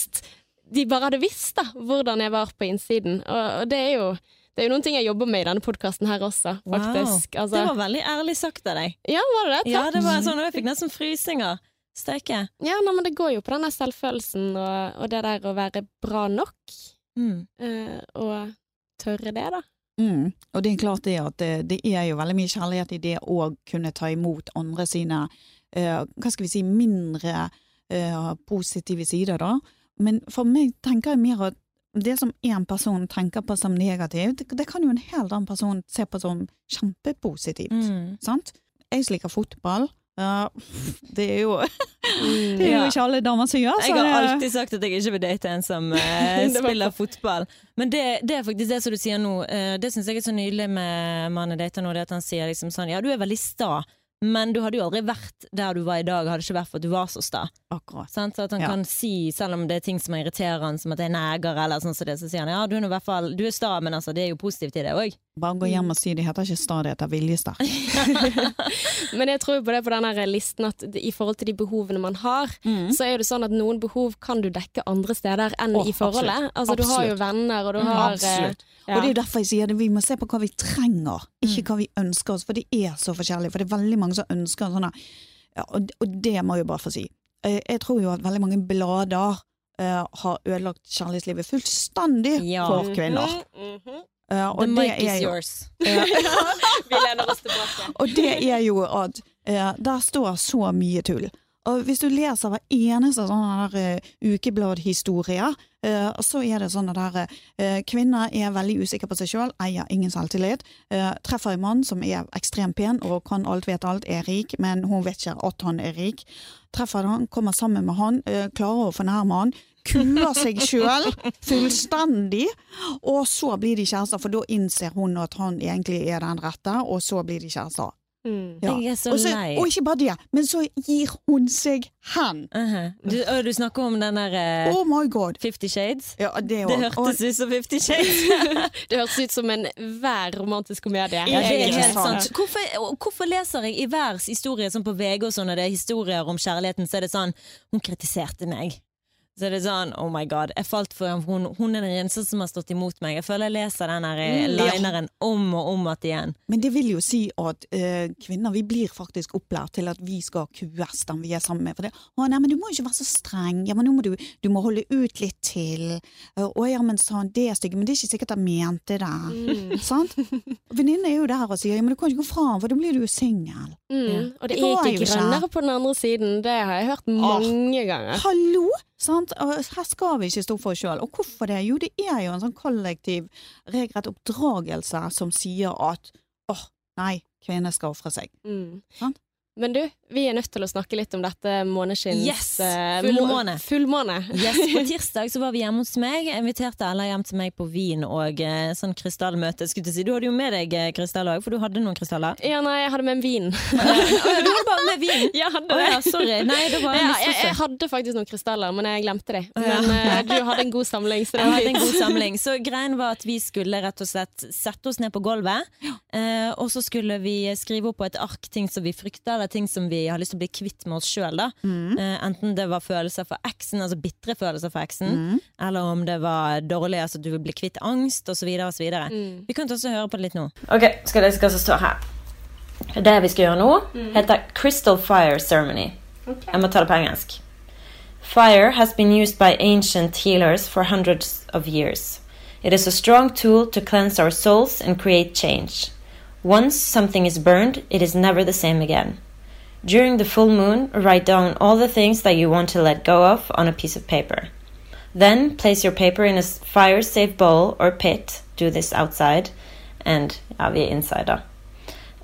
de 0.73 0.85
bare 0.89 1.09
hadde 1.09 1.21
visst 1.23 1.57
da, 1.59 1.65
hvordan 1.73 2.23
jeg 2.23 2.33
var 2.33 2.53
på 2.57 2.67
innsiden. 2.67 3.19
Og, 3.23 3.43
og 3.61 3.69
det 3.71 3.81
er 3.81 3.93
jo 3.97 4.07
det 4.53 4.61
er 4.61 4.67
jo 4.67 4.73
noen 4.75 4.83
ting 4.85 4.93
jeg 4.93 5.07
jobber 5.07 5.29
med 5.33 5.41
i 5.41 5.45
denne 5.47 5.63
podkasten 5.65 6.05
her 6.05 6.21
også, 6.21 6.59
faktisk. 6.69 7.39
Altså, 7.41 7.55
Det 7.55 7.63
var 7.71 7.77
veldig 7.79 8.01
ærlig 8.05 8.35
sagt 8.37 8.67
av 8.69 8.77
deg. 8.77 8.97
ja, 9.09 9.21
var 9.35 9.49
det 9.49 9.55
det? 9.55 9.71
Ja, 9.73 9.83
det 9.89 10.03
var 10.05 10.19
sånn, 10.21 10.37
og 10.37 10.45
Jeg 10.45 10.53
fikk 10.59 10.67
nesten 10.67 10.93
frysninger. 10.93 11.61
Steike. 11.93 12.39
Ja, 12.65 12.77
nei, 12.81 12.93
men 12.93 13.05
det 13.05 13.13
går 13.17 13.35
jo 13.35 13.41
på 13.45 13.53
denne 13.53 13.69
selvfølelsen 13.73 14.55
og, 14.57 15.01
og 15.01 15.09
det 15.13 15.21
der 15.25 15.43
å 15.45 15.53
være 15.57 15.83
bra 16.01 16.25
nok. 16.29 16.77
Mm. 17.17 17.45
Uh, 17.61 17.99
og 18.17 18.53
tørre 19.01 19.33
det, 19.33 19.45
da. 19.53 19.61
Mm. 20.01 20.31
Og 20.53 20.63
det 20.65 20.71
er 20.71 20.81
klart 20.81 21.05
det 21.05 21.19
at 21.21 21.37
det, 21.37 21.51
det 21.69 21.79
er 21.85 22.07
jo 22.09 22.17
veldig 22.17 22.37
mye 22.37 22.49
kjærlighet 22.49 22.95
i 22.95 23.01
det 23.03 23.17
å 23.21 23.51
kunne 23.69 23.93
ta 23.93 24.09
imot 24.09 24.49
andre 24.57 24.87
sine 24.89 25.27
uh, 25.27 26.01
hva 26.01 26.33
skal 26.33 26.47
vi 26.47 26.53
si, 26.55 26.63
mindre 26.65 27.47
uh, 27.49 28.33
positive 28.49 29.05
sider, 29.05 29.41
da. 29.41 29.57
Men 29.99 30.21
for 30.31 30.47
meg 30.47 30.73
tenker 30.85 31.13
jeg 31.13 31.21
mer 31.21 31.47
at 31.51 31.59
det 31.93 32.15
som 32.17 32.31
én 32.41 32.65
person 32.65 33.07
tenker 33.07 33.43
på 33.45 33.55
som 33.57 33.75
negativt, 33.77 34.41
det, 34.49 34.65
kan 34.67 34.81
jo 34.81 34.89
en 34.89 34.97
helt 34.97 35.31
annen 35.31 35.45
person 35.45 35.83
se 35.87 36.05
på 36.05 36.19
som 36.19 36.47
kjempepositivt. 36.73 37.73
Mm. 37.73 38.15
Sant? 38.21 38.55
Jeg 38.89 39.05
liker 39.13 39.29
fotball. 39.29 39.87
Ja, 40.17 40.49
det 41.17 41.29
er 41.37 41.41
jo 41.45 41.59
Mm. 42.03 42.57
Det 42.59 42.65
er 42.67 42.73
jo 42.75 42.87
ikke 42.89 43.01
alle 43.01 43.19
damer 43.23 43.47
som 43.47 43.61
gjør, 43.61 43.77
så 43.79 43.87
Jeg 43.87 43.95
har 44.11 44.25
alltid 44.27 44.51
sagt 44.51 44.73
at 44.75 44.83
jeg 44.83 44.99
ikke 44.99 45.11
vil 45.15 45.21
date 45.23 45.49
en 45.49 45.61
som 45.63 45.85
eh, 45.95 46.49
spiller 46.57 46.91
fotball. 46.91 47.45
Men 47.79 47.89
det, 47.89 48.03
det 48.27 48.35
er 48.37 48.43
faktisk 48.43 48.69
det 48.69 48.79
som 48.83 48.91
du 48.91 48.99
sier 48.99 49.21
nå. 49.23 49.31
Eh, 49.47 49.75
det 49.79 49.93
syns 49.93 50.09
jeg 50.11 50.19
er 50.19 50.25
så 50.25 50.33
nydelig 50.35 50.67
med 50.69 51.31
mannen 51.31 51.55
jeg 51.55 51.69
dater 51.71 51.85
nå, 51.85 51.93
det 51.95 52.03
at 52.03 52.11
han 52.11 52.21
sier 52.21 52.51
liksom 52.51 52.73
sånn 52.75 52.91
Ja, 52.91 52.99
du 53.01 53.07
er 53.11 53.21
veldig 53.21 53.39
sta, 53.39 53.81
men 54.23 54.53
du 54.55 54.61
hadde 54.63 54.79
jo 54.79 54.85
aldri 54.87 55.01
vært 55.05 55.47
der 55.51 55.73
du 55.77 55.83
var 55.83 55.99
i 56.01 56.05
dag, 56.07 56.25
hadde 56.31 56.45
ikke 56.45 56.55
vært 56.57 56.71
for 56.71 56.79
at 56.79 56.85
du 56.85 56.89
var 56.93 57.11
så 57.11 57.21
sta. 57.25 57.43
Akkurat. 57.75 58.09
Sånn, 58.13 58.31
Så 58.33 58.45
at 58.47 58.51
han 58.55 58.61
Ja. 58.63 58.67
kan 58.71 58.83
si, 58.87 59.31
selv 59.35 59.53
om 59.57 59.67
det 59.67 59.75
er 59.77 59.85
ting 59.85 59.99
som 59.99 60.15
irriterer 60.15 60.61
han, 60.61 60.77
som 60.77 60.93
at 60.93 60.99
jeg 61.03 61.11
er 61.11 61.15
neger, 61.17 61.57
eller 61.57 61.79
sånn 61.83 61.95
som 61.95 62.05
det, 62.05 62.17
så 62.19 62.29
sier 62.31 62.39
han 62.45 62.49
ja, 62.53 62.65
du 62.67 62.75
er 62.77 62.83
i 62.85 62.87
hvert 62.87 63.03
fall 63.03 63.35
Du 63.35 63.43
er 63.45 63.51
sta, 63.51 63.79
men 63.81 63.93
altså, 63.93 64.13
det 64.13 64.23
er 64.25 64.29
jo 64.31 64.37
positivt 64.39 64.75
i 64.79 64.83
det 64.83 64.93
òg. 64.95 65.17
Bare 65.41 65.57
gå 65.57 65.65
hjem 65.65 65.89
og 65.89 65.97
si 65.97 66.11
det 66.13 66.27
heter 66.27 66.45
ikke 66.45 66.59
sta, 66.61 66.75
det 66.85 66.91
heter 66.93 67.09
viljesterk. 67.09 67.61
Men 69.17 69.31
jeg 69.31 69.39
tror 69.41 69.63
på 69.65 69.73
det 69.73 69.79
på 69.85 69.89
den 69.93 70.19
listen 70.29 70.67
at 70.67 70.83
i 70.99 71.09
forhold 71.15 71.39
til 71.41 71.49
de 71.49 71.55
behovene 71.57 71.97
man 72.03 72.13
har, 72.21 72.51
så 72.93 73.07
er 73.07 73.17
det 73.17 73.25
sånn 73.25 73.45
at 73.47 73.53
noen 73.53 73.79
behov 73.81 74.13
kan 74.21 74.43
du 74.43 74.51
dekke 74.53 74.83
andre 74.89 75.15
steder 75.17 75.55
enn 75.57 75.73
oh, 75.79 75.87
i 75.89 75.93
forholdet. 75.97 76.51
absolutt. 76.53 76.59
Altså, 76.61 76.75
du 76.77 76.83
har 76.91 77.07
jo 77.09 77.15
venner, 77.17 77.65
og 77.65 77.73
du 77.73 77.79
Mm, 77.81 77.87
har 77.89 78.11
eh, 78.11 78.13
absolutt. 78.13 78.63
ja. 78.87 78.93
Og 78.95 79.01
det 79.01 79.03
er 79.07 79.09
jo 79.13 79.17
derfor 79.23 79.41
jeg 79.41 79.49
sier 79.49 79.67
det, 79.73 79.77
vi 79.81 79.89
må 79.89 80.01
se 80.05 80.15
på 80.21 80.27
hva 80.29 80.39
vi 80.43 80.51
trenger, 80.53 81.25
ikke 81.41 81.61
Mm. 81.63 81.67
hva 81.71 81.77
vi 81.81 81.89
ønsker 82.03 82.33
oss, 82.37 82.43
for 82.45 82.53
det 82.53 82.65
er 82.71 82.93
så 83.01 83.15
forskjellig. 83.17 83.51
For 83.51 83.57
det 83.63 83.71
er 83.71 83.77
veldig 83.77 83.99
mange 83.99 84.15
som 84.15 84.25
ønsker 84.29 84.69
sånne 84.69 84.91
ja, 85.57 85.65
og, 85.73 85.89
det 86.21 86.37
må 86.45 86.55
jeg 86.61 86.65
bare 86.69 86.81
få 86.81 86.91
si. 86.93 87.07
Eh, 87.45 87.59
Jeg 87.69 87.79
tror 87.81 88.01
jo 88.01 88.09
at 88.13 88.21
veldig 88.23 88.41
mange 88.41 88.61
blader 88.67 89.41
eh, 89.79 90.05
har 90.21 90.37
ødelagt 90.45 90.85
kjærlighetslivet 90.85 91.45
fullstendig 91.49 92.39
Ja. 92.53 92.67
for 92.69 92.93
kvinner. 92.93 93.27
Mhm, 93.57 93.79
mhm. 93.81 93.95
Eh, 93.97 94.01
og 94.31 94.63
The 94.63 94.67
det 94.67 94.73
mic 94.77 95.03
is 95.03 95.21
jo- 95.21 95.29
yours. 95.29 95.69
Vi 96.89 96.99
lener 97.07 97.29
oss 97.31 97.41
tilbake. 97.43 97.91
Og 97.99 98.07
det 98.15 98.35
er 98.49 98.59
jo 98.63 98.81
at 98.85 99.19
uh, 99.49 99.71
der 99.77 99.99
står 99.99 100.35
så 100.35 100.71
mye 100.71 101.01
tull. 101.01 101.29
Og 101.65 101.85
hvis 101.87 102.01
du 102.03 102.09
leser 102.11 102.51
hver 102.51 102.59
eneste 102.75 103.23
sånn 103.23 103.75
eh, 103.79 104.01
ukebladhistorie, 104.19 105.45
uh, 105.87 106.09
så 106.19 106.41
er 106.43 106.59
det 106.59 106.67
sånn 106.73 106.89
at 106.91 107.15
eh, 107.21 107.77
kvinner 107.87 108.27
er 108.35 108.51
veldig 108.51 108.81
usikre 108.83 109.07
på 109.07 109.15
seg 109.15 109.31
sjøl, 109.31 109.53
eier 109.63 109.87
ingen 109.89 110.11
selvtillit, 110.11 110.65
treffer 111.23 111.55
en 111.55 111.63
mann 111.63 111.83
som 111.87 112.03
er 112.03 112.27
ekstremt 112.35 112.75
pen 112.75 112.99
og 113.07 113.23
kan 113.29 113.47
alt, 113.47 113.69
vet 113.71 113.87
alt, 113.87 114.03
er 114.11 114.27
rik, 114.27 114.57
men 114.59 114.83
hun 114.91 115.05
vet 115.07 115.23
ikke 115.23 115.37
at 115.39 115.63
han 115.63 115.79
er 115.79 115.95
rik. 115.95 116.25
Treffer 116.75 117.07
han, 117.07 117.27
kommer 117.31 117.55
sammen 117.55 117.87
med 117.87 117.95
han, 117.95 118.19
klarer 118.57 118.89
å 118.89 118.95
fornærme 118.99 119.39
han, 119.39 119.55
kuer 119.87 120.33
seg 120.37 120.61
sjøl 120.63 121.09
fullstendig, 121.47 122.47
og 123.01 123.25
så 123.29 123.57
blir 123.61 123.79
de 123.79 123.87
kjærester, 123.89 124.21
for 124.21 124.33
da 124.33 124.43
innser 124.53 124.95
hun 124.95 125.17
at 125.21 125.35
han 125.39 125.59
egentlig 125.61 126.03
er 126.07 126.23
den 126.23 126.41
rette, 126.43 126.77
og 126.83 127.03
så 127.03 127.23
blir 127.27 127.43
de 127.43 127.51
kjærester. 127.51 127.91
Mm. 128.23 128.59
Ja. 128.61 128.77
Jeg 128.79 128.85
er 128.91 128.95
så 128.95 129.11
Og, 129.11 129.19
så, 129.19 129.29
lei. 129.35 129.57
og 129.57 129.67
ikke 129.67 129.83
bare 129.83 129.99
det, 129.99 130.13
men 130.31 130.45
så 130.47 130.61
gir 130.87 131.11
hun 131.27 131.49
seg 131.51 131.89
hen. 132.15 132.37
Uh-huh. 132.55 132.93
du, 133.11 133.17
og 133.27 133.43
du 133.43 133.51
snakker 133.53 133.83
om 133.83 133.97
den 133.99 134.15
der 134.15 134.35
uh, 134.69 134.77
Oh 134.77 134.87
my 134.87 135.09
god. 135.11 135.33
Fifty 135.41 135.67
Shades? 135.67 136.15
Ja, 136.19 136.29
det, 136.39 136.61
Det 136.67 136.77
hørtes 136.85 137.19
ut 137.21 137.35
som 137.35 137.51
Fifty 137.51 137.79
Shades. 137.83 138.21
Det 138.89 138.99
hørtes 139.01 139.19
ut 139.19 139.31
som 139.31 139.49
en 139.49 139.67
hver 139.99 140.39
romantisk 140.39 140.83
komedie. 140.83 141.19
Ja, 141.27 141.43
det 141.43 141.59
er 141.67 141.75
helt 141.75 141.99
sant. 141.99 142.31
Hvorfor, 142.31 142.95
hvorfor 142.95 143.27
leser 143.27 143.67
jeg 143.67 143.83
i 143.83 143.89
hver 143.91 144.23
historie 144.23 144.71
sånn 144.71 144.87
på 144.87 144.95
VG 144.95 145.27
og 145.27 145.35
sånn, 145.35 145.51
når 145.51 145.59
det 145.59 145.67
er 145.67 145.75
historier 145.75 146.23
om 146.23 146.39
kjærligheten, 146.39 146.87
så 146.87 147.01
er 147.01 147.07
det 147.07 147.11
sånn 147.11 147.35
Hun 147.75 147.83
kritiserte 147.83 148.47
meg. 148.47 148.79
Så 149.33 149.47
er 149.47 149.53
det 149.55 149.63
sånn 149.65 149.95
Oh 149.97 150.11
my 150.13 150.25
god, 150.29 150.51
jeg 150.55 150.67
falt 150.69 150.91
for 150.93 151.23
hun, 151.25 151.47
hun 151.57 151.75
er 151.75 151.81
den 151.81 151.95
eneste 152.03 152.21
som 152.27 152.43
har 152.43 152.49
stått 152.51 152.69
imot 152.69 152.99
meg. 153.01 153.15
Jeg 153.17 153.25
føler 153.25 153.49
jeg 153.49 153.55
leser 153.55 153.89
den 153.89 154.05
eh, 154.05 154.19
Mm, 154.23 154.57
ja. 154.59 154.65
lineren 154.75 155.07
om 155.25 155.53
og 155.57 155.71
om 155.73 155.87
igjen. 155.93 156.35
Men 156.47 156.61
det 156.61 156.69
vil 156.75 156.91
jo 156.93 156.99
si 157.01 157.23
at 157.41 157.65
eh, 157.73 158.11
kvinner 158.21 158.53
vi 158.53 158.61
blir 158.63 158.91
faktisk 158.93 159.33
opplært 159.39 159.73
til 159.79 159.89
at 159.89 159.97
vi 160.05 160.19
skal 160.21 160.45
kues 160.53 161.01
den 161.09 161.21
vi 161.23 161.33
er 161.33 161.41
sammen 161.41 161.63
med. 161.65 161.75
For 161.75 161.87
det, 161.87 161.91
å, 162.17 162.27
nei, 162.29 162.39
men 162.43 162.49
du 162.53 162.57
må 162.61 162.69
ikke 162.69 162.85
være 162.85 162.99
så 162.99 163.07
streng. 163.09 163.63
Ja, 163.67 163.73
men 163.75 163.87
nå 163.89 163.95
må 163.97 164.05
du, 164.05 164.13
du 164.15 164.49
må 164.53 164.61
holde 164.61 164.85
ut 164.93 165.19
litt 165.23 165.39
til. 165.41 165.97
Eh, 166.37 166.45
Å 166.53 166.67
ja, 166.69 166.81
men 166.85 167.01
sa 167.01 167.17
han 167.23 167.31
det 167.33 167.47
er 167.49 167.57
stygge, 167.57 167.75
men 167.79 167.89
det 167.89 167.95
er 167.95 168.01
ikke 168.03 168.13
sikkert 168.13 168.35
jeg 168.35 168.43
mente 168.45 168.99
det. 169.01 169.11
Mm. 169.33 169.75
Sant? 169.81 170.13
Venninnen 170.77 171.09
er 171.09 171.17
jo 171.17 171.27
der 171.33 171.49
og 171.49 171.57
sier 171.57 171.75
ja, 171.77 171.81
men 171.81 171.95
du 171.95 171.99
kan 171.99 172.13
ikke 172.13 172.21
gå 172.21 172.29
fra 172.29 172.45
ham, 172.53 172.61
for 172.61 172.69
da 172.69 172.77
blir 172.77 172.93
du 172.93 173.01
jo 173.03 173.09
singel. 173.09 173.73
Mm. 173.89 174.33
Og 174.37 174.47
det 174.49 174.57
Det 174.57 174.61
er 174.61 174.73
ikke 174.77 174.93
ikke. 174.93 175.09
grønnere 175.09 175.49
på 175.49 175.61
den 175.65 175.73
andre 175.73 175.93
siden. 175.97 176.37
Det 176.45 176.53
har 176.61 176.77
jeg 176.79 176.91
hørt 176.93 177.07
mange 177.17 177.85
ganger. 177.89 178.21
Hallo! 178.23 178.67
Sant? 179.03 179.33
Her 179.37 179.87
skal 179.87 180.19
vi 180.21 180.29
ikke 180.31 180.45
stå 180.45 180.57
for 180.61 180.73
oss 180.73 180.83
sjøl. 180.83 181.01
Og 181.03 181.11
hvorfor 181.15 181.49
det? 181.51 181.59
Jo, 181.67 181.79
det 181.81 181.91
er 181.99 182.23
jo 182.25 182.33
en 182.35 182.43
sånn 182.43 182.55
kollektiv 182.55 183.27
regelrett 183.73 184.09
oppdragelse 184.11 185.03
som 185.15 185.33
sier 185.35 185.75
at 185.91 186.13
åh, 186.51 186.65
nei, 186.99 187.17
kvinner 187.43 187.75
skal 187.75 187.93
ofre 187.95 188.13
seg. 188.13 188.31
Mm. 188.47 188.81
Men 189.55 189.73
du, 189.73 189.89
vi 190.09 190.23
er 190.25 190.33
nødt 190.33 190.49
til 190.49 190.63
å 190.65 190.67
snakke 190.69 190.97
litt 190.97 191.13
om 191.13 191.21
dette 191.21 191.59
måneskinns... 191.69 192.23
Yes! 192.25 192.47
eh, 192.63 193.03
Fullmåne. 193.05 193.53
Full. 193.61 193.85
Yes, 194.41 194.57
På 194.73 194.81
tirsdag 194.89 195.29
så 195.29 195.41
var 195.43 195.51
vi 195.53 195.61
hjemme 195.61 195.83
hos 195.83 195.91
meg. 196.01 196.25
Jeg 196.25 196.41
inviterte 196.41 196.87
alle 196.87 197.05
hjem 197.05 197.21
til 197.27 197.37
meg 197.37 197.53
på 197.53 197.67
vin 197.69 198.01
og 198.07 198.41
eh, 198.41 198.71
sånn 198.77 198.95
krystallmøte. 198.97 199.67
Skulle 199.69 199.85
du 199.85 199.93
si. 199.93 200.05
Du 200.07 200.09
hadde 200.15 200.25
jo 200.25 200.33
med 200.33 200.55
deg 200.57 200.73
eh, 200.73 200.87
krystall 200.97 201.29
òg, 201.35 201.43
for 201.45 201.53
du 201.53 201.59
hadde 201.61 201.83
noen 201.83 201.97
krystaller. 201.97 202.39
Ja, 202.41 202.63
nei, 202.65 202.79
jeg 202.81 202.93
hadde 202.95 203.05
med 203.05 203.19
en 203.19 203.23
vin. 203.25 203.51
Du 203.73 204.49
hadde 204.49 204.65
bare 204.65 204.87
med 204.87 205.03
vin? 205.03 205.27
Jeg 205.43 205.51
hadde 205.53 205.69
det. 205.77 205.85
ja, 205.91 205.99
sorry. 206.05 206.39
Nei, 206.47 206.61
det 206.71 206.79
var 206.83 206.95
Ja, 206.97 207.11
jeg, 207.21 207.33
jeg 207.43 207.55
hadde 207.57 207.87
faktisk 207.91 208.15
noen 208.17 208.27
krystaller, 208.27 208.73
men 208.75 208.87
jeg 208.87 209.03
glemte 209.05 209.35
dem. 209.35 209.45
Ja. 209.59 209.77
Men 209.85 210.27
du 210.29 210.33
hadde 210.47 210.63
en 210.65 210.71
god 210.73 210.87
samling, 210.87 211.25
så 211.27 211.37
det 211.37 211.43
Jeg 211.43 211.53
hadde 211.53 211.71
en 211.73 211.79
god 211.83 211.95
samling. 211.99 212.37
Så 212.41 212.55
greien 212.63 212.97
var 212.99 213.17
at 213.17 213.25
vi 213.27 213.37
skulle 213.43 213.81
rett 213.83 214.03
og 214.03 214.09
slett 214.09 214.45
sette 214.53 214.89
oss 214.91 214.99
ned 215.03 215.13
på 215.13 215.21
gulvet. 215.25 215.69
Og 216.61 216.69
så 216.73 216.83
skulle 216.85 217.17
vi 217.23 217.35
skrive 217.59 217.91
opp 217.91 217.99
på 218.01 218.07
et 218.07 218.17
ark 218.21 218.49
ting 218.53 218.69
som 218.71 218.85
vi 218.85 218.93
frykter, 218.95 219.42
eller 219.43 219.51
ting 219.51 219.67
som 219.67 219.89
vi 219.91 220.07
har 220.07 220.17
lyst 220.21 220.31
til 220.31 220.39
å 220.39 220.43
bli 220.43 220.47
kvitt 220.47 220.85
med 220.87 220.97
oss 221.01 221.07
sjøl. 221.11 221.41
Mm. 221.63 221.97
Uh, 221.99 222.17
enten 222.23 222.55
det 222.55 222.69
var 222.71 222.83
følelser 222.83 223.27
for 223.27 223.37
eksen, 223.47 223.81
altså 223.83 223.97
bitre 223.99 224.35
følelser 224.39 224.71
for 224.71 224.79
eksen, 224.79 225.11
Mm. 225.13 225.39
eller 225.59 225.81
om 225.81 226.05
det 226.05 226.17
var 226.21 226.61
dårlig, 226.61 227.01
altså 227.03 227.21
du 227.21 227.29
vil 227.31 227.39
bli 227.43 227.53
kvitt 227.53 227.77
angst, 227.81 228.29
osv. 228.29 228.47
osv. 228.63 228.87
Mm. 229.11 229.45
Vi 229.47 229.53
kan 229.53 229.67
også 229.67 229.89
høre 229.91 230.07
på 230.07 230.17
det 230.17 230.29
litt 230.29 230.35
nå. 230.35 230.49
Ok, 230.71 230.87
skal 231.05 231.23
jeg 231.23 231.33
skal 231.33 231.51
står 231.51 231.77
her. 231.83 231.99
Det 232.95 233.21
vi 233.21 233.27
skal 233.27 233.45
gjøre 233.45 233.59
nå, 233.59 233.71
heter 234.15 234.43
Crystal 234.53 234.97
Fire 234.97 235.39
Ceremony. 235.39 235.91
Jeg 236.25 236.61
må 236.61 236.67
ta 236.71 236.79
det 236.79 236.87
på 236.87 236.95
engelsk. 236.95 237.41
Fire 238.21 238.71
has 238.71 238.93
been 238.93 239.11
used 239.11 239.37
by 239.37 239.57
ancient 239.59 240.15
healers 240.15 240.67
for 240.67 240.83
hundreds 240.83 241.45
of 241.53 241.67
years. 241.67 242.19
It 242.63 242.73
is 242.73 242.87
a 242.87 242.91
strong 242.91 243.29
tool 243.29 243.67
to 243.67 243.81
cleanse 243.81 244.19
our 244.19 244.31
souls 244.31 244.81
and 244.81 244.97
create 244.97 245.35
change. 245.35 245.91
Once 246.43 246.75
something 246.75 247.25
is 247.25 247.37
burned, 247.37 247.83
it 247.89 248.01
is 248.01 248.15
never 248.15 248.43
the 248.43 248.53
same 248.53 248.81
again. 248.81 249.17
During 249.85 250.15
the 250.15 250.25
full 250.25 250.47
moon, 250.47 250.89
write 250.93 251.25
down 251.25 251.57
all 251.59 251.75
the 251.75 251.89
things 251.89 252.21
that 252.21 252.37
you 252.37 252.49
want 252.49 252.69
to 252.69 252.81
let 252.81 253.03
go 253.03 253.25
of 253.25 253.51
on 253.55 253.67
a 253.67 253.73
piece 253.73 253.97
of 253.97 254.07
paper. 254.07 254.47
Then 255.13 255.57
place 255.57 255.83
your 255.83 255.91
paper 255.91 256.23
in 256.23 256.37
a 256.37 256.41
fire 256.41 257.01
safe 257.01 257.35
bowl 257.35 257.75
or 257.79 257.91
pit, 257.91 258.41
do 258.55 258.69
this 258.69 258.93
outside, 258.93 259.49
and 260.05 260.37
ja, 260.57 260.69
vi 260.69 260.85
er 260.85 260.89
inside. 260.89 261.43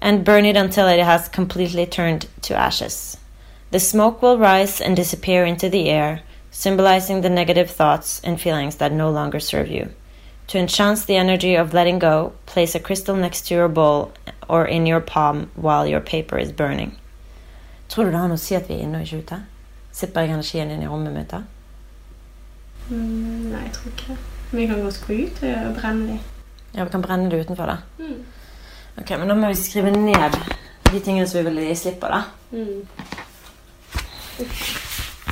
And 0.01 0.23
burn 0.23 0.45
it 0.45 0.55
until 0.55 0.87
it 0.87 1.03
has 1.03 1.27
completely 1.27 1.85
turned 1.85 2.27
to 2.43 2.55
ashes. 2.55 3.17
The 3.71 3.79
smoke 3.79 4.21
will 4.21 4.37
rise 4.37 4.79
and 4.79 4.95
disappear 4.95 5.43
into 5.43 5.67
the 5.67 5.89
air, 5.89 6.21
symbolizing 6.51 7.21
the 7.21 7.29
negative 7.29 7.69
thoughts 7.69 8.21
and 8.23 8.39
feelings 8.39 8.77
that 8.77 8.93
no 8.93 9.11
longer 9.11 9.41
serve 9.41 9.67
you. 9.67 9.89
To 10.47 10.57
enchant 10.57 11.05
the 11.05 11.17
energy 11.17 11.55
of 11.55 11.73
letting 11.73 11.99
go, 11.99 12.31
place 12.45 12.73
a 12.73 12.79
crystal 12.79 13.17
next 13.17 13.47
to 13.47 13.53
your 13.53 13.67
bowl 13.67 14.13
or 14.47 14.65
in 14.65 14.85
your 14.85 15.01
palm 15.01 15.51
while 15.55 15.85
your 15.85 15.99
paper 15.99 16.39
is 16.39 16.53
burning. 16.53 16.95
Tror 17.89 18.05
du 18.05 18.11
det 18.13 18.19
har 18.21 18.29
noe 18.29 18.37
å 18.37 18.41
si 18.41 18.57
at 18.57 18.67
vi 18.69 18.77
er 18.77 18.85
inne 18.85 18.99
og 19.01 19.07
ikke 19.07 19.23
ute? 19.23 19.39
Sipper 19.99 20.25
jeg 20.25 20.35
energien 20.35 20.73
inn 20.73 20.83
i 20.85 20.89
rommet 20.89 21.15
mitt 21.15 21.31
da? 21.31 21.41
Mm, 22.89 23.49
nei, 23.53 23.63
jeg 23.65 23.73
tror 23.77 23.93
ikke 23.93 24.11
det. 24.11 24.19
Vi 24.49 24.65
kan 24.69 24.81
godt 24.81 24.99
gå 25.05 25.15
ut 25.19 25.41
og 25.45 25.75
brenne 25.77 26.11
dem. 26.11 26.19
Ja, 26.73 26.83
vi 26.83 26.91
kan 26.93 27.05
brenne 27.05 27.29
det 27.29 27.41
utenfor 27.45 27.69
da. 27.69 27.77
Mm. 27.99 28.19
Ok, 29.01 29.09
men 29.17 29.29
da 29.29 29.37
må 29.37 29.49
vi 29.49 29.57
skrive 29.57 29.93
ned 29.93 30.37
de 30.89 30.99
tingene 30.99 31.27
som 31.29 31.39
vi 31.39 31.49
vil 31.49 31.65
gi 31.67 31.75
slipp 31.77 31.99
på 32.01 32.09
da. 32.11 32.21
Mm. 32.53 32.85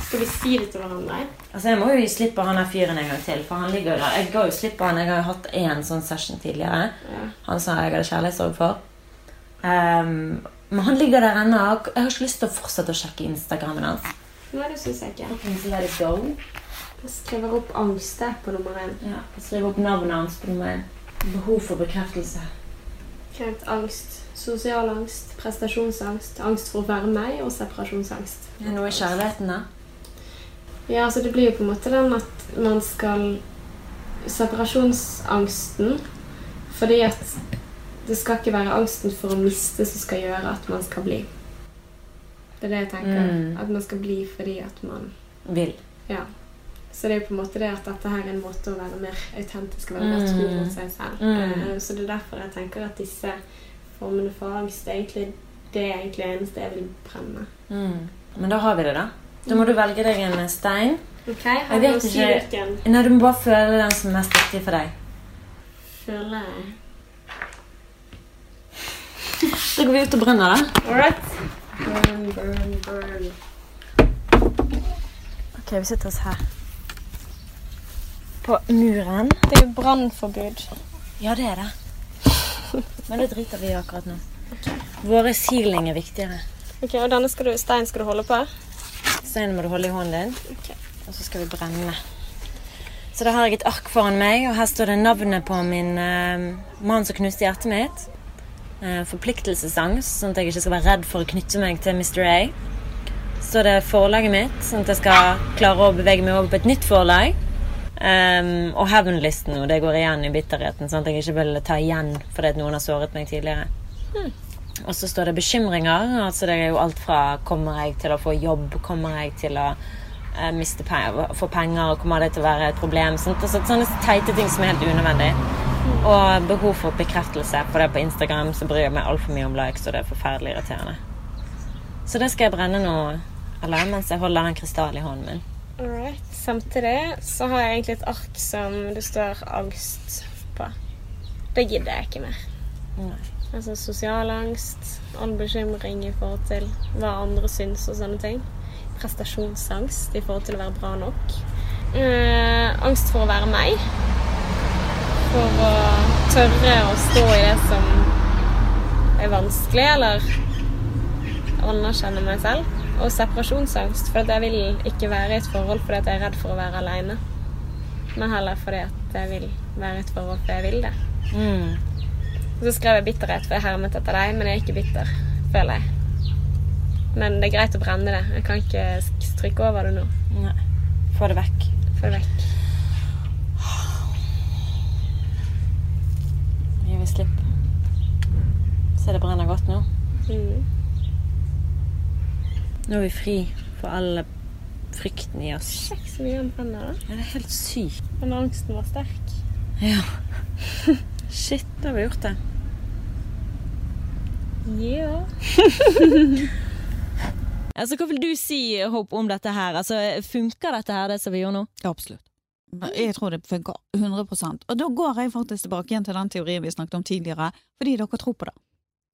Skal 0.08 0.22
vi 0.22 0.28
si 0.30 0.58
det 0.58 0.68
til 0.72 0.82
hverandre? 0.82 1.22
Altså, 1.52 1.68
jeg 1.68 1.78
må 1.80 1.90
jo 1.92 2.02
gi 2.02 2.10
slipp 2.10 2.36
på 2.36 2.44
han 2.46 2.58
her 2.60 2.68
fyren 2.72 2.98
en 2.98 3.10
gang 3.10 3.24
til, 3.26 3.42
for 3.46 3.62
han 3.62 3.74
ligger 3.74 3.94
jo 3.94 4.02
der. 4.02 4.18
Jeg 4.18 4.30
ga 4.34 4.44
jo 4.48 4.54
slipp 4.58 4.78
på 4.78 4.86
han, 4.88 5.00
jeg 5.02 5.10
har 5.10 5.18
jo 5.20 5.26
hatt 5.30 5.48
en 5.62 5.82
sånn 5.84 6.04
session 6.06 6.40
tidligere. 6.42 6.92
Ja. 7.10 7.24
Han 7.50 7.60
sa 7.62 7.80
jeg 7.82 7.92
hadde 7.92 8.06
kjærlighetssorg 8.08 8.54
for. 8.56 8.78
Ehm, 9.66 10.46
men 10.70 10.84
han 10.84 10.98
ligger 11.00 11.20
der 11.24 11.42
ennå. 11.42 11.58
Jeg 11.94 12.02
har 12.02 12.10
ikke 12.10 12.26
lyst 12.26 12.40
til 12.42 12.48
å 12.48 12.56
fortsette 12.58 12.92
å 12.92 13.00
sjekke 13.00 13.24
Instagrammen 13.28 13.86
hans. 13.88 14.08
Nei, 14.52 14.68
det 14.68 14.78
syns 14.80 15.02
jeg 15.04 15.14
ikke. 15.14 15.28
Så 15.62 15.72
let 15.72 15.84
it 15.88 15.98
go. 15.98 16.12
Jeg 17.02 17.12
skriver 17.14 17.56
opp 17.60 17.74
angst 17.78 18.22
på 18.44 18.54
nummer 18.54 18.78
én. 18.82 18.94
Ja, 19.06 19.22
jeg 19.36 19.44
skriver 19.44 19.70
opp 19.70 19.82
navnet 19.82 20.16
hans 20.16 20.38
på 20.42 20.50
nummer 20.52 20.72
én. 20.74 20.86
Behov 21.24 21.60
for 21.66 21.80
bekreftelse. 21.80 22.42
Kjent 23.36 23.64
angst. 23.70 24.20
Sosial 24.38 24.88
angst, 24.92 25.32
prestasjonsangst, 25.40 26.40
angst 26.46 26.70
for 26.70 26.84
å 26.84 26.88
være 26.88 27.10
meg 27.10 27.40
og 27.42 27.50
separasjonsangst. 27.50 28.44
Er 28.62 28.74
noe 28.76 28.90
i 28.90 28.94
kjærligheten 28.94 29.50
da? 29.50 29.62
Ja, 30.88 31.04
altså 31.04 31.24
det 31.24 31.32
blir 31.34 31.50
jo 31.50 31.56
på 31.56 31.64
en 31.64 31.72
måte 31.72 31.90
den 31.92 32.14
at 32.16 32.44
man 32.56 32.78
skal 32.84 33.24
Separasjonsangsten 34.28 35.98
fordi 36.78 37.00
at 37.06 37.20
det 38.08 38.16
skal 38.16 38.38
ikke 38.40 38.52
være 38.56 38.72
angsten 38.80 39.12
for 39.12 39.34
å 39.34 39.38
miste 39.38 39.84
som 39.86 40.00
skal 40.00 40.22
gjøre 40.24 40.52
at 40.54 40.68
man 40.72 40.82
skal 40.82 41.04
bli. 41.06 41.18
Det 42.58 42.66
er 42.66 42.72
det 42.72 42.78
jeg 42.82 42.90
tenker. 42.90 43.28
Mm. 43.30 43.56
At 43.62 43.68
man 43.70 43.82
skal 43.84 43.98
bli 44.02 44.18
fordi 44.36 44.58
at 44.64 44.82
man 44.82 45.10
Vil. 45.48 45.72
Ja. 46.08 46.24
Så 46.92 47.06
det 47.08 47.14
er 47.14 47.20
jo 47.20 47.26
på 47.28 47.34
en 47.36 47.40
måte 47.40 47.60
det 47.62 47.68
at 47.70 47.84
dette 47.86 48.10
her 48.10 48.24
er 48.24 48.32
en 48.32 48.40
måte 48.42 48.72
å 48.72 48.78
være 48.78 48.98
mer 49.00 49.20
autentisk 49.38 49.92
og 49.92 50.00
være 50.00 50.08
mer 50.10 50.24
tro 50.26 50.48
mot 50.56 50.72
seg 50.74 50.90
selv. 50.90 51.20
Mm. 51.22 51.52
Eh, 51.68 51.78
Så 51.78 51.94
det 51.94 52.02
er 52.08 52.10
derfor 52.16 52.40
jeg 52.42 52.50
tenker 52.56 52.84
at 52.84 52.96
disse 52.98 53.32
formene 53.98 54.32
for 54.38 54.56
angst 54.58 54.88
egentlig 54.88 55.28
det 55.72 55.84
er 55.84 55.98
egentlig 56.00 56.24
det 56.24 56.32
eneste 56.38 56.60
jeg 56.64 56.72
vil 56.74 56.88
brenne. 57.06 57.46
Mm. 57.68 58.08
Men 58.40 58.50
da 58.50 58.58
har 58.58 58.74
vi 58.76 58.82
det 58.88 58.94
da. 58.96 59.06
Da 59.46 59.54
må 59.54 59.64
du 59.68 59.72
velge 59.76 60.02
deg 60.04 60.18
en 60.24 60.48
stein. 60.48 60.98
Ok, 61.28 61.44
Jeg 61.44 61.80
vet 61.80 62.04
ikke- 62.04 62.90
Nei, 62.90 63.02
du 63.02 63.08
må 63.10 63.20
bare 63.20 63.34
føle 63.44 63.78
den 63.82 63.90
som 63.90 64.10
er 64.10 64.14
mest 64.18 64.32
viktig 64.32 64.62
for 64.64 64.70
deg. 64.70 64.90
Føler 66.06 66.40
jeg 66.40 66.74
Så 69.78 69.84
går 69.84 69.92
vi 69.92 70.00
ut 70.02 70.14
og 70.16 70.20
brenner 70.20 70.56
det. 70.56 70.82
Alright. 70.90 71.26
Burn, 71.78 72.22
burn, 72.34 72.72
burn. 72.82 73.28
Ok, 75.58 75.70
vi 75.72 75.84
sitter 75.84 76.08
oss 76.08 76.18
her. 76.24 76.40
På 78.42 78.58
muren. 78.66 79.30
Det 79.44 79.60
er 79.60 79.62
jo 79.62 79.68
brannforbud. 79.76 80.64
Ja, 81.22 81.36
det 81.38 81.46
er 81.46 81.62
det. 81.62 81.68
Men 83.06 83.22
det 83.22 83.30
driter 83.36 83.62
vi 83.62 83.70
i 83.70 83.78
akkurat 83.78 84.10
nå. 84.10 84.18
Våre 85.06 85.30
sealing 85.30 85.86
er 85.92 85.94
viktigere. 86.00 86.40
Ok, 86.82 86.98
og 86.98 87.06
denne 87.14 87.30
skal 87.30 87.52
du, 87.52 87.54
stein 87.62 87.86
skal 87.86 88.02
du 88.02 88.10
holde 88.10 88.26
på? 88.26 88.42
Steinen 89.22 89.54
må 89.54 89.62
du 89.62 89.70
holde 89.70 89.92
i 89.92 89.94
hånden 89.94 90.34
din, 90.34 90.58
Okay. 90.58 90.74
og 91.06 91.14
så 91.14 91.22
skal 91.22 91.46
vi 91.46 91.52
brenne. 91.54 91.94
Så 93.14 93.22
da 93.22 93.38
har 93.38 93.46
jeg 93.46 93.60
et 93.62 93.70
ark 93.70 93.86
foran 93.94 94.18
meg, 94.18 94.50
og 94.50 94.58
her 94.58 94.66
står 94.74 94.90
det 94.96 95.02
navnet 95.06 95.46
på 95.46 95.62
min 95.62 95.94
uh, 95.94 96.54
mann 96.82 97.06
som 97.06 97.14
knuste 97.22 97.46
hjertet 97.46 97.70
mitt. 97.70 98.08
Eh, 98.78 99.02
forpliktelsesangst, 99.10 100.20
sånn 100.20 100.30
at 100.30 100.38
jeg 100.38 100.52
ikke 100.52 100.60
skal 100.62 100.74
være 100.76 100.86
redd 100.92 101.06
for 101.08 101.24
å 101.24 101.26
knytte 101.26 101.58
meg 101.58 101.80
til 101.82 101.98
Mr. 101.98 102.22
A. 102.22 102.36
Så 103.42 103.64
det 103.66 103.72
er 103.78 103.86
forlaget 103.86 104.30
mitt, 104.30 104.58
sånn 104.62 104.84
at 104.84 104.92
jeg 104.92 105.00
skal 105.00 105.40
klare 105.58 105.88
å 105.88 105.96
bevege 105.96 106.22
meg 106.22 106.36
over 106.36 106.52
på 106.52 106.60
et 106.60 106.68
nytt 106.68 106.86
forlag. 106.86 107.34
Um, 107.98 108.70
og 108.78 108.86
hevnlisten, 108.92 109.56
og 109.58 109.66
det 109.66 109.80
går 109.82 109.96
igjen 109.98 110.22
i 110.28 110.30
bitterheten, 110.30 110.86
sånn 110.86 111.02
at 111.02 111.10
jeg 111.10 111.24
ikke 111.24 111.40
vil 111.40 111.56
ta 111.66 111.80
igjen 111.82 112.12
fordi 112.36 112.52
noen 112.60 112.76
har 112.76 112.84
såret 112.84 113.16
meg 113.16 113.26
tidligere. 113.26 113.66
Og 114.84 114.94
så 114.94 115.08
står 115.10 115.32
det 115.32 115.38
bekymringer. 115.40 116.20
altså 116.22 116.46
Det 116.46 116.54
er 116.54 116.68
jo 116.68 116.78
alt 116.78 117.00
fra 117.02 117.40
kommer 117.48 117.80
jeg 117.82 117.96
til 118.04 118.14
å 118.14 118.20
få 118.22 118.36
jobb, 118.38 118.78
kommer 118.86 119.18
jeg 119.24 119.32
til 119.42 119.58
å 119.58 119.72
eh, 119.72 120.52
miste 120.54 120.86
penger, 120.86 121.34
få 121.34 121.50
penger, 121.50 121.96
kommer 121.98 122.22
det 122.22 122.36
til 122.36 122.46
å 122.46 122.46
være 122.46 122.70
et 122.70 122.78
problem? 122.78 123.18
Sånt, 123.18 123.42
altså, 123.42 123.64
sånne 123.66 123.90
teite 124.06 124.36
ting 124.38 124.46
som 124.46 124.62
er 124.62 124.76
helt 124.76 124.86
unødvendig. 124.86 125.67
Og 126.08 126.48
behov 126.48 126.74
for 126.74 126.96
bekreftelse, 126.96 127.64
for 127.72 127.82
det 127.82 127.90
på 127.92 128.02
Instagram 128.02 128.54
så 128.56 128.66
bryr 128.68 128.86
jeg 128.86 128.94
meg 128.94 129.06
altfor 129.06 129.34
mye 129.34 129.46
om 129.48 129.56
likes, 129.58 129.86
og 129.86 129.94
det 129.94 130.02
er 130.02 130.08
forferdelig 130.08 130.54
irriterende. 130.54 130.96
Så 132.08 132.20
det 132.22 132.30
skal 132.32 132.48
jeg 132.48 132.56
brenne 132.56 132.80
nå, 132.80 132.98
eller 133.62 133.90
mens 133.90 134.10
jeg 134.10 134.22
holder 134.22 134.48
en 134.48 134.56
krystall 134.56 134.96
i 134.96 135.04
hånden 135.04 135.26
min. 135.26 135.42
Alright. 135.78 136.22
Samtidig 136.32 137.14
så 137.22 137.46
har 137.46 137.60
jeg 137.60 137.72
egentlig 137.72 137.96
et 137.98 138.06
ark 138.10 138.38
som 138.40 138.78
det 138.94 139.04
står 139.04 139.42
angst 139.46 140.24
på. 140.56 140.70
Det 141.56 141.68
gidder 141.68 141.92
jeg 141.92 142.08
ikke 142.08 142.24
mer. 142.24 142.38
Nei. 142.98 143.18
Altså 143.54 143.76
sosial 143.76 144.30
angst, 144.30 145.00
all 145.20 145.36
bekymring 145.38 146.02
i 146.04 146.12
forhold 146.18 146.40
til 146.48 146.66
hva 146.98 147.14
andre 147.22 147.48
syns 147.48 147.86
og 147.88 147.96
sånne 148.00 148.18
ting. 148.20 148.42
Prestasjonsangst 148.98 150.16
i 150.18 150.20
forhold 150.24 150.48
til 150.48 150.58
å 150.58 150.64
være 150.64 150.76
bra 150.80 150.94
nok. 151.00 151.38
Eh, 151.96 152.74
angst 152.84 153.12
for 153.14 153.24
å 153.24 153.30
være 153.30 153.48
meg. 153.48 154.27
For 155.28 155.62
å 155.64 155.72
tørre 156.32 156.76
å 156.88 156.92
stå 157.02 157.24
i 157.34 157.40
det 157.42 157.56
som 157.68 157.88
er 159.18 159.32
vanskelig, 159.32 159.84
eller 159.96 160.28
anerkjenne 161.68 162.22
meg 162.24 162.40
selv. 162.44 162.76
Og 162.98 163.12
separasjonsangst, 163.14 164.10
for 164.12 164.24
at 164.24 164.32
jeg 164.32 164.44
vil 164.46 164.88
ikke 164.88 165.10
være 165.12 165.36
i 165.36 165.42
et 165.42 165.50
forhold 165.52 165.84
fordi 165.84 166.00
at 166.00 166.08
jeg 166.10 166.18
er 166.18 166.24
redd 166.26 166.38
for 166.40 166.54
å 166.54 166.58
være 166.58 166.80
aleine. 166.80 167.18
Men 168.16 168.32
heller 168.32 168.58
fordi 168.58 168.82
at 168.88 169.18
jeg 169.20 169.30
vil 169.34 169.46
være 169.78 170.00
i 170.00 170.06
et 170.06 170.12
forhold 170.16 170.40
fordi 170.42 170.56
jeg 170.56 170.66
vil 170.66 170.80
det. 170.88 170.94
Mm. 171.36 172.08
Så 172.58 172.74
skrev 172.74 172.98
jeg 172.98 173.08
bitterhet, 173.12 173.46
for 173.46 173.54
jeg 173.54 173.66
hermet 173.68 173.94
etter 174.00 174.18
deg, 174.18 174.34
men 174.34 174.50
jeg 174.50 174.56
er 174.56 174.64
ikke 174.64 174.78
bitter, 174.80 175.14
føler 175.54 175.78
jeg. 175.78 175.94
Men 177.18 177.38
det 177.38 177.50
er 177.50 177.56
greit 177.58 177.76
å 177.78 177.82
brenne 177.82 178.14
det. 178.14 178.24
Jeg 178.38 178.46
kan 178.48 178.62
ikke 178.62 178.86
trykke 179.02 179.32
stryke 179.32 179.68
over 179.70 179.88
det 179.88 179.98
nå. 180.00 180.06
Nei. 180.42 180.54
Få 181.18 181.30
det 181.30 181.38
vekk. 181.38 181.68
Få 182.00 182.08
det 182.08 182.18
vekk. 182.18 182.47
Gir 187.08 187.24
vi 187.24 187.24
slipp. 187.24 187.28
Se, 188.98 189.12
det 189.12 189.20
brenner 189.22 189.46
godt 189.48 189.68
nå. 189.68 189.78
Mm. 190.28 190.64
Nå 192.88 192.98
er 192.98 193.04
vi 193.06 193.12
fri 193.12 193.36
for 193.80 193.88
all 193.92 194.20
frykten 194.98 195.42
i 195.44 195.54
oss. 195.56 195.70
Sjekk 195.88 196.04
så 196.10 196.26
mye 196.26 196.36
han 196.40 196.50
brenner, 196.56 196.90
da. 196.90 197.08
Ja, 197.08 197.16
det 197.16 197.24
er 197.24 197.32
helt 197.36 197.54
sykt. 197.54 198.04
Men 198.20 198.34
angsten 198.36 198.76
var 198.76 198.84
sterk. 198.88 199.34
Ja. 199.80 200.02
Shit, 201.30 201.66
da 201.82 201.92
har 201.92 201.96
vi 201.96 202.06
gjort 202.08 202.24
det. 202.28 202.36
Ja. 204.84 205.12
Altså, 207.78 207.94
Hva 207.94 208.08
vil 208.10 208.18
du 208.18 208.32
si, 208.34 208.80
Hope, 208.90 209.14
om 209.14 209.28
dette 209.30 209.52
her? 209.54 209.76
Altså, 209.78 209.94
Funker 210.26 210.74
dette 210.74 210.90
her, 210.90 211.12
det 211.12 211.20
som 211.22 211.30
vi 211.30 211.44
gjør 211.44 211.52
nå? 211.54 211.60
Ja, 211.84 211.92
absolutt. 211.92 212.27
Jeg 212.94 213.14
tror 213.16 213.30
det 213.30 213.46
funker 213.46 213.74
100% 213.96 214.64
Og 214.68 214.78
da 214.78 214.88
går 215.00 215.20
jeg 215.22 215.32
faktisk 215.32 215.62
tilbake 215.64 215.92
igjen 215.92 216.04
til 216.04 216.14
den 216.18 216.28
teorien 216.28 216.62
vi 216.62 216.70
snakket 216.70 216.94
om 216.94 217.04
tidligere, 217.04 217.50
fordi 217.80 217.96
dere 217.96 218.20
tror 218.20 218.36
på 218.36 218.48
det. 218.50 218.56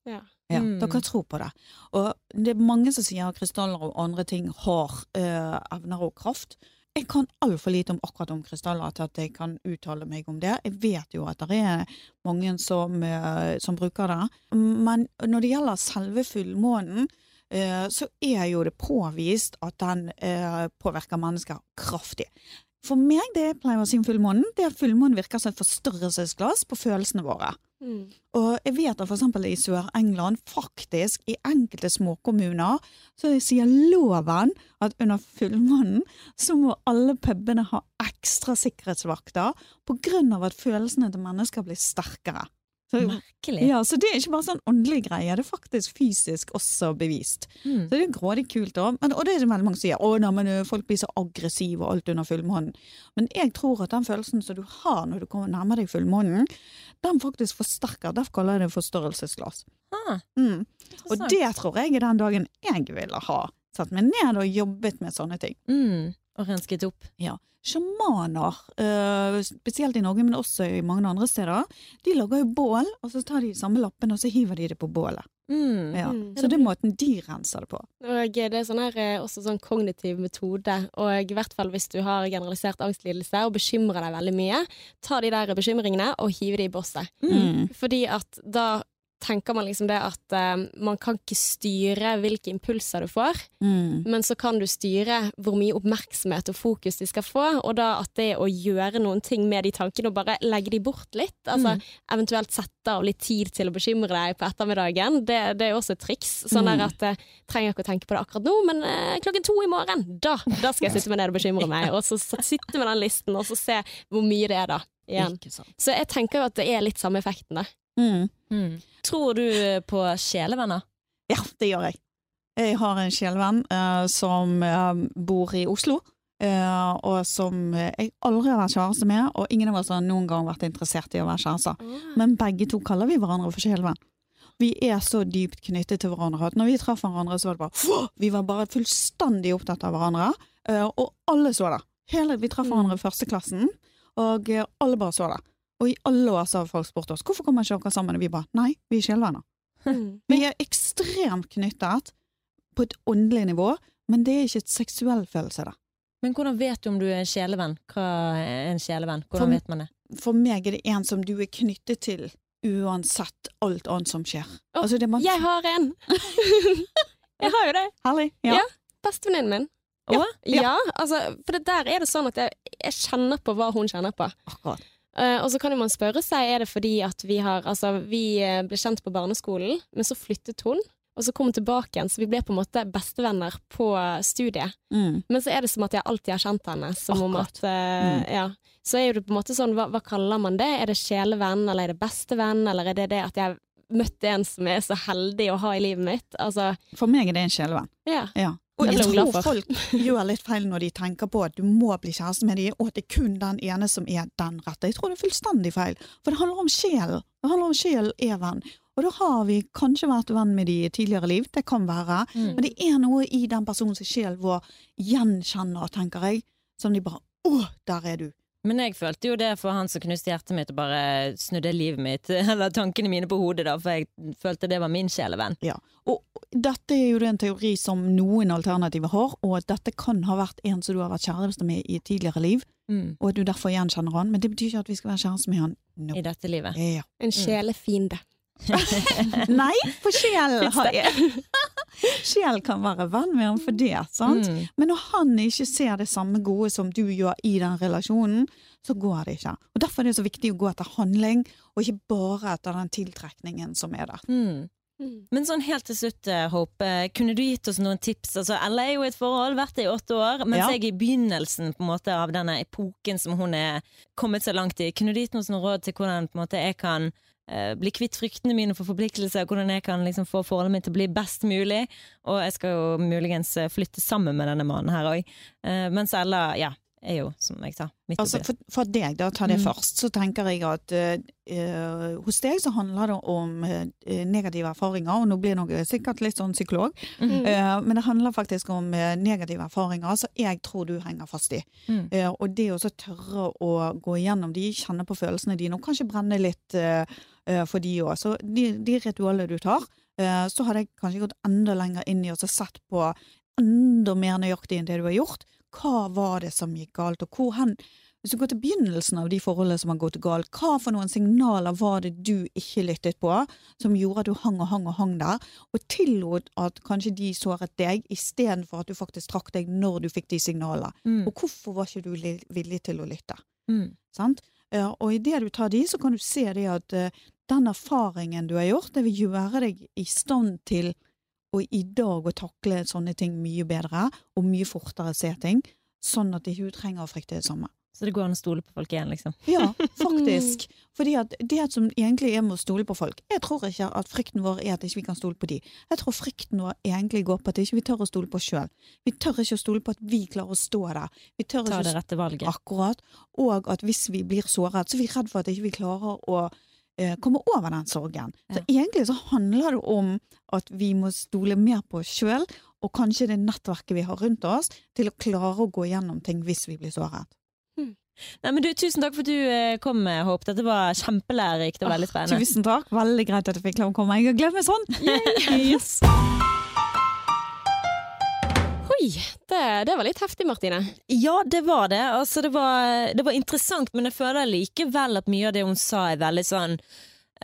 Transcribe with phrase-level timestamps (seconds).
[0.06, 0.20] Ja.
[0.50, 0.78] Ja, Mm.
[0.80, 1.50] Dere tror på det.
[1.92, 6.14] Og det er mange som sier at krystaller og andre ting har øh, evner og
[6.14, 6.58] kraft.
[6.94, 10.36] Jeg kan altfor lite om akkurat om krystaller til at jeg kan uttale meg om
[10.38, 10.52] det.
[10.62, 11.84] Jeg vet jo at det er
[12.24, 14.28] mange som, øh, som bruker det.
[14.54, 17.08] Men når det gjelder selve fullmånen,
[17.50, 22.28] eh, så er jo det påvist at den eh, påvirker mennesker kraftig.
[22.84, 26.66] For meg, det pleier å si om fullmånen, det at fullmånen virker som et forstørrelsesglass
[26.68, 27.54] på følelsene våre.
[27.84, 28.04] Mm.
[28.36, 32.80] Og jeg vet at eksempel i Sør-England, faktisk i enkelte småkommuner,
[33.20, 34.52] så sier loven
[34.84, 36.02] at under fullmånen
[36.36, 39.56] så må alle pubene ha ekstra sikkerhetsvakter
[39.88, 42.46] på grunn av at følelsene til mennesker blir sterkere.
[42.94, 43.66] Så, Merkelig.
[43.68, 47.48] ja, så det er ikke bare sånn åndelig greie, det er faktisk fysisk også bevist.
[47.64, 47.88] Mm.
[47.88, 49.00] Så det er grådig kult òg.
[49.02, 49.98] Og det er det veldig mange som sier.
[49.98, 52.70] Å, nei, men folk blir så aggressive og alt under fullmånen.
[53.18, 56.46] Men jeg tror at den følelsen som du har når du kommer nærmer deg fullmånen,
[57.04, 58.14] den faktisk forsterker.
[58.16, 59.64] Derfor kaller jeg det forstørrelsesglass.
[59.94, 60.64] Ah, Mm.
[61.10, 63.40] Og det tror jeg er den dagen jeg ville ha
[63.76, 65.56] satt meg ned og jobbet med sånne ting.
[65.68, 66.14] mm.
[66.38, 67.04] Og rensket opp.
[67.22, 67.36] Ja.
[67.64, 71.64] Sjamaner, øh, spesielt i Norge, men også i mange andre steder,
[72.04, 74.68] de lager jo bål, og så tar de de samme lappene og så hiver de
[74.74, 75.24] det på bålet.
[75.48, 75.94] Mm.
[75.96, 76.08] Ja.
[76.08, 76.36] Mm.
[76.36, 77.80] Så det er måten de renser det på.
[78.04, 81.88] Og det er sånn her, eh, også sånn kognitiv metode, og i hvert fall hvis
[81.92, 84.64] du har generalisert angstlidelse og bekymrer deg veldig mye,
[85.04, 87.12] ta de der bekymringene og hive de i bosset.
[87.24, 87.68] Mm.
[87.76, 88.82] Fordi at da
[89.24, 94.02] tenker man liksom det at uh, man kan ikke styre hvilke impulser du får, Mm.
[94.12, 97.86] men så kan du styre hvor mye oppmerksomhet og fokus de skal få, og da
[98.02, 101.32] at det å gjøre noen ting med de tankene og bare legge de bort litt,
[101.48, 101.72] altså
[102.12, 105.96] eventuelt sette av litt tid til å bekymre deg på ettermiddagen, det, det er også
[105.96, 106.34] et triks.
[106.52, 106.82] Sånn Mm.
[106.84, 107.18] at jeg
[107.48, 110.34] trenger ikke å tenke på det akkurat nå, men uh, klokken to i morgen, da,
[110.60, 113.36] da skal jeg sitte meg ned og bekymre meg, og så sitte med den listen,
[113.40, 113.80] og så se
[114.12, 115.38] hvor mye det er da, igjen.
[115.80, 117.64] Så jeg tenker jo at det er litt samme effekten da.
[118.00, 118.28] Mm.
[118.50, 118.72] Mm.
[119.06, 119.44] Tror du
[119.86, 120.82] på sjelevenner?
[121.30, 122.00] Ja, det gjør jeg.
[122.58, 125.96] Jeg har en sjelevenn uh, som uh, bor i Oslo,
[126.44, 130.28] uh, og som jeg aldri har vært kjæreste med, og ingen av oss har noen
[130.30, 131.80] gang vært interessert i å være kjærester.
[132.20, 133.98] Men begge to kaller vi hverandre for sjelevenn.
[134.62, 137.64] Vi er så dypt knyttet til hverandre at når vi traff hverandre, så var det
[137.64, 140.28] bare «Åh!» Vi var bare fullstendig opptatt av hverandre,
[140.94, 141.80] og alle så det.
[142.14, 142.70] Hele, vi traff Mm.
[142.76, 143.66] hverandre i første klassen,
[144.14, 145.40] og alle bare så det.
[145.82, 148.22] Og i alle år så har folk spurt oss hvorfor kommer ikke dere sammen, og
[148.22, 149.42] vi bare nei, vi er sjelevenner.
[149.84, 150.20] Mm.
[150.32, 152.12] Vi er ekstremt knyttet
[152.74, 153.74] på et åndelig nivå,
[154.08, 155.74] men det er ikke et seksuell følelse, da.
[156.24, 157.74] Men hvordan vet du om du er en sjelevenn?
[157.92, 158.04] Hva
[158.40, 159.26] er en sjelevenn?
[159.28, 159.90] Hvordan For- vet man det?
[160.22, 162.24] For meg er det en som du er knyttet til
[162.64, 164.46] uansett alt annet som skjer.
[164.72, 165.20] Oh, altså det man...
[165.24, 165.90] Jeg har en!
[167.44, 167.84] jeg har jo det.
[168.06, 168.26] Herlig.
[168.46, 168.58] Ja.
[168.60, 168.64] Ja.
[169.04, 169.68] Bestevenninnen min.
[170.12, 173.70] Ja, Ja, altså, for det der er det sånn at jeg, jeg kjenner på hva
[173.72, 174.28] hun kjenner på.
[174.48, 174.80] Akkurat.
[175.16, 177.92] Eh, og så kan jo man spørre seg, er det fordi at vi har Altså,
[178.10, 180.80] vi eh, ble kjent på barneskolen, men så flyttet hun.
[181.14, 183.86] Og så kom hun tilbake igjen, så vi ble på en måte bestevenner på
[184.26, 184.74] studiet.
[184.90, 185.20] Mm.
[185.30, 186.88] Men så er det som at jeg alltid har kjent henne.
[186.98, 188.24] Som om at, eh, Mm.
[188.34, 188.48] ja.
[188.84, 190.66] Så er det på en måte sånn, hva, hva kaller man det?
[190.82, 193.56] Er det sjelevenn, eller er det bestevenn, eller er det det at jeg
[193.94, 196.36] møtte en som er så heldig å ha i livet mitt?
[196.42, 197.88] Altså, For meg er det en sjelevenn.
[198.10, 198.26] ja.
[198.34, 198.56] Ja.
[198.78, 202.10] Og jeg tror folk gjør litt feil når de tenker på at du må bli
[202.14, 204.90] kjæreste med dem, og at det er kun den ene som er den rette.
[204.90, 206.00] Jeg tror det er fullstendig feil.
[206.24, 207.22] For det handler om sjelen.
[207.22, 208.64] Det handler om sjel er venn.
[208.94, 212.24] Og da har vi kanskje vært venn med de i tidligere liv, det kan være.
[212.34, 212.50] Mm.
[212.54, 214.62] Men det er noe i den personens sjel vår
[215.02, 216.44] gjenkjenner, tenker jeg,
[216.80, 218.28] som de bare Å, der er du.
[218.64, 221.00] Men jeg følte jo det for han som knuste hjertet mitt og bare
[221.40, 224.08] snudde livet mitt, eller tankene mine på hodet, da, for jeg
[224.40, 225.56] følte det var min sjelevenn.
[225.64, 225.76] Ja.
[226.08, 230.36] Og dette er jo en teori som noen alternativer har, og at dette kan ha
[230.40, 233.14] vært en som du har vært kjæreste med i et tidligere liv, Mm.
[233.16, 234.28] og at du derfor gjenkjenner han.
[234.30, 236.16] Men det betyr ikke at vi skal være kjæreste med han nå.
[236.18, 236.76] I dette livet.
[236.76, 237.00] Ja.
[237.24, 238.18] En sjelefiende.
[239.62, 239.72] Nei,
[240.04, 241.30] for sjel har jeg.
[242.24, 244.48] Sjel kan være venn med ham for det, sant?
[244.48, 244.68] Mm.
[244.76, 248.46] Men når han ikke ser det samme gode som du gjør i den relasjonen,
[248.84, 249.56] så går det ikke.
[249.74, 252.92] Og Derfor er det så viktig å gå etter handling, og ikke bare etter den
[252.98, 254.24] tiltrekningen som er der.
[254.28, 254.64] Mm.
[255.34, 258.36] Men sånn helt til slutt, eh, Hope, eh, kunne du gitt oss noen tips?
[258.36, 260.68] Altså, Elle er jo i et forhold, vært det i åtte år, mens Ja.
[260.70, 263.82] jeg er i begynnelsen på en måte, av denne epoken som hun er
[264.16, 264.92] kommet så langt i.
[264.92, 267.12] Kunne du gitt oss noen råd til hvordan på en måte, jeg kan
[267.76, 270.98] bli kvitt fryktene mine for forpliktelser, hvordan jeg kan liksom, få forholdet mitt til å
[270.98, 271.82] bli best mulig?
[272.30, 275.34] Og jeg skal jo muligens eh, flytte sammen med denne mannen her òg.
[275.92, 276.72] mens Ella, ja,
[277.04, 278.46] er jo, som jeg sa, midt Altså oppi det.
[278.48, 279.64] for, for deg, da, ta det Mm.
[279.66, 284.70] først, så tenker jeg at eh, eh, hos deg så handler det om uh, negative
[284.72, 287.44] erfaringer, og nå blir jeg sikkert litt sånn psykolog, Mm.
[287.44, 291.52] uh, men det handler faktisk om eh, negative erfaringer som jeg tror du henger fast
[291.52, 291.62] i.
[291.88, 292.08] Mm.
[292.10, 295.82] Eh, og det å så tørre å gå igjennom de, kjenne på følelsene dine, og
[295.84, 297.04] kanskje brenne litt eh, eh,
[297.66, 298.14] for de òg.
[298.20, 299.84] Så de, de ritualene du tar,
[300.18, 303.04] eh, så hadde jeg kanskje gått enda lenger inn i og så sett på
[303.60, 305.44] enda mer nøyaktig enn det du har gjort.
[305.74, 307.76] Hva var det som gikk galt, og hvor hen
[308.24, 311.10] Hvis du går til begynnelsen av de forholdene som har gått galt, hva for noen
[311.12, 313.28] signaler var det du ikke lyttet på,
[313.82, 315.42] som gjorde at du hang og hang og hang der,
[315.76, 320.08] og tillot at kanskje de såret deg, istedenfor at du faktisk trakk deg når du
[320.08, 320.88] fikk de signalene?
[321.04, 321.26] Mm.
[321.28, 322.16] Og hvorfor var ikke du
[322.56, 323.36] villig til å lytte?
[323.68, 323.90] Mm.
[324.16, 324.40] Sant?
[324.72, 327.12] Eh, Og idet du tar de, så kan du se det at eh,
[327.50, 330.92] den erfaringen du har gjort, det vil gjøre deg i stand til
[331.54, 335.62] å i dag å takle sånne ting mye bedre, og mye fortere se ting,
[336.04, 337.70] sånn at ikke du trenger å frykte det samme.
[337.94, 339.36] Så det går an å stole på folk igjen, liksom.
[339.46, 339.68] Ja,
[340.02, 340.64] faktisk.
[340.98, 344.10] Fordi at det som egentlig er med å stole på folk Jeg tror ikke at
[344.10, 345.60] frykten vår er at ikke vi kan stole på de.
[345.62, 348.48] Jeg tror frykten vår egentlig går på at ikke vi tør å stole på oss
[348.50, 348.66] sjøl.
[349.06, 351.22] Vi tør ikke å stole på at vi klarer å stå der.
[351.38, 352.46] Vi tør Ta ikke det rette valget.
[352.50, 353.06] Akkurat.
[353.38, 356.18] Og at hvis vi blir såret, så er vi redd for at ikke vi klarer
[356.18, 356.48] å
[357.00, 358.34] eh, komme over den sorgen.
[358.52, 360.14] Så egentlig så handler det om
[360.54, 362.46] at vi må stole mer på oss sjøl,
[362.84, 366.44] og kanskje det nettverket vi har rundt oss, til å klare å gå gjennom ting
[366.44, 367.30] hvis vi blir såret.
[368.44, 370.46] Nei, men du, Tusen takk for at du eh, kom, Håp.
[370.46, 372.38] Dette var kjempelærerikt og veldig spennende.
[372.38, 372.86] Tusen takk.
[372.94, 374.20] Veldig greit at jeg fikk lov å komme.
[374.20, 374.90] Jeg har gledet meg sånn.
[375.74, 375.98] Yes.
[379.48, 380.80] Det, det var litt heftig, Martine.
[381.06, 382.02] Ja, det var det.
[382.16, 385.78] Altså, det, var, det var interessant, men jeg føler likevel at mye av det hun
[385.78, 386.78] sa er veldig sånn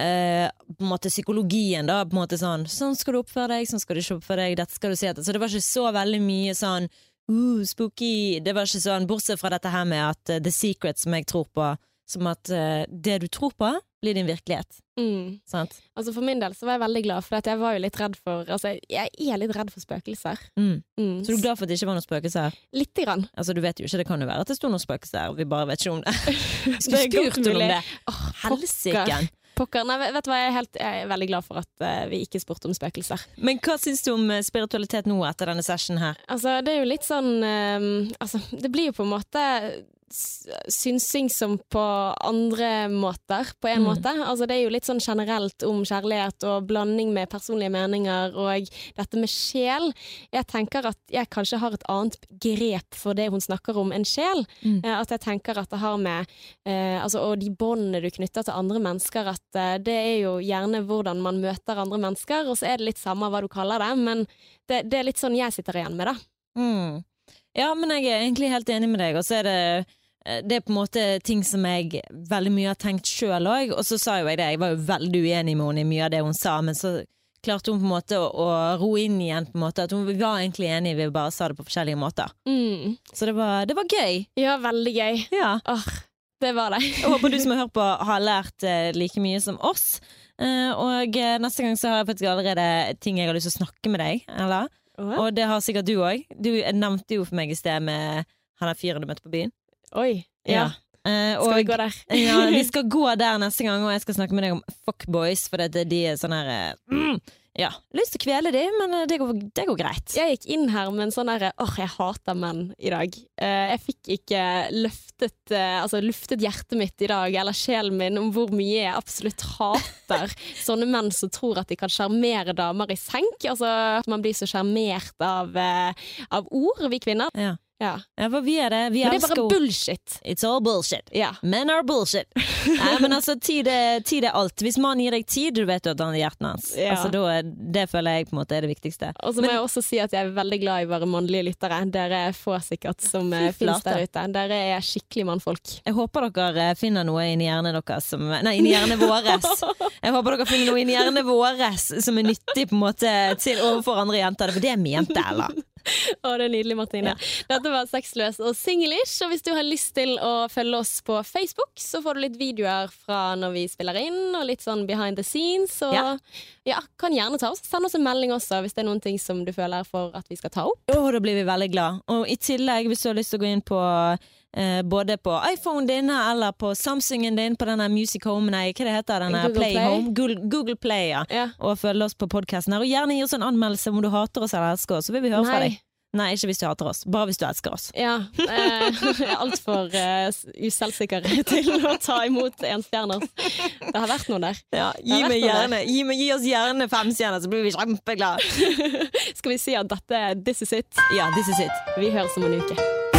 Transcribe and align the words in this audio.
eh, 0.00 0.48
på 0.50 0.84
en 0.84 0.90
måte 0.92 1.12
psykologien, 1.12 1.86
da. 1.86 2.02
På 2.04 2.16
en 2.16 2.22
måte 2.22 2.38
sånn 2.40 2.66
Sånn 2.70 2.96
skal 2.98 3.16
du 3.16 3.22
oppføre 3.22 3.54
deg, 3.56 3.68
sånn 3.70 3.82
skal 3.82 3.98
du 3.98 4.04
ikke 4.04 4.18
oppføre 4.20 4.46
deg, 4.46 4.58
dette 4.60 4.76
skal 4.76 4.94
du 4.94 5.00
si 5.00 5.08
etter. 5.10 5.26
Så 5.26 5.34
det 5.34 5.42
var 5.42 5.52
ikke 5.52 5.68
så 5.68 5.86
veldig 5.94 6.22
mye 6.24 6.56
sånn 6.56 6.88
uh, 6.88 7.62
spooky. 7.68 8.40
Det 8.44 8.56
var 8.56 8.68
ikke 8.68 8.84
sånn, 8.86 9.08
bortsett 9.10 9.40
fra 9.40 9.52
dette 9.54 9.72
her 9.72 9.86
med 9.88 10.04
at 10.08 10.34
uh, 10.34 10.42
the 10.42 10.54
secret 10.54 11.00
som 11.00 11.16
jeg 11.16 11.28
tror 11.30 11.48
på, 11.54 11.72
som 12.10 12.26
at 12.30 12.50
uh, 12.52 12.82
det 12.90 13.20
du 13.22 13.28
tror 13.30 13.54
på, 13.58 13.70
blir 14.00 14.16
din 14.16 14.26
virkelighet. 14.26 14.78
Mm. 15.00 15.40
Sant? 15.48 15.76
Altså 15.96 16.12
For 16.12 16.24
min 16.24 16.40
del 16.40 16.54
så 16.56 16.66
var 16.66 16.76
jeg 16.76 16.84
veldig 16.84 17.02
glad, 17.04 17.24
for 17.24 17.38
at 17.40 17.48
jeg 17.48 17.60
var 17.60 17.76
jo 17.76 17.82
litt 17.84 17.98
redd 18.00 18.16
for 18.20 18.48
Altså, 18.52 18.74
jeg 18.90 19.10
er 19.12 19.40
litt 19.40 19.54
redd 19.56 19.72
for 19.72 19.84
spøkelser. 19.84 20.40
Mm. 20.60 20.80
Mm. 21.00 21.18
Så 21.24 21.32
du 21.32 21.36
er 21.38 21.44
glad 21.46 21.58
for 21.58 21.66
at 21.66 21.72
det 21.72 21.78
ikke 21.78 21.90
var 21.90 21.98
noen 21.98 22.06
spøkelser? 22.06 22.56
Lite 22.76 23.04
grann. 23.06 23.26
Altså, 23.34 23.56
du 23.56 23.60
vet 23.64 23.80
jo 23.80 23.88
ikke, 23.88 24.00
Det 24.02 24.08
kan 24.08 24.24
jo 24.24 24.30
være 24.30 24.46
at 24.46 24.52
det 24.52 24.56
sto 24.58 24.72
noen 24.72 24.82
spøkelser 24.82 25.36
vi 25.36 25.48
bare 25.48 25.68
vet 25.70 25.84
ikke 25.84 25.98
om 25.98 26.02
det. 26.06 26.16
Skulle 26.84 27.04
spurt 27.06 27.44
om 27.44 27.60
det. 27.60 27.82
Oh, 28.10 28.24
Helsike! 28.44 29.20
Pokker. 29.60 29.84
Nei, 29.84 29.98
vet 30.00 30.24
du 30.24 30.30
hva, 30.30 30.38
jeg 30.40 30.48
er, 30.48 30.54
helt, 30.56 30.76
jeg 30.80 31.00
er 31.02 31.08
veldig 31.10 31.28
glad 31.28 31.44
for 31.44 31.60
at 31.60 31.84
uh, 31.84 32.04
vi 32.08 32.22
ikke 32.24 32.40
spurte 32.40 32.70
om 32.70 32.76
spøkelser. 32.76 33.26
Men 33.44 33.60
hva 33.60 33.76
syns 33.80 34.00
du 34.06 34.12
om 34.14 34.22
eh, 34.32 34.44
spiritualitet 34.46 35.08
nå 35.10 35.18
etter 35.28 35.50
denne 35.50 35.64
session 35.66 36.00
her? 36.00 36.20
Altså, 36.32 36.60
det 36.64 36.72
er 36.72 36.80
jo 36.80 36.88
litt 36.88 37.04
sånn 37.04 37.32
um, 37.44 37.88
Altså, 38.22 38.40
det 38.56 38.70
blir 38.72 38.88
jo 38.88 38.96
på 38.96 39.04
en 39.04 39.12
måte 39.12 39.42
synsing 40.10 41.28
som 41.30 41.58
på 41.70 41.82
andre 42.26 42.88
måter, 42.90 43.46
på 43.60 43.68
en 43.70 43.82
Mm. 43.82 43.86
måte. 43.88 44.10
Altså, 44.26 44.46
det 44.46 44.56
er 44.56 44.62
jo 44.64 44.70
litt 44.74 44.84
sånn 44.84 45.00
generelt 45.00 45.62
om 45.62 45.82
kjærlighet 45.84 46.42
og 46.44 46.66
blanding 46.66 47.12
med 47.14 47.28
personlige 47.30 47.70
meninger 47.70 48.34
og 48.36 48.68
dette 48.96 49.16
med 49.16 49.28
sjel. 49.30 49.92
Jeg 50.32 50.46
tenker 50.46 50.86
at 50.86 50.98
jeg 51.10 51.30
kanskje 51.30 51.58
har 51.58 51.72
et 51.72 51.84
annet 51.88 52.16
grep 52.40 52.94
for 52.94 53.14
det 53.14 53.30
hun 53.30 53.40
snakker 53.40 53.76
om, 53.76 53.92
enn 53.92 54.04
sjel. 54.04 54.44
Mm. 54.64 54.80
Eh, 54.84 55.00
At 55.00 55.08
jeg 55.10 55.20
tenker 55.20 55.56
at 55.58 55.70
det 55.70 55.78
har 55.78 55.96
med 55.96 56.26
eh, 56.66 57.00
altså, 57.02 57.20
Og 57.30 57.38
de 57.40 57.50
båndene 57.50 58.02
du 58.02 58.10
knytter 58.10 58.42
til 58.44 58.52
andre 58.54 58.78
mennesker, 58.80 59.26
at 59.26 59.54
eh, 59.54 59.78
det 59.78 59.94
er 59.94 60.18
jo 60.22 60.38
gjerne 60.40 60.84
hvordan 60.86 61.20
man 61.22 61.40
møter 61.40 61.78
andre 61.78 61.98
mennesker, 61.98 62.46
og 62.50 62.56
så 62.58 62.66
er 62.66 62.76
det 62.78 62.86
litt 62.90 62.98
samme 62.98 63.30
hva 63.30 63.40
du 63.40 63.48
kaller 63.48 63.78
det, 63.78 63.96
men 63.98 64.26
det, 64.68 64.90
det 64.90 64.98
er 64.98 65.04
litt 65.04 65.18
sånn 65.18 65.36
jeg 65.36 65.52
sitter 65.52 65.72
igjen 65.80 65.96
med, 65.96 66.06
da. 66.06 66.14
Mm. 66.58 67.04
Ja, 67.56 67.74
men 67.74 67.90
jeg 67.90 68.04
er 68.06 68.20
egentlig 68.22 68.50
helt 68.50 68.68
enig 68.68 68.88
med 68.88 69.00
deg, 69.00 69.16
og 69.16 69.24
så 69.24 69.40
er 69.40 69.42
det 69.48 69.86
det 70.20 70.58
er 70.58 70.64
på 70.64 70.72
en 70.74 70.76
måte 70.76 71.04
ting 71.24 71.40
som 71.46 71.64
jeg 71.64 72.02
veldig 72.28 72.50
mye 72.52 72.72
har 72.72 72.80
tenkt 72.80 73.08
sjøl 73.08 73.48
òg, 73.48 73.72
og 73.72 73.86
så 73.88 73.96
sa 73.98 74.18
jo 74.20 74.28
jeg 74.28 74.40
det, 74.40 74.50
jeg 74.52 74.60
var 74.60 74.74
jo 74.74 74.82
veldig 74.90 75.22
uenig 75.24 75.54
med 75.56 75.70
henne 75.70 75.84
i 75.84 75.88
mye 75.88 76.04
av 76.06 76.12
det 76.12 76.20
hun 76.26 76.36
sa, 76.36 76.58
men 76.64 76.76
så 76.76 76.98
klarte 77.44 77.72
hun 77.72 77.80
på 77.80 77.86
en 77.88 77.94
måte 77.94 78.18
å, 78.20 78.28
å 78.28 78.48
roe 78.80 79.04
inn 79.06 79.18
igjen. 79.20 79.48
på 79.48 79.58
en 79.58 79.64
måte 79.64 79.86
At 79.86 79.94
hun 79.96 80.04
var 80.08 80.40
egentlig 80.42 80.68
enig, 80.70 80.96
vi 80.98 81.08
bare 81.12 81.32
sa 81.34 81.48
det 81.48 81.58
på 81.58 81.66
forskjellige 81.66 82.00
måter. 82.00 82.32
Mm. 82.48 82.96
Så 83.12 83.28
det 83.28 83.34
var, 83.38 83.66
det 83.68 83.76
var 83.78 83.88
gøy. 83.88 84.24
Ja, 84.40 84.56
veldig 84.60 84.94
gøy. 84.96 85.22
Ja. 85.40 85.52
Åh, 85.64 85.86
det 86.44 86.54
var 86.56 86.74
det. 86.76 86.82
Jeg 86.84 87.12
håper 87.12 87.32
du 87.32 87.38
som 87.40 87.54
har 87.54 87.64
hørt 87.64 87.76
på, 87.76 87.86
har 88.10 88.24
lært 88.24 88.66
eh, 88.66 88.90
like 88.96 89.22
mye 89.22 89.40
som 89.44 89.60
oss. 89.64 90.02
Eh, 90.40 90.70
og 90.72 91.16
eh, 91.16 91.38
neste 91.42 91.64
gang 91.64 91.80
så 91.80 91.92
har 91.92 92.02
jeg 92.02 92.10
faktisk 92.12 92.30
allerede 92.30 92.68
ting 93.00 93.20
jeg 93.20 93.30
har 93.30 93.36
lyst 93.36 93.50
til 93.50 93.56
å 93.56 93.60
snakke 93.64 93.92
med 93.92 94.04
deg. 94.04 94.28
Eller? 94.40 94.68
Og 95.00 95.30
det 95.32 95.48
har 95.48 95.64
sikkert 95.64 95.88
du 95.88 95.96
òg. 96.04 96.26
Du 96.36 96.52
nevnte 96.76 97.16
jo 97.16 97.24
for 97.24 97.38
meg 97.38 97.52
i 97.52 97.56
sted 97.56 97.80
med 97.84 98.28
han 98.60 98.68
der 98.68 98.76
fyren 98.76 99.00
du 99.00 99.08
møtte 99.08 99.24
på 99.24 99.32
byen. 99.32 99.52
Oi. 99.98 100.22
Ja. 100.46 100.70
Eh, 101.08 101.40
Skal 101.40 101.56
vi 101.56 101.64
gå 101.64 101.76
der? 101.80 101.94
ja, 102.26 102.38
vi 102.52 102.64
skal 102.64 102.88
gå 102.96 103.04
der 103.18 103.42
neste 103.42 103.66
gang, 103.66 103.82
og 103.84 103.92
jeg 103.94 104.04
skal 104.04 104.20
snakke 104.20 104.36
med 104.36 104.46
deg 104.46 104.56
om 104.58 104.64
fuckboys, 104.86 105.48
for 105.50 105.62
det, 105.62 105.86
de 105.90 106.06
er 106.12 106.18
sånn 106.20 106.34
her 106.36 106.50
eh, 106.52 106.74
mm, 106.92 107.20
Ja, 107.58 107.70
lyst 107.96 108.14
til 108.14 108.20
å 108.20 108.24
kvele 108.26 108.52
de, 108.54 108.62
men 108.76 108.98
eh, 108.98 109.06
det 109.08 109.16
går, 109.18 109.32
det 109.56 109.64
går 109.66 109.78
greit. 109.80 110.12
Jeg 110.14 110.36
gikk 110.36 110.44
inn 110.52 110.68
her 110.70 110.92
med 110.92 111.08
en 111.08 111.14
sånn 111.14 111.30
derre 111.32 111.54
åh, 111.56 111.72
jeg 111.80 111.90
hater 111.96 112.36
menn 112.38 112.60
i 112.76 112.92
dag. 112.92 113.16
Uh, 113.40 113.64
jeg 113.72 113.80
fikk 113.86 114.12
ikke 114.18 114.42
løftet 114.76 115.54
uh, 115.56 115.80
Altså 115.80 116.02
luftet 116.04 116.44
hjertet 116.44 116.76
mitt 116.78 117.02
i 117.02 117.08
dag, 117.10 117.38
eller 117.42 117.56
sjelen 117.56 117.96
min, 117.98 118.20
om 118.20 118.28
hvor 118.36 118.52
mye 118.54 118.84
jeg 118.84 118.92
absolutt 118.92 119.46
hater 119.56 120.36
sånne 120.66 120.86
menn 120.92 121.10
som 121.16 121.32
tror 121.32 121.62
at 121.64 121.72
de 121.72 121.80
kan 121.80 121.90
sjarmere 121.90 122.54
damer 122.54 122.92
i 122.92 123.00
senk. 123.00 123.40
Altså 123.48 123.72
man 124.06 124.22
blir 124.22 124.36
så 124.36 124.46
sjarmert 124.52 125.16
av, 125.24 125.56
av 125.56 126.54
ord, 126.54 126.86
vi 126.92 127.02
kvinner. 127.02 127.32
Ja. 127.34 127.56
Ja. 127.80 127.94
Ja, 128.16 128.26
for 128.30 128.44
vi 128.44 128.58
er 128.60 128.70
det. 128.70 128.80
Vi 128.92 129.04
Men 129.04 129.14
det 129.16 129.24
er 129.24 129.28
bare 129.28 129.48
bullshit. 129.48 130.18
It's 130.24 130.44
all 130.44 130.60
bullshit. 130.60 131.08
Ja. 131.16 131.30
Men 131.42 131.70
are 131.72 131.82
bullshit. 131.82 132.28
Nei, 132.66 132.98
men 133.00 133.14
altså, 133.16 133.38
tid 133.40 133.68
er, 133.72 134.02
tid 134.04 134.26
er 134.28 134.36
alt. 134.36 134.60
Hvis 134.60 134.76
mannen 134.76 135.00
gir 135.06 135.16
deg 135.16 135.24
tid, 135.24 135.54
du 135.56 135.64
vet 135.64 135.88
jo 135.88 135.94
at 135.96 136.02
han 136.04 136.12
er 136.12 136.20
hjertet 136.20 136.44
hans. 136.44 136.66
Ja. 136.76 136.90
Altså, 136.92 137.08
da 137.14 137.40
det 137.80 137.86
føler 137.88 138.18
jeg 138.18 138.28
på 138.28 138.36
en 138.36 138.40
måte 138.42 138.58
er 138.58 138.66
det 138.66 138.72
viktigste. 138.74 139.14
Og 139.24 139.32
så 139.34 139.44
må 139.44 139.48
jeg 139.48 139.62
også 139.64 139.82
si 139.84 140.00
at 140.02 140.12
jeg 140.12 140.28
er 140.28 140.34
veldig 140.36 140.58
glad 140.60 140.84
i 140.84 140.90
våre 140.90 141.08
mannlige 141.08 141.46
lyttere. 141.48 141.80
Dere 141.94 142.20
er 142.28 142.36
få 142.36 142.58
sikkert 142.64 143.00
som 143.00 143.32
eh, 143.32 143.48
finnes 143.56 143.80
der 143.86 144.04
ute. 144.04 144.26
Dere 144.36 144.60
er 144.74 144.84
skikkelig 144.84 145.26
mannfolk. 145.32 145.74
Jeg 145.80 145.96
håper 145.96 146.28
dere 146.36 146.68
eh, 146.74 146.76
finner 146.78 147.08
noe 147.08 147.24
inni 147.32 147.48
hjernen 147.48 147.80
deres 147.80 148.12
som 148.12 148.28
Nei, 148.28 148.58
inni 148.60 148.74
hjernen 148.74 149.00
våres. 149.00 149.48
Jeg 150.04 150.14
håper 150.14 150.36
dere 150.36 150.48
finner 150.48 150.70
noe 150.70 150.80
inni 150.84 150.94
hjernen 150.94 151.24
våres 151.26 151.88
som 152.04 152.20
er 152.20 152.28
nyttig 152.28 152.68
på 152.70 152.76
en 152.76 152.84
måte 152.84 153.10
til 153.40 153.60
overfor 153.64 154.04
andre 154.04 154.20
jenter. 154.20 154.52
For 154.52 154.64
det 154.64 154.74
er 154.74 154.80
mente, 154.80 155.20
eller? 155.32 155.56
Å, 156.24 156.32
det 156.38 156.46
er 156.46 156.52
nydelig, 156.52 156.76
Martine. 156.78 157.14
Dette 157.48 157.72
var 157.72 157.86
Sexløs 157.90 158.40
og 158.44 158.54
singlish. 158.58 159.16
Og 159.24 159.32
hvis 159.32 159.44
du 159.46 159.50
har 159.56 159.64
lyst 159.66 159.92
til 159.96 160.16
å 160.22 160.46
følge 160.52 160.80
oss 160.82 160.92
på 161.06 161.18
Facebook, 161.26 161.72
så 161.80 162.02
får 162.04 162.18
du 162.18 162.22
litt 162.26 162.38
videoer 162.40 162.90
fra 162.92 163.20
når 163.40 163.54
vi 163.56 163.64
spiller 163.72 164.00
inn, 164.02 164.18
og 164.38 164.46
litt 164.48 164.64
sånn 164.64 164.86
behind 164.88 165.18
the 165.20 165.24
scenes. 165.26 165.76
Og 165.86 165.94
ja, 165.96 166.16
Ja. 166.68 166.80
kan 167.00 167.12
gjerne 167.16 167.38
ta 167.40 167.50
oss. 167.54 167.62
Send 167.66 167.86
oss 167.88 167.94
en 167.96 168.04
melding 168.04 168.32
også 168.36 168.60
hvis 168.64 168.74
det 168.76 168.84
er 168.84 168.90
noen 168.90 169.00
ting 169.02 169.18
som 169.18 169.44
du 169.44 169.52
føler 169.56 169.86
for 169.88 170.12
at 170.16 170.26
vi 170.30 170.36
skal 170.36 170.50
ta 170.54 170.66
opp. 170.68 170.80
Å, 170.92 171.00
da 171.12 171.20
blir 171.22 171.38
vi 171.40 171.46
veldig 171.48 171.70
glad. 171.72 172.02
Og 172.12 172.28
i 172.28 172.36
tillegg, 172.36 172.90
hvis 172.92 173.02
du 173.04 173.10
har 173.10 173.18
lyst 173.18 173.32
til 173.34 173.40
å 173.40 173.44
gå 173.46 173.50
inn 173.54 173.64
på 173.64 173.80
eh, 174.56 174.80
både 174.82 175.18
på 175.18 175.34
iPhone 175.52 175.86
din 175.86 176.10
eller 176.10 176.52
på 176.52 176.74
Samsungen 176.74 177.36
din, 177.36 177.56
på 177.56 177.68
denne 177.68 177.88
Music 177.92 178.24
Home, 178.24 178.50
nei, 178.52 178.70
hva 178.72 178.88
det 178.88 178.96
heter 178.98 179.26
denne 179.26 179.44
Google 179.44 179.60
Play, 179.60 179.76
Play. 179.76 179.84
Home? 179.86 180.14
Google, 180.14 180.40
Google 180.48 180.76
Play, 180.76 181.10
ja. 181.12 181.26
Ja. 181.30 181.50
Og 181.58 181.78
følg 181.80 182.06
oss 182.06 182.18
på 182.18 182.30
podkasten 182.30 182.76
her. 182.76 182.82
Og 182.84 182.90
gjerne 182.90 183.18
gi 183.18 183.26
oss 183.26 183.36
en 183.36 183.46
anmeldelse 183.46 183.92
om 183.92 184.02
du 184.02 184.10
hater 184.12 184.46
oss 184.46 184.56
eller 184.56 184.74
elsker 184.74 185.00
oss, 185.00 185.10
så 185.10 185.16
vil 185.16 185.26
vi 185.26 185.32
høre 185.34 185.46
fra 185.46 185.62
deg. 185.66 185.78
Nei, 186.10 186.32
ikke 186.34 186.48
hvis 186.50 186.58
du 186.58 186.64
hater 186.66 186.88
oss. 186.90 187.04
Bare 187.06 187.28
hvis 187.30 187.38
du 187.38 187.44
elsker 187.46 187.74
oss. 187.76 187.90
Ja. 187.94 188.16
Eh, 188.42 189.02
altfor 189.44 189.92
eh, 189.94 190.26
uselvsikker 190.58 191.28
til 191.46 191.70
å 191.86 191.94
ta 192.02 192.24
imot 192.26 192.64
enstjerner. 192.66 193.22
Det 193.30 193.94
har 193.94 194.10
vært 194.10 194.32
noe 194.32 194.42
der. 194.42 194.58
Ja, 194.74 194.88
gi, 194.98 195.20
meg 195.30 195.38
gjerne, 195.38 195.84
gi, 195.86 196.00
meg, 196.08 196.18
gi 196.18 196.32
oss 196.34 196.48
gjerne 196.48 196.90
fem 196.90 197.14
stjerner, 197.14 197.44
så 197.44 197.52
blir 197.52 197.62
vi 197.68 197.74
kjempeglade. 197.76 198.42
Skal 199.38 199.54
vi 199.54 199.60
si 199.62 199.78
at 199.78 199.90
dette 199.92 200.24
this 200.42 200.66
is 200.66 200.74
it? 200.74 201.04
Ja, 201.14 201.30
this 201.38 201.46
is 201.46 201.62
it. 201.62 201.94
Vi 201.98 202.10
høres 202.10 202.34
om 202.40 202.50
en 202.50 202.58
uke. 202.58 203.09